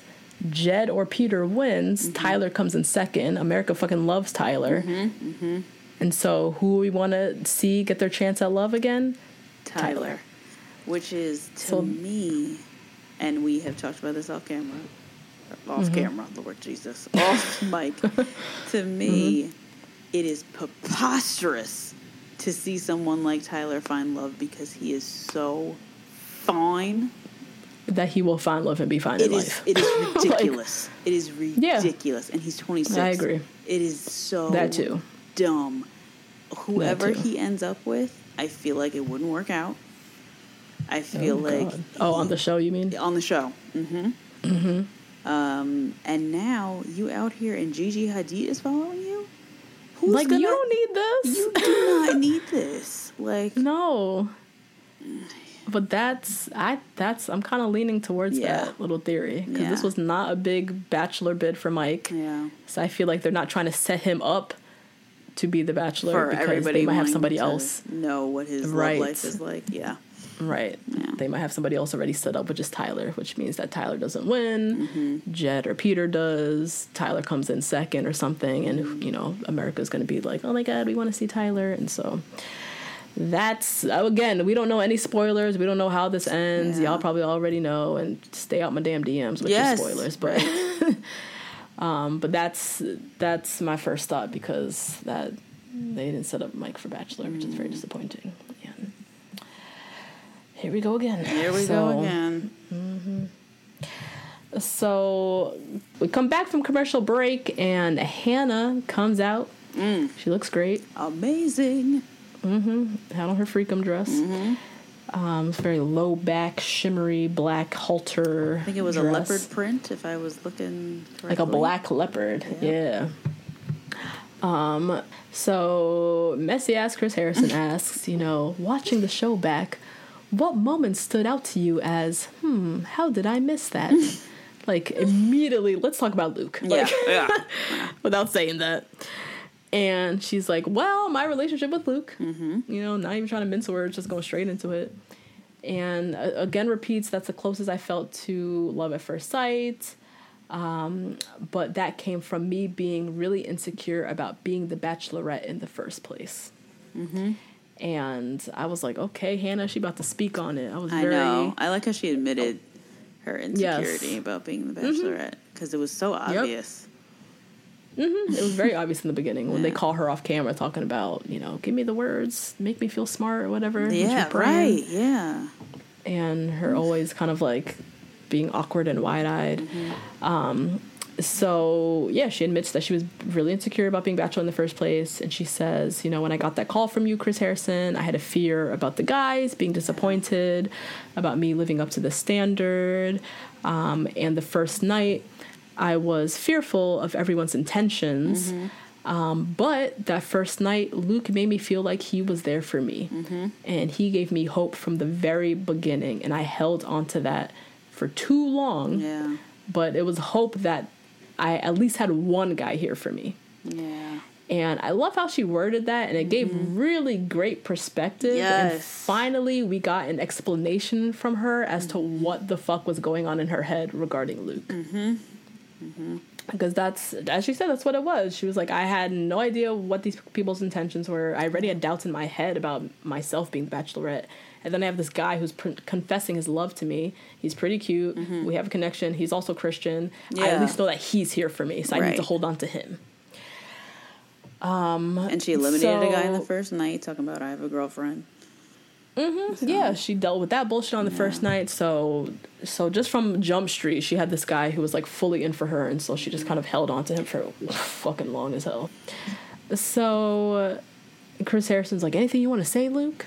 [0.49, 2.03] Jed or Peter wins.
[2.03, 2.13] Mm-hmm.
[2.13, 3.37] Tyler comes in second.
[3.37, 4.83] America fucking loves Tyler.
[4.83, 5.61] Mm-hmm,
[5.99, 9.17] And so, who we want to see get their chance at love again?
[9.65, 9.93] Tyler.
[9.95, 10.19] Tyler.
[10.85, 12.57] Which is to So- me,
[13.19, 14.79] and we have talked about this off camera.
[15.67, 15.93] Off Mm-hmm.
[15.95, 17.09] camera, Lord Jesus.
[17.15, 17.95] Off mic.
[18.71, 19.51] To me, Mm-hmm.
[20.13, 21.93] It is preposterous
[22.39, 25.75] to see someone like Tyler find love because he is so
[26.09, 27.11] fine.
[27.87, 29.63] That he will find love and be fine It in is life.
[29.65, 30.89] it is ridiculous.
[31.05, 31.77] it is Yeah.
[31.77, 32.29] ridiculous.
[32.29, 32.97] And he's 26.
[32.97, 33.41] I agree.
[33.65, 35.01] It is so That too.
[35.35, 35.85] dumb.
[36.59, 37.19] Whoever too.
[37.19, 39.75] he ends up with, I feel like it wouldn't work out.
[40.87, 41.83] I feel Oh, like God.
[41.99, 42.95] oh, on the show, you mean?
[42.97, 43.51] on the show.
[43.75, 44.09] Mm-hmm.
[44.43, 45.27] Mm-hmm.
[45.27, 49.08] Um, and now you out here and Gigi Hadid is following you.
[49.99, 51.37] Who's like, gonna, you don't need this.
[51.37, 53.11] You do not need this.
[53.19, 54.29] Like, no.
[55.67, 58.65] But that's I that's I'm kind of leaning towards Yeah.
[58.65, 62.09] that little theory because this was not a big bachelor bid for Mike.
[62.11, 64.53] yeah, So I feel like they're not trying to set him up
[65.35, 67.83] to be the bachelor for because everybody they might have somebody else.
[67.87, 68.99] know what his Right.
[68.99, 69.63] life is like.
[69.69, 69.97] Yeah,
[70.39, 70.79] Right.
[70.87, 71.11] Yeah.
[71.17, 73.97] They might have somebody else already set up, which is Tyler, which means that Tyler
[73.97, 74.87] doesn't win.
[74.87, 75.31] Mm-hmm.
[75.33, 76.87] Jed or Peter does.
[76.93, 80.53] Tyler comes in second or something, and you know America's going to be like, "Oh
[80.53, 82.21] my God, we want to see Tyler," and so
[83.17, 85.57] that's uh, again, we don't know any spoilers.
[85.57, 86.79] We don't know how this ends.
[86.79, 86.91] Yeah.
[86.91, 89.79] Y'all probably already know, and stay out my damn DMs with Yes.
[89.79, 90.15] your spoilers.
[90.15, 90.41] But
[91.83, 92.81] um, but that's
[93.17, 95.33] that's my first thought because that
[95.73, 97.57] they didn't set up Mike for Bachelor, which is Mm.
[97.57, 98.31] very disappointing.
[100.59, 101.23] Here we go again.
[101.25, 102.51] here we So- go again.
[104.57, 105.57] So
[105.99, 109.47] we come back from commercial break, and Hannah comes out.
[109.75, 110.09] Mm.
[110.17, 110.83] She looks great.
[110.95, 112.01] Amazing.
[112.43, 113.13] Mm-hmm.
[113.13, 114.09] Had on her freakum dress.
[114.09, 114.55] Mm-hmm.
[115.17, 118.57] Um, it's very low back, shimmery black halter.
[118.61, 119.91] I think it was a leopard print.
[119.91, 121.29] If I was looking correctly.
[121.29, 122.45] like a black leopard.
[122.61, 123.09] Yeah.
[124.41, 125.01] Um.
[125.31, 129.77] So messy ass Chris Harrison asks, you know, watching the show back,
[130.31, 133.93] what moment stood out to you as, hmm, how did I miss that?
[134.67, 136.59] like immediately, let's talk about Luke.
[136.61, 137.27] Yeah, Like, yeah.
[138.03, 138.87] without saying that.
[139.71, 142.61] And she's like, Well, my relationship with Luke, mm-hmm.
[142.71, 144.95] you know, not even trying to mince words, just going straight into it.
[145.63, 149.95] And uh, again, repeats that's the closest I felt to love at first sight.
[150.49, 151.19] Um,
[151.51, 156.01] but that came from me being really insecure about being the bachelorette in the first
[156.01, 156.51] place.
[156.97, 157.33] Mm-hmm.
[157.81, 160.73] And I was like, okay, Hannah, she about to speak on it.
[160.73, 161.13] I was I very.
[161.15, 161.53] know.
[161.57, 162.59] I like how she admitted
[163.23, 164.17] her insecurity Yes.
[164.19, 166.87] about being the bachelorette because it was so obvious.
[167.97, 168.29] Mhm.
[168.37, 171.23] It was very obvious in the beginning when they call her off camera talking about,
[171.29, 173.93] you know, give me the words, make me feel smart or whatever.
[173.93, 174.83] Yeah, right.
[174.87, 175.47] Yeah.
[176.05, 177.75] and her always kind of like
[178.29, 179.67] being awkward and wide eyed.
[180.21, 180.79] Um,
[181.19, 184.75] so yeah, she admits that she was really insecure about being bachelor in the first
[184.75, 187.95] place, and she says, you know, when I got that call from you, Chris Harrison,
[187.95, 190.69] I had a fear about the guys being disappointed,
[191.15, 193.21] about me living up to the standard,
[193.63, 195.23] um, and the first night.
[195.77, 198.53] I was fearful of everyone's intentions,
[199.05, 203.09] um, but that first night, Luke made me feel like he was there for me.
[203.63, 206.21] And he gave me hope from the very beginning.
[206.23, 207.51] And I held on to that
[207.91, 208.99] for too long.
[208.99, 209.37] Yeah.
[209.71, 210.89] But it was hope that
[211.39, 213.35] I at least had one guy here for me.
[213.63, 214.19] Yeah.
[214.49, 216.75] And I love how she worded that, and it gave mm-hmm.
[216.75, 218.31] really great perspective.
[218.31, 218.83] And Yes.
[218.83, 222.21] finally, we got an explanation from her as to mm-hmm.
[222.21, 224.67] what the fuck was going on in her head regarding Luke.
[224.67, 225.15] Mm-hmm.
[225.83, 226.17] mm-hmm.
[226.51, 228.35] Because that's, as she said, that's what it was.
[228.35, 231.35] She was like, I had no idea what these people's intentions were.
[231.37, 234.25] I already had doubts in my head about myself being the bachelorette.
[234.63, 237.13] And then I have this guy who's pr- confessing his love to me.
[237.39, 238.15] He's pretty cute.
[238.15, 238.45] Mm-hmm.
[238.45, 239.13] We have a connection.
[239.13, 240.11] He's also Christian.
[240.37, 242.57] I at least know that he's here for me, so I need to hold on
[242.57, 242.99] to him.
[244.61, 247.69] Um, and she eliminated a guy in the first night talking about I have a
[247.69, 248.25] girlfriend.
[249.15, 249.67] Mm-hmm.
[249.67, 251.69] Yeah, she dealt with that bullshit on the first night.
[251.69, 252.31] So,
[252.63, 255.67] so just from Jump Street, she had this guy who was like fully in for
[255.67, 256.49] her, and so she just mm-hmm.
[256.49, 258.89] kind of held on to him for fucking long as hell.
[259.73, 260.79] So,
[261.45, 263.25] Chris Harrison's like, "Anything you want to say, Luke?"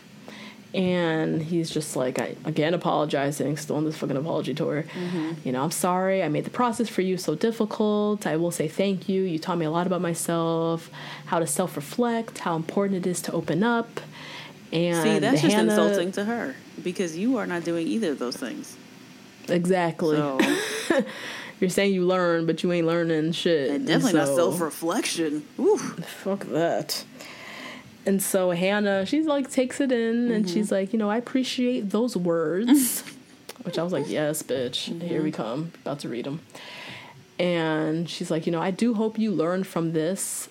[0.75, 4.85] And he's just like, I, again, apologizing, still on this fucking apology tour.
[4.95, 5.33] Mm-hmm.
[5.45, 6.23] You know, I'm sorry.
[6.23, 8.27] I made the process for you so difficult.
[8.27, 9.23] I will say thank you.
[9.23, 10.91] You taught me a lot about myself,
[11.27, 14.01] how to self reflect, how important it is to open up.
[14.73, 18.19] And See, that's just Hannah- insulting to her because you are not doing either of
[18.19, 18.75] those things.
[19.49, 20.17] Exactly.
[20.17, 20.39] So,
[21.61, 23.71] You're saying you learn, but you ain't learning shit.
[23.71, 25.45] and definitely not So, self reflection.
[25.61, 25.81] Oof.
[26.23, 27.05] Fuck that.
[28.05, 30.53] And so Hannah, she's like takes it in, and Mm-hmm.
[30.55, 33.01] she's like, you know, I appreciate those words,
[33.63, 35.43] which I was like, yes, bitch, here we Mm-hmm.
[35.43, 36.41] come, about to read them.
[37.39, 40.49] And she's like, you know, I do hope you learn from this,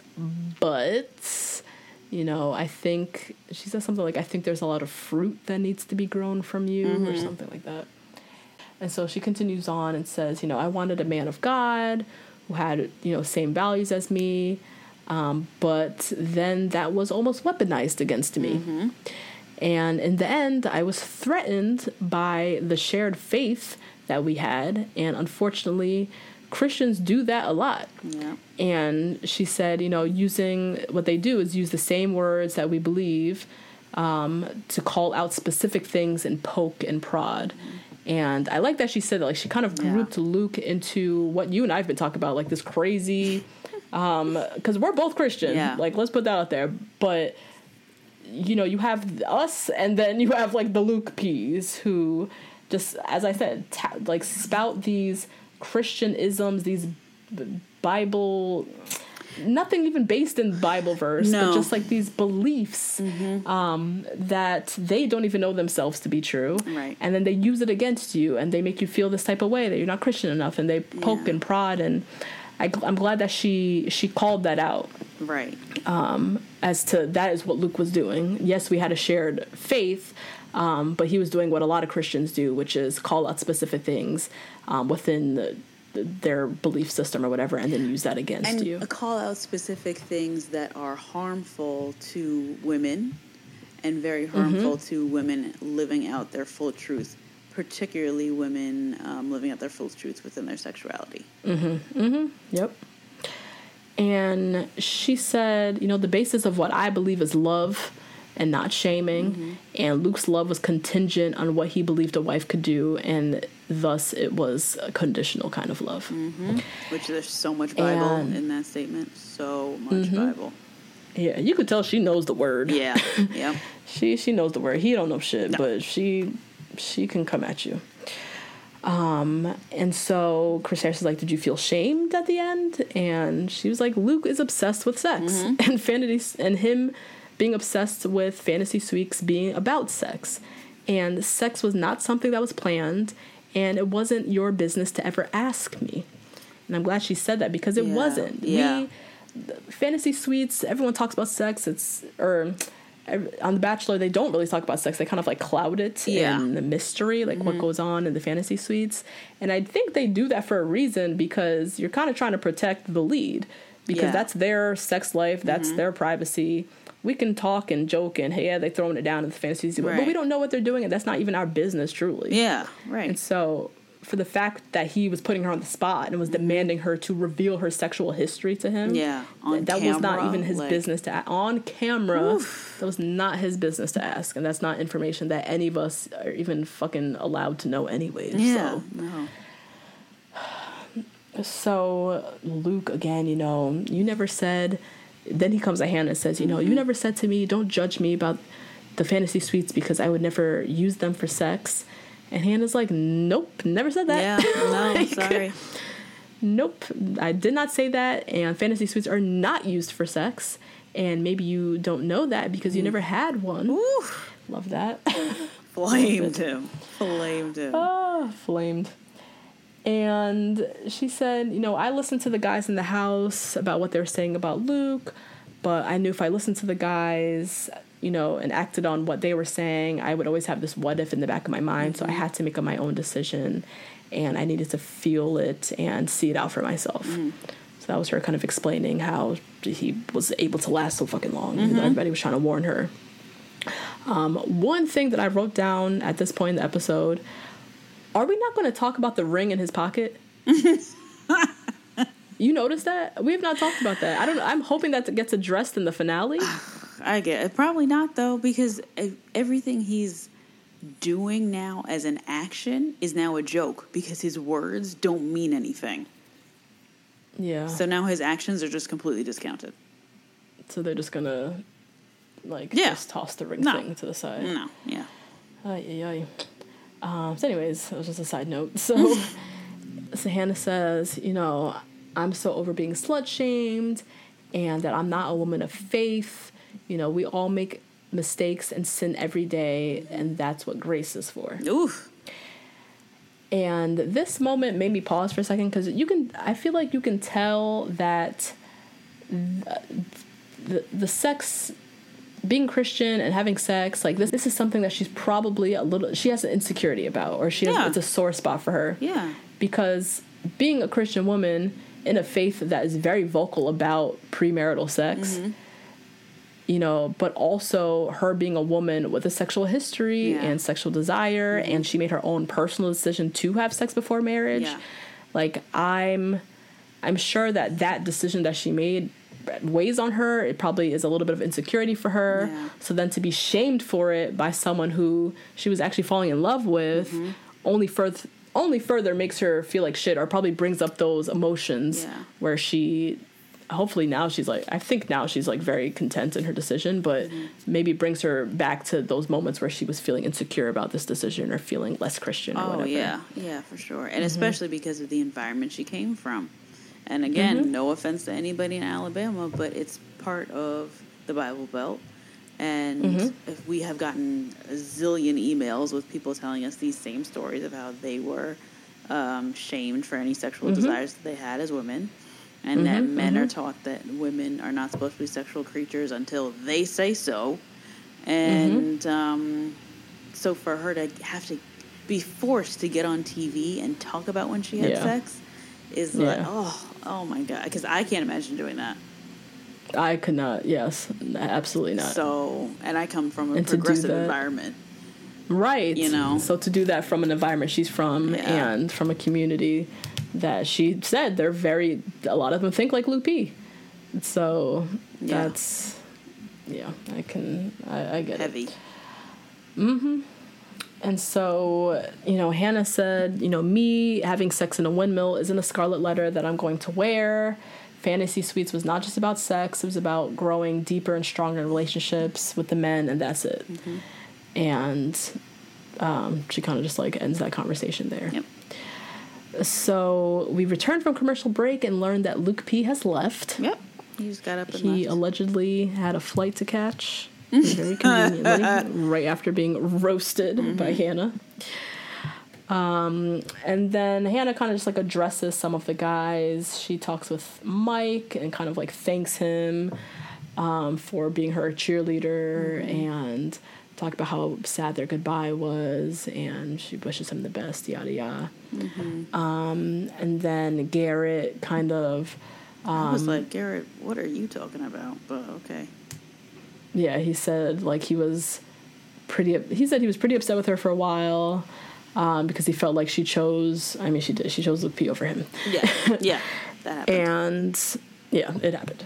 [0.60, 1.62] but
[2.10, 5.40] you know, I think she says something like, I think there's a lot of fruit
[5.46, 7.16] that needs to be grown from you, or Mm-hmm.
[7.24, 7.86] something like that.
[8.82, 12.04] And so she continues on and says, you know, I wanted a man of God
[12.48, 14.60] who had, you know, same values as me.
[15.16, 18.54] Um, but then that was almost weaponized against me.
[19.62, 23.78] And in the end, I was threatened by the shared faith
[24.08, 24.88] that we had.
[24.96, 26.10] And unfortunately,
[26.50, 27.88] Christians do that a lot.
[28.04, 28.36] Yeah.
[28.58, 32.70] And she said, you know, using what they do is use the same words that
[32.70, 33.46] we believe
[33.94, 37.54] um, to call out specific things and poke and prod.
[38.06, 39.92] And I like that she said that, like, she kind of Yeah.
[39.92, 43.44] grouped Luke into what you and I have been talking about, like this crazy,
[43.92, 45.56] because we're both Christian.
[45.56, 45.76] Yeah.
[45.78, 46.72] Like, let's put that out there.
[47.00, 47.36] But,
[48.26, 52.30] you know, you have us, and then you have, like, the Luke P's who
[52.70, 55.28] just, as I said, ta- like, spout these
[55.60, 56.88] Christian isms, these
[57.36, 58.68] B- Bible
[59.46, 61.48] nothing even based in Bible verse, No.
[61.48, 63.00] but just like these beliefs
[63.46, 66.58] um, that they don't even know themselves to be true.
[66.68, 66.98] Right.
[67.00, 69.50] And then they use it against you and they make you feel this type of
[69.50, 71.30] way that you're not Christian enough and they poke Yeah.
[71.32, 71.80] and prod.
[71.80, 72.04] And
[72.62, 74.90] I, I'm glad that she, she called that out
[75.20, 75.58] Right.
[76.64, 78.38] as to that is what Luke was doing.
[78.42, 80.14] Yes, we had a shared faith,
[80.54, 83.40] um, but he was doing what a lot of Christians do, which is call out
[83.40, 84.30] specific things
[84.68, 85.56] um, within the,
[85.94, 88.80] their belief system or whatever, and then use that against and you.
[88.88, 93.18] call out specific things that are harmful to women
[93.84, 94.40] and very Mm-hmm.
[94.40, 97.16] harmful to women living out their full truth,
[97.54, 101.26] particularly women um, living out their full truth within their sexuality.
[101.46, 102.00] Mm-hmm.
[102.00, 102.28] Mm-hmm.
[102.52, 102.76] Yep.
[103.98, 107.92] And she said, you know, the basis of what I believe is love
[108.38, 109.32] and not shaming.
[109.32, 109.52] Mm-hmm.
[109.76, 114.14] And Luke's love was contingent on what he believed a wife could do, and thus
[114.14, 116.12] it was a conditional kind of love.
[116.90, 119.16] Which there's so much Bible And- in that statement.
[119.18, 120.54] So much Bible.
[121.14, 122.72] Yeah, you could tell she knows the word.
[122.72, 122.98] Yeah.
[123.34, 123.58] yeah.
[123.86, 124.80] She she knows the word.
[124.80, 126.32] He don't know shit, but she
[126.78, 127.82] she can come at you.
[128.84, 132.84] Um, and so Chris Harris is like, Did you feel shamed at the end?
[132.96, 136.94] And she was like, Luke is obsessed with sex and fantasy and him
[137.38, 140.40] being obsessed with fantasy suites being about sex.
[140.88, 143.14] And sex was not something that was planned,
[143.54, 146.04] and it wasn't your business to ever ask me.
[146.68, 148.44] And I'm glad she said that because it Yeah, wasn't.
[148.44, 148.80] yeah.
[148.82, 148.90] We
[149.70, 151.68] fantasy suites, everyone talks about sex.
[151.68, 152.54] It's or
[153.42, 154.98] on The Bachelor, they don't really talk about sex.
[154.98, 156.34] They kind of like cloud it Yeah.
[156.36, 156.44] Mm-hmm.
[156.46, 159.04] in the mystery, like what goes on in the fantasy suites.
[159.40, 162.38] And I think they do that for a reason because you're kind of trying to
[162.38, 163.46] protect the lead
[163.86, 164.08] because Yeah.
[164.10, 164.14] Mm-hmm.
[164.14, 166.68] that's their sex life, that's their privacy.
[167.04, 169.72] We can talk and joke and hey, yeah, they're throwing it down in the fantasy
[169.72, 172.36] suite, but we don't know what they're doing, and that's not even our business, truly.
[172.38, 173.10] Yeah, right.
[173.10, 173.72] And so,
[174.02, 176.98] for the fact that he was putting her on the spot and was demanding her
[176.98, 179.26] to reveal her sexual history to him, Yeah,
[179.62, 182.40] that was not even his like- business to a- on camera.
[182.80, 186.10] That was not his business to ask, and that's not information that any of us
[186.24, 188.34] are even fucking allowed to know, anyways.
[188.36, 188.84] yeah, So.
[188.96, 189.28] no.
[191.44, 194.80] So Luke again, you know, you never said.
[195.30, 197.70] Then he comes to Hannah and says, you know, you never said to me, don't
[197.70, 198.40] judge me about
[198.96, 201.86] the fantasy suites because I would never use them for sex.
[202.32, 204.44] And Hannah's like, nope, never said that.
[204.44, 205.52] Yeah, no, Like, sorry.
[206.42, 206.86] Nope,
[207.20, 208.28] I did not say that.
[208.30, 210.58] And fantasy suites are not used for sex.
[210.96, 213.70] And maybe you don't know that because you never had one.
[213.70, 214.04] Ooh,
[214.50, 215.00] Love that.
[215.74, 216.68] flamed him.
[216.98, 217.74] Flamed him.
[217.74, 218.90] Ah, flamed.
[219.86, 223.92] And she said, you know, I listened to the guys in the house about what
[223.92, 225.14] they were saying about Luke,
[225.64, 227.70] but I knew if I listened to the guys,
[228.02, 231.00] you know, and acted on what they were saying, I would always have this what
[231.00, 231.98] if in the back of my mind.
[231.98, 233.64] So I had to make up my own decision
[234.12, 237.06] and I needed to feel it and see it out for myself.
[237.80, 241.32] So that was her kind of explaining how he was able to last so fucking
[241.34, 241.56] long.
[241.56, 242.90] though Everybody was trying to warn her.
[244.06, 247.22] Um, one thing that I wrote down at this point in the episode
[248.14, 250.20] are we not going to talk about the ring in his pocket?
[252.38, 253.24] you noticed that?
[253.24, 254.20] We have not talked about that.
[254.20, 254.44] I don't know.
[254.44, 256.40] I'm hoping that gets addressed in the finale.
[257.04, 257.56] I get it.
[257.56, 258.82] Probably not though, because
[259.36, 260.30] everything he's
[261.00, 266.06] doing now as an action is now a joke because his words don't mean anything.
[267.38, 267.68] Yeah.
[267.68, 269.74] So now his actions are just completely discounted.
[270.70, 271.64] So they're just going to
[272.44, 272.90] like Yeah.
[272.92, 273.74] just toss the ring No.
[273.74, 274.44] thing to the side.
[274.44, 275.06] No, yeah.
[275.64, 276.26] Ay, ay, ay.
[277.04, 278.72] Um, so, anyways, that was just a side note.
[278.80, 279.16] So,
[280.16, 281.76] so Hannah says, you know,
[282.16, 284.04] I'm so over being slut shamed
[284.54, 286.52] and that I'm not a woman of faith.
[286.88, 287.82] You know, we all make
[288.12, 291.60] mistakes and sin every day, and that's what grace is for.
[291.66, 292.10] Oof.
[293.52, 296.94] And this moment made me pause for a second because you can, I feel like
[296.94, 298.54] you can tell that
[299.30, 299.82] the,
[300.66, 301.72] the, the sex,
[302.48, 306.14] being Christian and having sex, like this, this is something that she's probably a little,
[306.14, 307.88] she has an insecurity about, or she has, Yeah.
[307.88, 308.96] it's a sore spot for her.
[309.02, 309.34] Yeah.
[309.60, 310.22] Because
[310.58, 315.52] being a Christian woman in a faith that is very vocal about premarital sex, Mm-hmm.
[316.72, 320.38] You know, but also her being a woman with a sexual history Yeah.
[320.38, 320.46] Mm-hmm.
[320.48, 324.64] and sexual desire, and she made her own personal decision to have sex before marriage.
[324.64, 324.80] Yeah.
[325.34, 326.42] Like I'm,
[327.04, 329.10] I'm sure that that decision that she made
[329.64, 330.46] weighs on her.
[330.46, 332.48] It probably is a little bit of insecurity for her.
[332.52, 332.70] Yeah.
[332.80, 336.42] So then to be shamed for it by someone who she was actually falling in
[336.42, 337.32] love with, Mm-hmm.
[337.66, 338.20] only further
[338.54, 342.06] only further makes her feel like shit, or probably brings up those emotions
[342.40, 343.18] where she
[343.72, 347.30] hopefully now she's like I think now she's like very content in her decision, but
[347.30, 347.46] Mm-hmm.
[347.72, 351.52] maybe brings her back to those moments where she was feeling insecure about this decision
[351.52, 352.88] or feeling less Christian or Oh whatever.
[352.88, 354.16] yeah, yeah, for sure, Mm-hmm.
[354.16, 356.50] and especially because of the environment she came from.
[357.08, 357.72] And again, Mm-hmm.
[357.72, 362.00] no offense to anybody in Alabama, but it's part of the Bible Belt,
[362.60, 363.50] and Mm-hmm.
[363.52, 367.74] if we have gotten a zillion emails with people telling us these same stories of
[367.74, 368.56] how they were
[369.10, 370.80] um, shamed for any sexual Mm-hmm.
[370.80, 372.10] desires that they had as women.
[372.64, 376.52] And that men are taught that women are not supposed to be sexual creatures until
[376.64, 377.58] they say so.
[378.26, 379.10] And Mm-hmm.
[379.10, 379.76] um,
[380.34, 381.60] so for her to have to
[382.08, 385.04] be forced to get on TV and talk about when she had Yeah.
[385.04, 385.40] sex
[385.92, 388.96] is like, oh, oh my god, because I can't imagine doing that.
[389.98, 390.66] I could not.
[390.66, 392.14] Yes, absolutely not.
[392.14, 394.76] So, and I come from a And progressive that- environment.
[395.50, 395.98] Right.
[395.98, 396.38] You know?
[396.38, 398.72] So to do that from an environment she's from Yeah.
[398.72, 399.88] and from a community
[400.34, 403.54] that she said they're very a lot of them think like Luke P.
[404.22, 404.88] So
[405.20, 405.44] Yeah.
[405.44, 406.00] that's
[406.68, 408.42] yeah, I can I, I get it.
[408.42, 408.70] Heavy.
[411.04, 415.58] And so, you know, Hannah said, you know, me having sex in a windmill isn't
[415.58, 417.58] a scarlet letter that I'm going to wear.
[418.02, 422.56] Fantasy Suites was not just about sex, it was about growing deeper and stronger relationships
[422.56, 423.66] with the men, and that's it.
[424.56, 425.20] And
[426.00, 428.30] um, she kind of just like ends that conversation there.
[428.34, 428.44] Yep.
[429.62, 433.60] So we returned from commercial break and learned that Luke P has left.
[433.60, 433.80] Yep.
[434.18, 435.12] He just got up and He left.
[435.12, 440.78] allegedly had a flight to catch very conveniently right after being roasted Mm-hmm.
[440.78, 441.34] by Hannah.
[442.70, 446.80] Um, and then Hannah kind of just like addresses some of the guys.
[446.80, 449.94] She talks with Mike and kind of like thanks him
[450.58, 453.58] um, for being her cheerleader and
[454.02, 458.50] talk about how sad their goodbye was and she wishes him the best, yada yada.
[459.32, 462.36] Um, and then Garrett kind of
[462.84, 465.18] I um, was like, Garrett, what are you talking about?
[465.28, 465.88] But okay.
[466.96, 468.60] yeah, he said like he was
[469.28, 469.60] pretty.
[469.74, 471.64] He said he was pretty upset with her for a while
[472.16, 473.96] um, because he felt like she chose.
[474.00, 474.52] I mean, she did.
[474.52, 476.18] She chose Luke P over him, Yeah.
[476.20, 476.40] Yeah.
[476.84, 477.18] That happened.
[477.18, 477.98] and
[478.32, 479.06] yeah, it happened.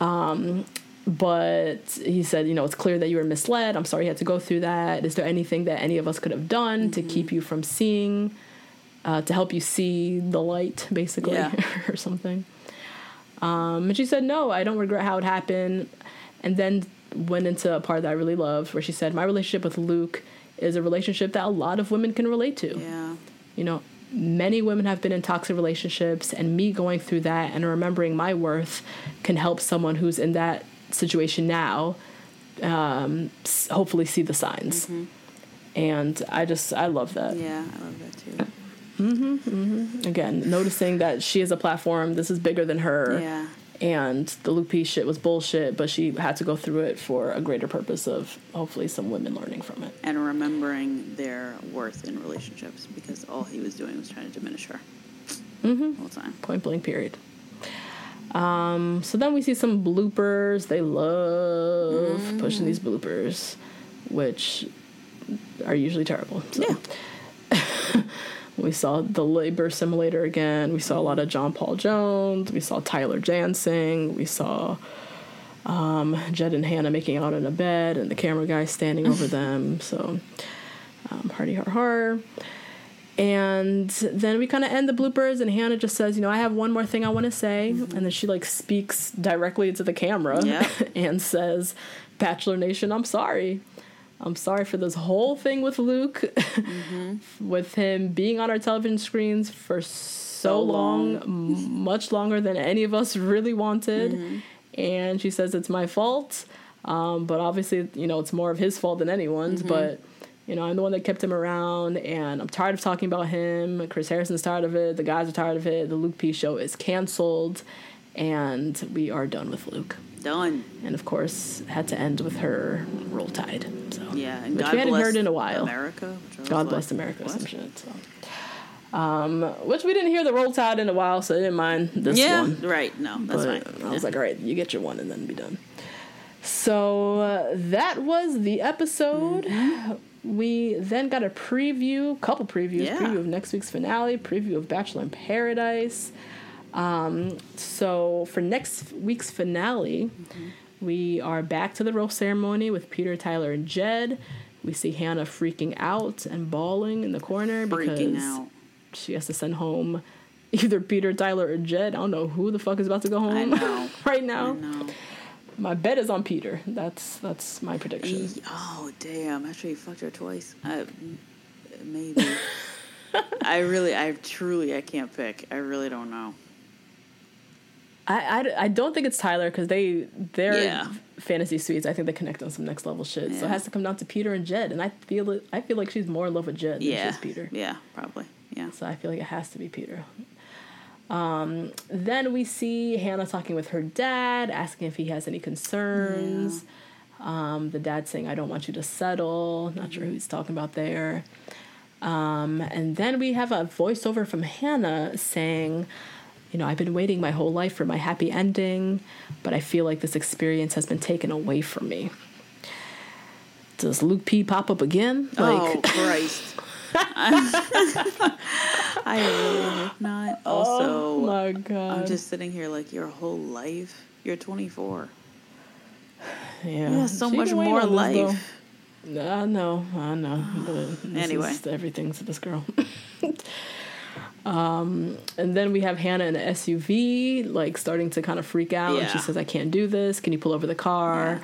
[0.00, 0.64] Um,
[1.06, 3.76] but he said, you know, it's clear that you were misled.
[3.76, 5.04] I'm sorry you had to go through that.
[5.04, 8.34] Is there anything that any of us could have done to keep you from seeing,
[9.04, 11.52] uh, to help you see the light, basically, Yeah.
[11.88, 12.44] or something?
[13.40, 15.88] Um, and she said, no, I don't regret how it happened.
[16.42, 19.62] And then went into a part that I really loved where she said, my relationship
[19.64, 20.22] with Luke
[20.58, 22.78] is a relationship that a lot of women can relate to.
[22.78, 23.14] yeah.
[23.54, 27.64] You know, many women have been in toxic relationships, and me going through that and
[27.64, 28.82] remembering my worth
[29.22, 31.96] can help someone who's in that situation now
[32.62, 33.30] um,
[33.70, 34.88] hopefully see the signs.
[35.74, 37.36] And I just, I love that.
[37.36, 37.64] Yeah.
[37.64, 40.08] I love that too.
[40.08, 43.18] Again, noticing that she has a platform, this is bigger than her.
[43.20, 43.48] Yeah.
[43.78, 47.32] And the Luke P shit was bullshit, but she had to go through it for
[47.32, 49.94] a greater purpose of hopefully some women learning from it.
[50.02, 54.64] And remembering their worth in relationships because all he was doing was trying to diminish
[54.68, 54.80] her.
[55.62, 56.00] Mm-hmm.
[56.00, 56.32] All the time.
[56.40, 57.18] point blank period
[58.32, 60.68] um so then we see some bloopers.
[60.68, 63.56] They love pushing these bloopers
[64.10, 64.66] which
[65.64, 66.42] are usually terrible.
[66.52, 66.64] So.
[66.68, 68.02] Yeah.
[68.56, 70.72] we saw the labor simulator again.
[70.72, 72.52] We saw a lot of john paul jones.
[72.52, 74.76] We saw tyler dancing we saw
[75.64, 79.26] um, jed and hannah making out in a bed and the camera guy standing over
[79.38, 79.80] them.
[79.80, 80.20] So
[81.10, 82.18] um, hardy har har
[83.18, 86.36] and then we kind of end the bloopers, and Hannah just says, "You know, I
[86.36, 87.96] have one more thing I want to say," mm-hmm.
[87.96, 90.68] and then she like speaks directly into the camera Yeah.
[90.94, 91.74] and says,
[92.18, 93.60] "Bachelor Nation, I'm sorry.
[94.20, 97.16] I'm sorry for this whole thing with Luke, mm-hmm.
[97.48, 102.84] with him being on our television screens for so, long, m- much longer than any
[102.84, 104.38] of us really wanted." Mm-hmm.
[104.78, 106.44] And she says it's my fault,
[106.84, 109.62] um, but obviously, you know, it's more of his fault than anyone's.
[109.62, 110.00] But
[110.46, 113.26] you know, I'm the one that kept him around, and I'm tired of talking about
[113.28, 113.86] him.
[113.88, 114.96] Chris Harrison's tired of it.
[114.96, 115.88] The guys are tired of it.
[115.88, 117.62] The Luke P show is canceled,
[118.14, 119.96] and we are done with Luke.
[120.22, 120.64] Done.
[120.84, 123.66] And of course, had to end with her roll tide.
[123.90, 124.42] So Yeah.
[124.44, 125.62] And which God we hadn't heard in a while.
[125.62, 126.16] America.
[126.28, 127.32] which I was God like, bless America, what?
[127.32, 127.78] some shit.
[127.78, 127.92] So.
[128.92, 131.90] Um, which we didn't hear the roll tide in a while, so I didn't mind
[131.94, 132.40] this Yeah.
[132.42, 132.60] one.
[132.62, 132.98] Right.
[132.98, 133.86] No, that's But fine.
[133.88, 135.58] I was like, all right, you get your one and then be done.
[136.42, 139.44] So uh, that was the episode.
[139.44, 139.92] Mm-hmm.
[140.26, 142.98] We then got a preview, couple previews, Yeah.
[142.98, 146.10] preview of next week's finale, preview of Bachelor in Paradise.
[146.74, 150.86] Um, so for next week's finale, Mm-hmm.
[150.86, 154.18] we are back to the rose ceremony with Peter, Tyler, and Jed.
[154.64, 158.48] We see Hannah freaking out and bawling in the corner Freaking because out.
[158.94, 160.02] she has to send home
[160.52, 161.94] either Peter, Tyler, or Jed.
[161.94, 163.88] I don't know who the fuck is about to go home know.
[164.04, 164.56] right now.
[165.58, 166.60] My bet is on Peter.
[166.66, 168.28] That's that's my prediction.
[168.48, 169.46] Oh damn!
[169.46, 172.26] After you fucked her twice, uh, I, maybe.
[173.42, 175.46] I really, I truly, I can't pick.
[175.50, 176.34] I really don't know.
[178.08, 180.92] I, I, I don't think it's Tyler because they their Yeah.
[181.18, 181.86] fantasy suites.
[181.86, 183.32] I think they connect on some next level shit.
[183.34, 185.46] So it has to come down to Peter and Jed, and I feel it.
[185.52, 187.48] I feel like she's more in love with Jed Yeah, than she's Peter.
[187.50, 188.26] Yeah, probably.
[188.54, 188.70] Yeah.
[188.70, 190.04] So I feel like it has to be Peter.
[191.08, 196.64] Um, then we see Hannah talking with her dad, asking if he has any concerns.
[197.20, 199.72] Um, the dad saying, I don't want you to settle.
[199.74, 201.24] Not sure who he's talking about there.
[202.02, 205.86] Um, and then we have a voiceover from Hannah saying,
[206.52, 209.00] You know, I've been waiting my whole life for my happy ending,
[209.42, 212.10] but I feel like this experience has been taken away from me.
[213.78, 215.30] Does Luke P pop up again?
[215.38, 216.54] oh Christ!
[219.06, 220.40] I really hope not.
[220.46, 221.98] Also, oh my god.
[222.00, 224.02] I'm just sitting here like your whole life.
[224.24, 225.08] You're 24.
[226.64, 228.52] Yeah, You have so She much more this, life.
[229.06, 230.42] I know, I know.
[230.66, 231.50] But Anyway.
[231.50, 232.64] is everything to this girl.
[234.46, 238.72] um, and then we have Hannah in the SUV, like starting to kind of freak
[238.72, 238.98] out.
[238.98, 240.18] And she says, "I can't do this.
[240.18, 241.40] Can you pull over the car?"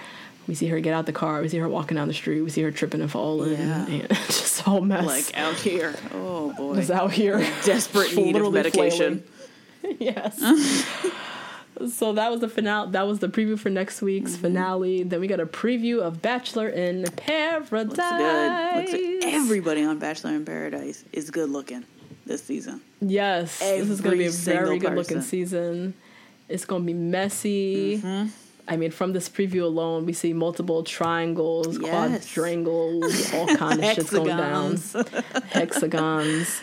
[0.49, 1.41] We see her get out the car.
[1.41, 2.41] We see her walking down the street.
[2.43, 3.53] We see her tripping and falling.
[3.53, 3.87] Yeah.
[3.89, 5.07] And just a whole mess.
[5.07, 5.95] Like out here.
[6.13, 6.75] Oh boy.
[6.77, 7.39] was out here.
[7.65, 9.23] Desperate need of medication.
[9.99, 10.39] yes.
[11.95, 12.91] so that was the finale.
[12.91, 14.41] That was the preview for next week's Mm-hmm.
[14.43, 15.03] finale.
[15.05, 17.71] Then we got a preview of Bachelor in Paradise.
[17.73, 18.77] Looks good.
[18.77, 19.25] Looks good.
[19.25, 21.85] Everybody on Bachelor in Paradise is good looking
[22.27, 22.81] this season.
[23.01, 25.95] Yes, this is going to be a very good looking season.
[26.49, 28.03] It's going to be messy.
[28.73, 31.91] I mean, from this preview alone, we see multiple triangles, Yes.
[31.91, 34.77] quadrangles, all kind of shit's going down.
[35.51, 36.63] Hexagons.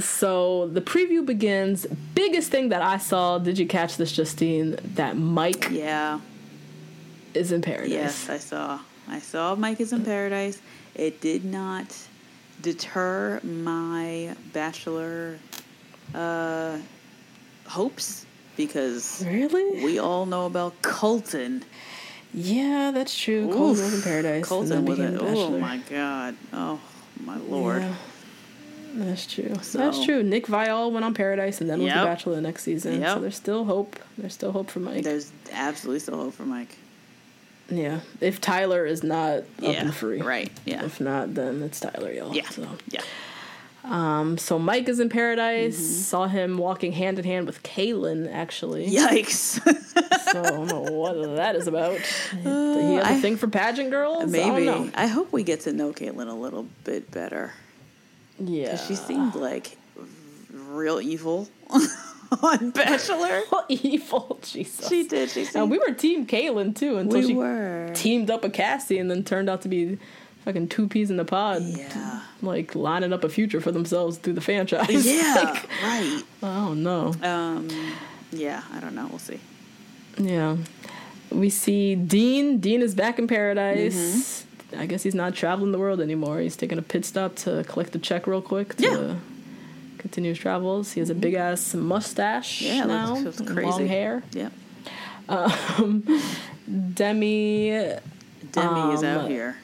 [0.00, 1.86] So the preview begins.
[2.16, 4.76] Biggest thing that I saw, did you catch this, Justine?
[4.96, 6.18] That Mike Yeah.
[7.32, 7.90] is in paradise.
[7.90, 8.80] Yes, I saw.
[9.08, 10.60] I saw Mike is in Paradise.
[10.96, 11.96] It did not
[12.60, 15.38] deter my Bachelor
[16.12, 16.78] uh,
[17.66, 18.25] hopes
[18.56, 19.84] because Really?
[19.84, 21.64] we all know about Colton.
[22.34, 23.46] yeah, that's true.
[23.52, 24.44] Colton was in paradise.
[24.46, 26.36] Colton was became a, the oh my god.
[26.52, 26.80] Oh
[27.24, 27.82] my lord.
[27.82, 27.94] Yeah.
[28.94, 29.54] That's true.
[29.60, 30.22] So- That's true.
[30.22, 33.02] Nick Viall went on Paradise and then was the Bachelor the next season.
[33.02, 33.96] So there's still hope.
[34.16, 35.04] There's still hope for Mike.
[35.04, 36.76] There's absolutely still hope for Mike.
[37.68, 38.00] yeah.
[38.22, 39.70] If Tyler is not up Yeah.
[39.82, 40.22] and free.
[40.22, 40.50] Right.
[40.64, 40.82] Yeah.
[40.84, 42.34] If not, then it's Tyler, y'all.
[42.34, 42.48] Yeah.
[42.48, 42.66] So.
[42.88, 43.02] Yeah.
[43.86, 45.76] Um, so Mike is in Paradise.
[45.76, 46.00] Mm-hmm.
[46.02, 48.88] Saw him walking hand in hand with Caelynn, actually.
[48.90, 49.60] Yikes.
[50.26, 51.96] So I don't know what that is about.
[51.98, 54.24] he had Uh, I- a thing for pageant girls?
[54.24, 54.66] I Maybe.
[54.66, 54.90] know.
[54.94, 57.52] I hope we get to know Caitlyn a little bit better.
[58.40, 58.76] Yeah.
[58.76, 59.78] She seemed like
[60.52, 61.48] real evil
[62.42, 63.42] on Bachelor.
[63.68, 64.40] evil.
[64.42, 64.88] Jesus.
[64.88, 65.30] She did.
[65.30, 67.92] She And we were Team Caelynn too until We she were.
[67.94, 69.96] teamed up with Cassie and then turned out to be
[70.46, 71.60] fucking two peas in the pod.
[71.62, 72.22] Yeah.
[72.40, 75.04] Like lining up a future for themselves through the franchise.
[75.06, 75.34] Yeah.
[75.34, 76.22] Like, right.
[76.42, 77.14] I don't know.
[77.22, 77.68] Um.
[78.32, 78.62] Yeah.
[78.72, 79.06] I don't know.
[79.10, 79.40] We'll see.
[80.16, 80.56] Yeah.
[81.30, 82.58] We see Dean.
[82.58, 83.94] Dean is back in paradise.
[84.72, 84.80] Mm-hmm.
[84.80, 86.38] I guess he's not traveling the world anymore.
[86.40, 88.90] He's taking a pit stop to collect the check real quick to Yeah.
[88.96, 89.98] Mm-hmm.
[89.98, 90.92] continue his travels.
[90.92, 92.84] He has a big ass mustache Yeah.
[92.84, 93.70] now, looks, looks crazy.
[93.70, 94.22] long hair.
[94.32, 94.52] Yep.
[96.94, 97.70] Demi
[98.52, 99.56] Demi is out Um, here.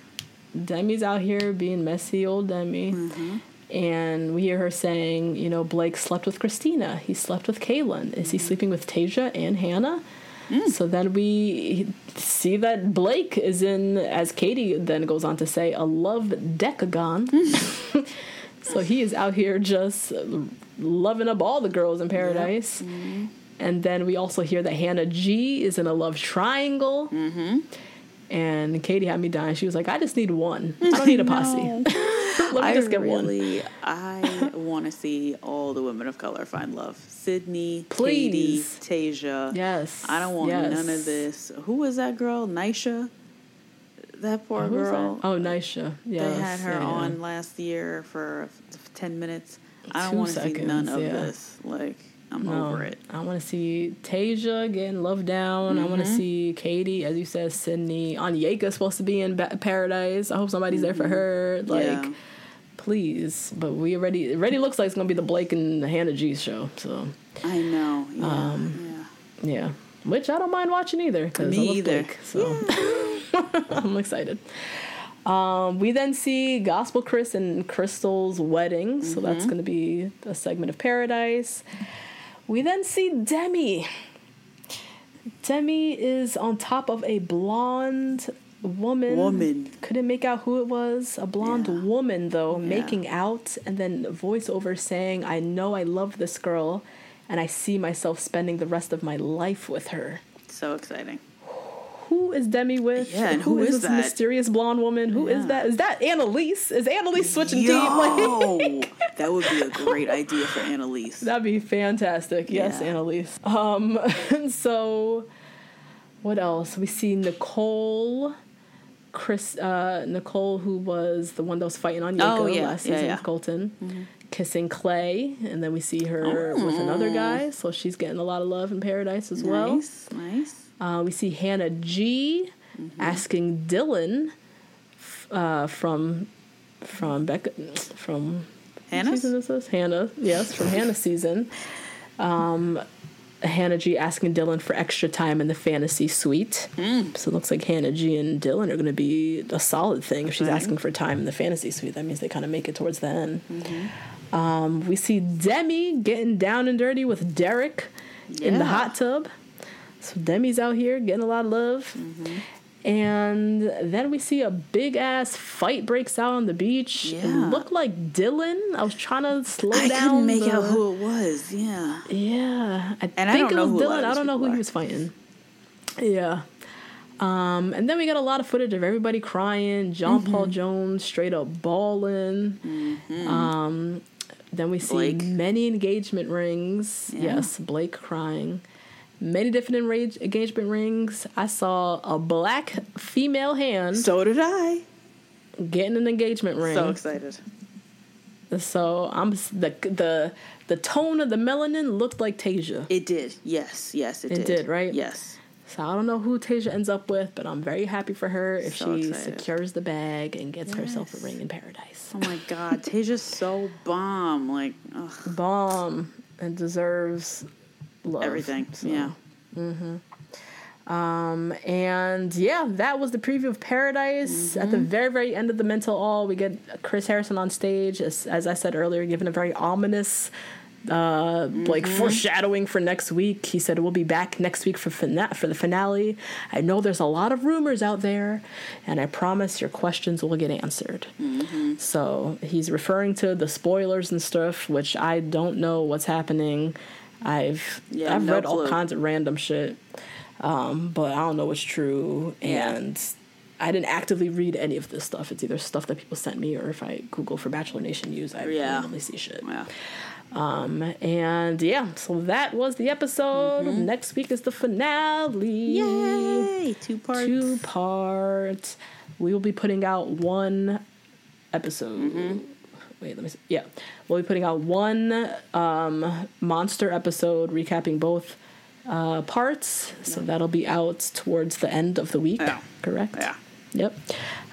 [0.54, 2.92] Demi's out here being messy old Demi.
[2.92, 3.38] Mm-hmm.
[3.70, 6.98] And we hear her saying, you know, Blake slept with Kristina.
[6.98, 8.12] He slept with Caelynn.
[8.12, 8.46] Is he Mm-hmm.
[8.46, 10.02] sleeping with Tayshia and Hannah?
[10.50, 10.68] Mm.
[10.68, 15.72] So then we see that Blake is in, as Katie then goes on to say,
[15.72, 17.26] a love decagon.
[17.30, 18.06] Mm.
[18.62, 20.12] so he is out here just
[20.78, 22.82] loving up all the girls in paradise.
[22.82, 23.26] Mm-hmm.
[23.58, 27.08] And then we also hear that Hannah G is in a love triangle.
[27.08, 27.60] Mm-hmm.
[28.32, 29.54] And Katie had me dying.
[29.54, 30.74] She was like, I just need one.
[30.82, 31.58] I don't need a posse.
[32.38, 33.26] Let me I just get one.
[33.26, 36.96] really, I want to see all the women of color find love.
[37.08, 38.78] Sydney, Please.
[38.80, 39.54] Katie, Tayshia.
[39.54, 40.06] Yes.
[40.08, 40.72] I don't want yes.
[40.72, 41.52] none of this.
[41.64, 42.48] Who was that girl?
[42.48, 43.10] Nisha?
[44.14, 45.14] That oh, poor Who was girl.
[45.16, 45.26] that?
[45.26, 45.94] Oh, Nisha.
[46.06, 46.22] Yes.
[46.22, 46.86] They had her yeah, yeah.
[46.86, 48.48] on last year for
[48.94, 49.58] 10 minutes.
[49.90, 51.12] I don't want to see none of yeah.
[51.12, 51.58] this.
[51.64, 51.98] Like,
[52.32, 52.98] I'm No, over it.
[53.10, 55.78] I want to see Tayshia getting loved down.
[55.78, 55.90] I Mm-hmm.
[55.90, 58.16] want to see Katie, as you said, Sydney.
[58.16, 60.30] Onyeka's supposed to be in ba- Paradise.
[60.30, 61.62] I hope somebody's there for her.
[61.66, 62.10] Like, Mm-hmm.
[62.12, 62.16] Yeah.
[62.78, 63.52] please.
[63.56, 65.88] But we already, it already looks like it's going to be the Blake and the
[65.88, 66.70] Hannah G show.
[66.76, 67.08] So,
[67.44, 68.06] I know.
[68.14, 68.26] Yeah.
[68.26, 69.06] Um,
[69.42, 69.52] yeah.
[69.54, 69.68] yeah.
[70.04, 71.30] Which I don't mind watching either.
[71.38, 72.02] Me I either.
[72.02, 72.58] Blake, so
[73.70, 74.38] I'm excited.
[75.24, 79.24] Um, we then see Gospel Chris and Krystal's wedding, so Mm-hmm.
[79.26, 81.62] that's going to be a segment of Paradise.
[82.46, 83.86] We then see Demi.
[85.42, 88.30] Demi is on top of a blonde
[88.62, 89.16] woman.
[89.16, 89.70] Woman.
[89.80, 91.18] Couldn't make out who it was.
[91.18, 91.82] A blonde Yeah.
[91.82, 92.66] woman, though, Yeah.
[92.66, 96.82] making out, and then voiceover saying, I know I love this girl,
[97.28, 100.20] and I see myself spending the rest of my life with her.
[100.48, 101.18] So exciting.
[102.12, 103.10] Who is Demi with?
[103.10, 103.92] Yeah, and who is this that?
[103.96, 105.08] mysterious blonde woman?
[105.08, 105.46] Who is Yeah.
[105.46, 105.66] that?
[105.66, 106.70] Is that Annaliese?
[106.70, 107.68] Is Annaliese switching Yo,
[108.58, 108.80] team?
[108.82, 111.20] Like, that would be a great idea for Annaliese.
[111.26, 112.50] That'd be fantastic.
[112.50, 112.92] Yes, Yeah.
[112.92, 113.34] Annaliese.
[113.46, 113.98] Um,
[114.50, 115.24] so
[116.20, 116.76] what else?
[116.76, 118.34] We see Nicole,
[119.12, 122.68] Chris, uh, Nicole, who was the one that was fighting on Yoko Oh, yeah.
[122.68, 123.14] last season yeah.
[123.14, 127.48] with Colton, kissing Clay, and then we see her with another guy.
[127.50, 129.76] So she's getting a lot of love in Paradise as well.
[129.76, 130.61] Nice, nice.
[130.82, 132.50] Uh, we see Hannah G
[132.98, 134.30] asking Dylan
[135.30, 136.26] uh, from
[136.80, 137.50] from Becca
[137.94, 138.46] from
[138.90, 139.68] Hannah season is this?
[139.68, 141.48] Hannah, yes, from Hannah season.
[142.18, 142.80] Um,
[143.44, 146.68] Hannah G asking Dylan for extra time in the fantasy suite.
[146.74, 147.14] Hmm.
[147.14, 150.26] So it looks like Hannah G and Dylan are going to be a solid thing.
[150.28, 150.56] If she's Right.
[150.56, 152.98] asking for time in the fantasy suite, that means they kind of make it towards
[152.98, 153.40] the end.
[153.52, 154.34] Mm-hmm.
[154.34, 157.86] Um, we see Demi getting down and dirty with Derek
[158.40, 159.28] in the hot tub.
[160.02, 161.96] So Demi's out here getting a lot of love.
[162.84, 167.12] And then we see a big ass fight breaks out on the beach.
[167.12, 168.58] It looked like Dylan.
[168.74, 170.10] I was trying to slow I down.
[170.10, 171.52] couldn't make the- out who it was.
[171.52, 172.00] Yeah.
[172.10, 174.04] Yeah, I And I think don't it know was who Dylan.
[174.04, 175.12] I don't know who people he was fighting.
[176.00, 176.40] Yeah.
[177.20, 179.92] Um, and then we got a lot of footage of everybody crying.
[179.92, 180.50] John Paul Mm-hmm.
[180.50, 182.58] Jones straight up bawling.
[183.28, 184.00] Um,
[184.52, 185.22] then we see Blake.
[185.22, 187.12] many engagement rings.
[187.14, 187.36] Yeah.
[187.36, 188.60] Yes, Blake crying.
[189.22, 191.26] Many different enrage- engagement rings.
[191.36, 194.80] I saw a black female hand So did I.
[195.70, 196.74] getting an engagement ring.
[196.74, 197.36] So excited.
[198.58, 200.32] So I'm the the
[200.66, 202.84] the tone of the melanin looked like Tayshia.
[202.90, 203.34] It did.
[203.44, 203.94] Yes.
[203.94, 204.46] Yes, it, It did.
[204.46, 204.92] did, right?
[204.92, 205.38] Yes.
[205.68, 208.58] So I don't know who Tayshia ends up with, but I'm very happy for her
[208.58, 209.38] if So she excited.
[209.38, 212.10] secures the bag and gets herself a ring in paradise.
[212.14, 214.50] Oh my God, Tayshia's so bomb.
[214.52, 217.46] Like, ugh, Bomb and deserves
[218.04, 218.22] love.
[218.22, 218.66] everything.
[218.72, 219.10] So, Yeah.
[220.86, 224.56] Um, and yeah, that was the preview of Paradise.
[224.56, 224.86] At the Mm-hmm.
[224.86, 228.26] very, very end of the Men Tell All, we get Chris Harrison on stage, as,
[228.26, 230.32] as I said earlier, giving a very ominous,
[230.90, 231.96] uh, like Mm-hmm.
[231.98, 233.46] foreshadowing for next week.
[233.46, 236.16] He said we'll be back next week for fina- for the finale.
[236.50, 238.42] I know there's a lot of rumors out there,
[238.84, 241.06] and I promise your questions will get answered.
[241.20, 241.76] Mm-hmm.
[241.76, 246.74] So he's referring to the spoilers and stuff, which I don't know what's happening.
[247.24, 249.76] I've Yeah, I've no read all kinds of random shit
[250.40, 252.34] um, but I don't know what's true.
[252.42, 252.74] Yeah.
[252.74, 253.00] And
[253.60, 255.30] I didn't actively read any of this stuff.
[255.30, 258.34] It's either stuff that people sent me or if I Google for Bachelor Nation news,
[258.34, 258.72] I Yeah.
[258.74, 259.40] randomly see shit.
[259.46, 259.66] Yeah.
[260.32, 263.66] Um, and yeah, so that was the episode.
[263.66, 265.76] Next week is the finale.
[265.78, 266.64] Mm-hmm.
[266.64, 266.74] Yay!
[266.80, 267.26] Two parts.
[267.26, 268.76] Two parts.
[269.18, 270.80] We will be putting out one
[271.52, 272.12] episode.
[272.12, 272.38] Mm-hmm.
[273.02, 273.38] Wait, let me see.
[273.48, 273.64] Yeah.
[274.06, 278.36] We'll be putting out one um, monster episode recapping both
[278.88, 279.92] uh, parts.
[280.02, 282.40] So that'll be out towards the end of the week.
[282.40, 282.60] Yeah.
[282.80, 283.16] Correct?
[283.18, 283.34] Yeah.
[283.72, 283.98] Yep.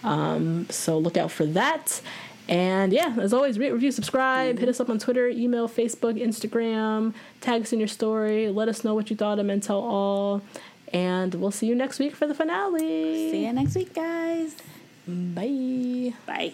[0.03, 2.01] Um, so look out for that.
[2.47, 4.57] And yeah, as always, rate, review, subscribe.
[4.57, 7.13] Hit us up on Twitter, email, Facebook, Instagram.
[7.41, 8.49] Tag us in your story.
[8.49, 10.41] Let us know what you thought of Men Tell All.
[10.91, 12.79] And we'll see you next week for the finale.
[13.29, 14.55] See you next week, guys.
[15.07, 16.13] Bye.
[16.25, 16.53] Bye.